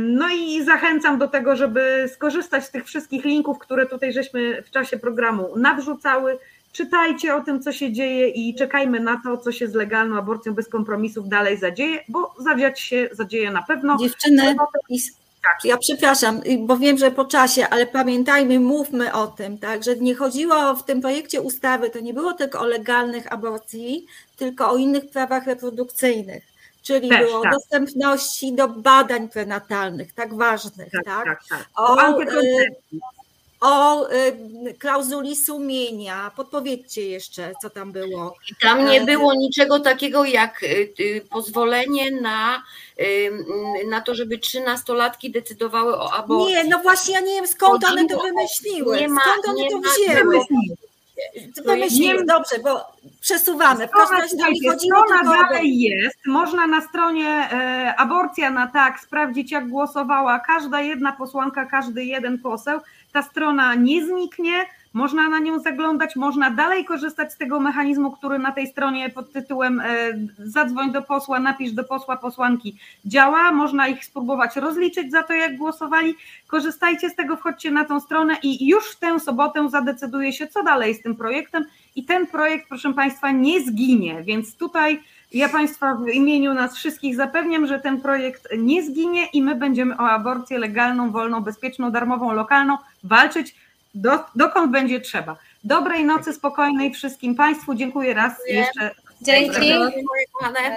[0.00, 4.70] No i zachęcam do tego, żeby skorzystać z tych wszystkich linków, które tutaj żeśmy w
[4.70, 6.38] czasie programu nadrzucały.
[6.72, 10.54] Czytajcie o tym, co się dzieje i czekajmy na to, co się z legalną aborcją
[10.54, 13.96] bez kompromisów dalej zadzieje, bo zadziać się zadzieje na pewno.
[13.98, 14.42] Dziewczyny,
[14.94, 15.10] s-
[15.64, 20.14] ja przepraszam, bo wiem, że po czasie, ale pamiętajmy, mówmy o tym, tak, że nie
[20.14, 24.06] chodziło w tym projekcie ustawy, to nie było tylko o legalnych aborcji,
[24.36, 26.42] tylko o innych prawach reprodukcyjnych,
[26.84, 27.52] czyli Też, było o tak.
[27.52, 31.68] dostępności do badań prenatalnych, tak ważnych, tak, Tak, tak, tak.
[31.76, 32.70] o, O y,
[33.60, 38.34] o y, klauzuli sumienia, podpowiedzcie jeszcze, co tam było.
[38.60, 40.66] Tam nie E, było niczego takiego jak y,
[41.00, 42.62] y, pozwolenie na,
[43.00, 43.02] y,
[43.82, 46.54] y, na to, żeby trzynastolatki decydowały o aborcji.
[46.54, 49.70] Nie, no właśnie, ja nie wiem skąd one to wymyśliły, nie ma- skąd one nie
[49.70, 50.40] to ma- wzięły.
[51.56, 52.80] To Wymyśliły, nie- dobrze, bo
[53.20, 53.88] przesuwamy.
[53.88, 54.36] W każdym razie
[54.70, 56.16] chodziło strona dalej jest.
[56.26, 62.38] Można na stronie e, aborcja na tak sprawdzić, jak głosowała każda jedna posłanka, każdy jeden
[62.38, 62.80] poseł.
[63.12, 64.64] Ta strona nie zniknie.
[64.94, 69.32] Można na nią zaglądać, można dalej korzystać z tego mechanizmu, który na tej stronie pod
[69.32, 69.86] tytułem e,
[70.38, 75.56] zadzwoń do posła, napisz do posła, posłanki działa, można ich spróbować rozliczyć za to, jak
[75.56, 76.14] głosowali.
[76.46, 80.62] Korzystajcie z tego, wchodźcie na tą stronę i już w tę sobotę zadecyduje się, co
[80.62, 81.64] dalej z tym projektem.
[81.96, 85.02] I ten projekt, proszę Państwa, nie zginie, więc tutaj
[85.34, 89.96] ja Państwa w imieniu nas wszystkich zapewniam, że ten projekt nie zginie i my będziemy
[89.96, 93.54] o aborcję legalną, wolną, bezpieczną, darmową, lokalną walczyć
[93.94, 95.36] do, dokąd będzie trzeba.
[95.64, 97.74] Dobrej nocy, spokojnej wszystkim Państwu.
[97.74, 98.58] Dziękuję raz Dziękuję.
[98.58, 98.90] jeszcze.
[99.22, 99.74] Dzięki.
[99.78, 100.76] Moje kochane.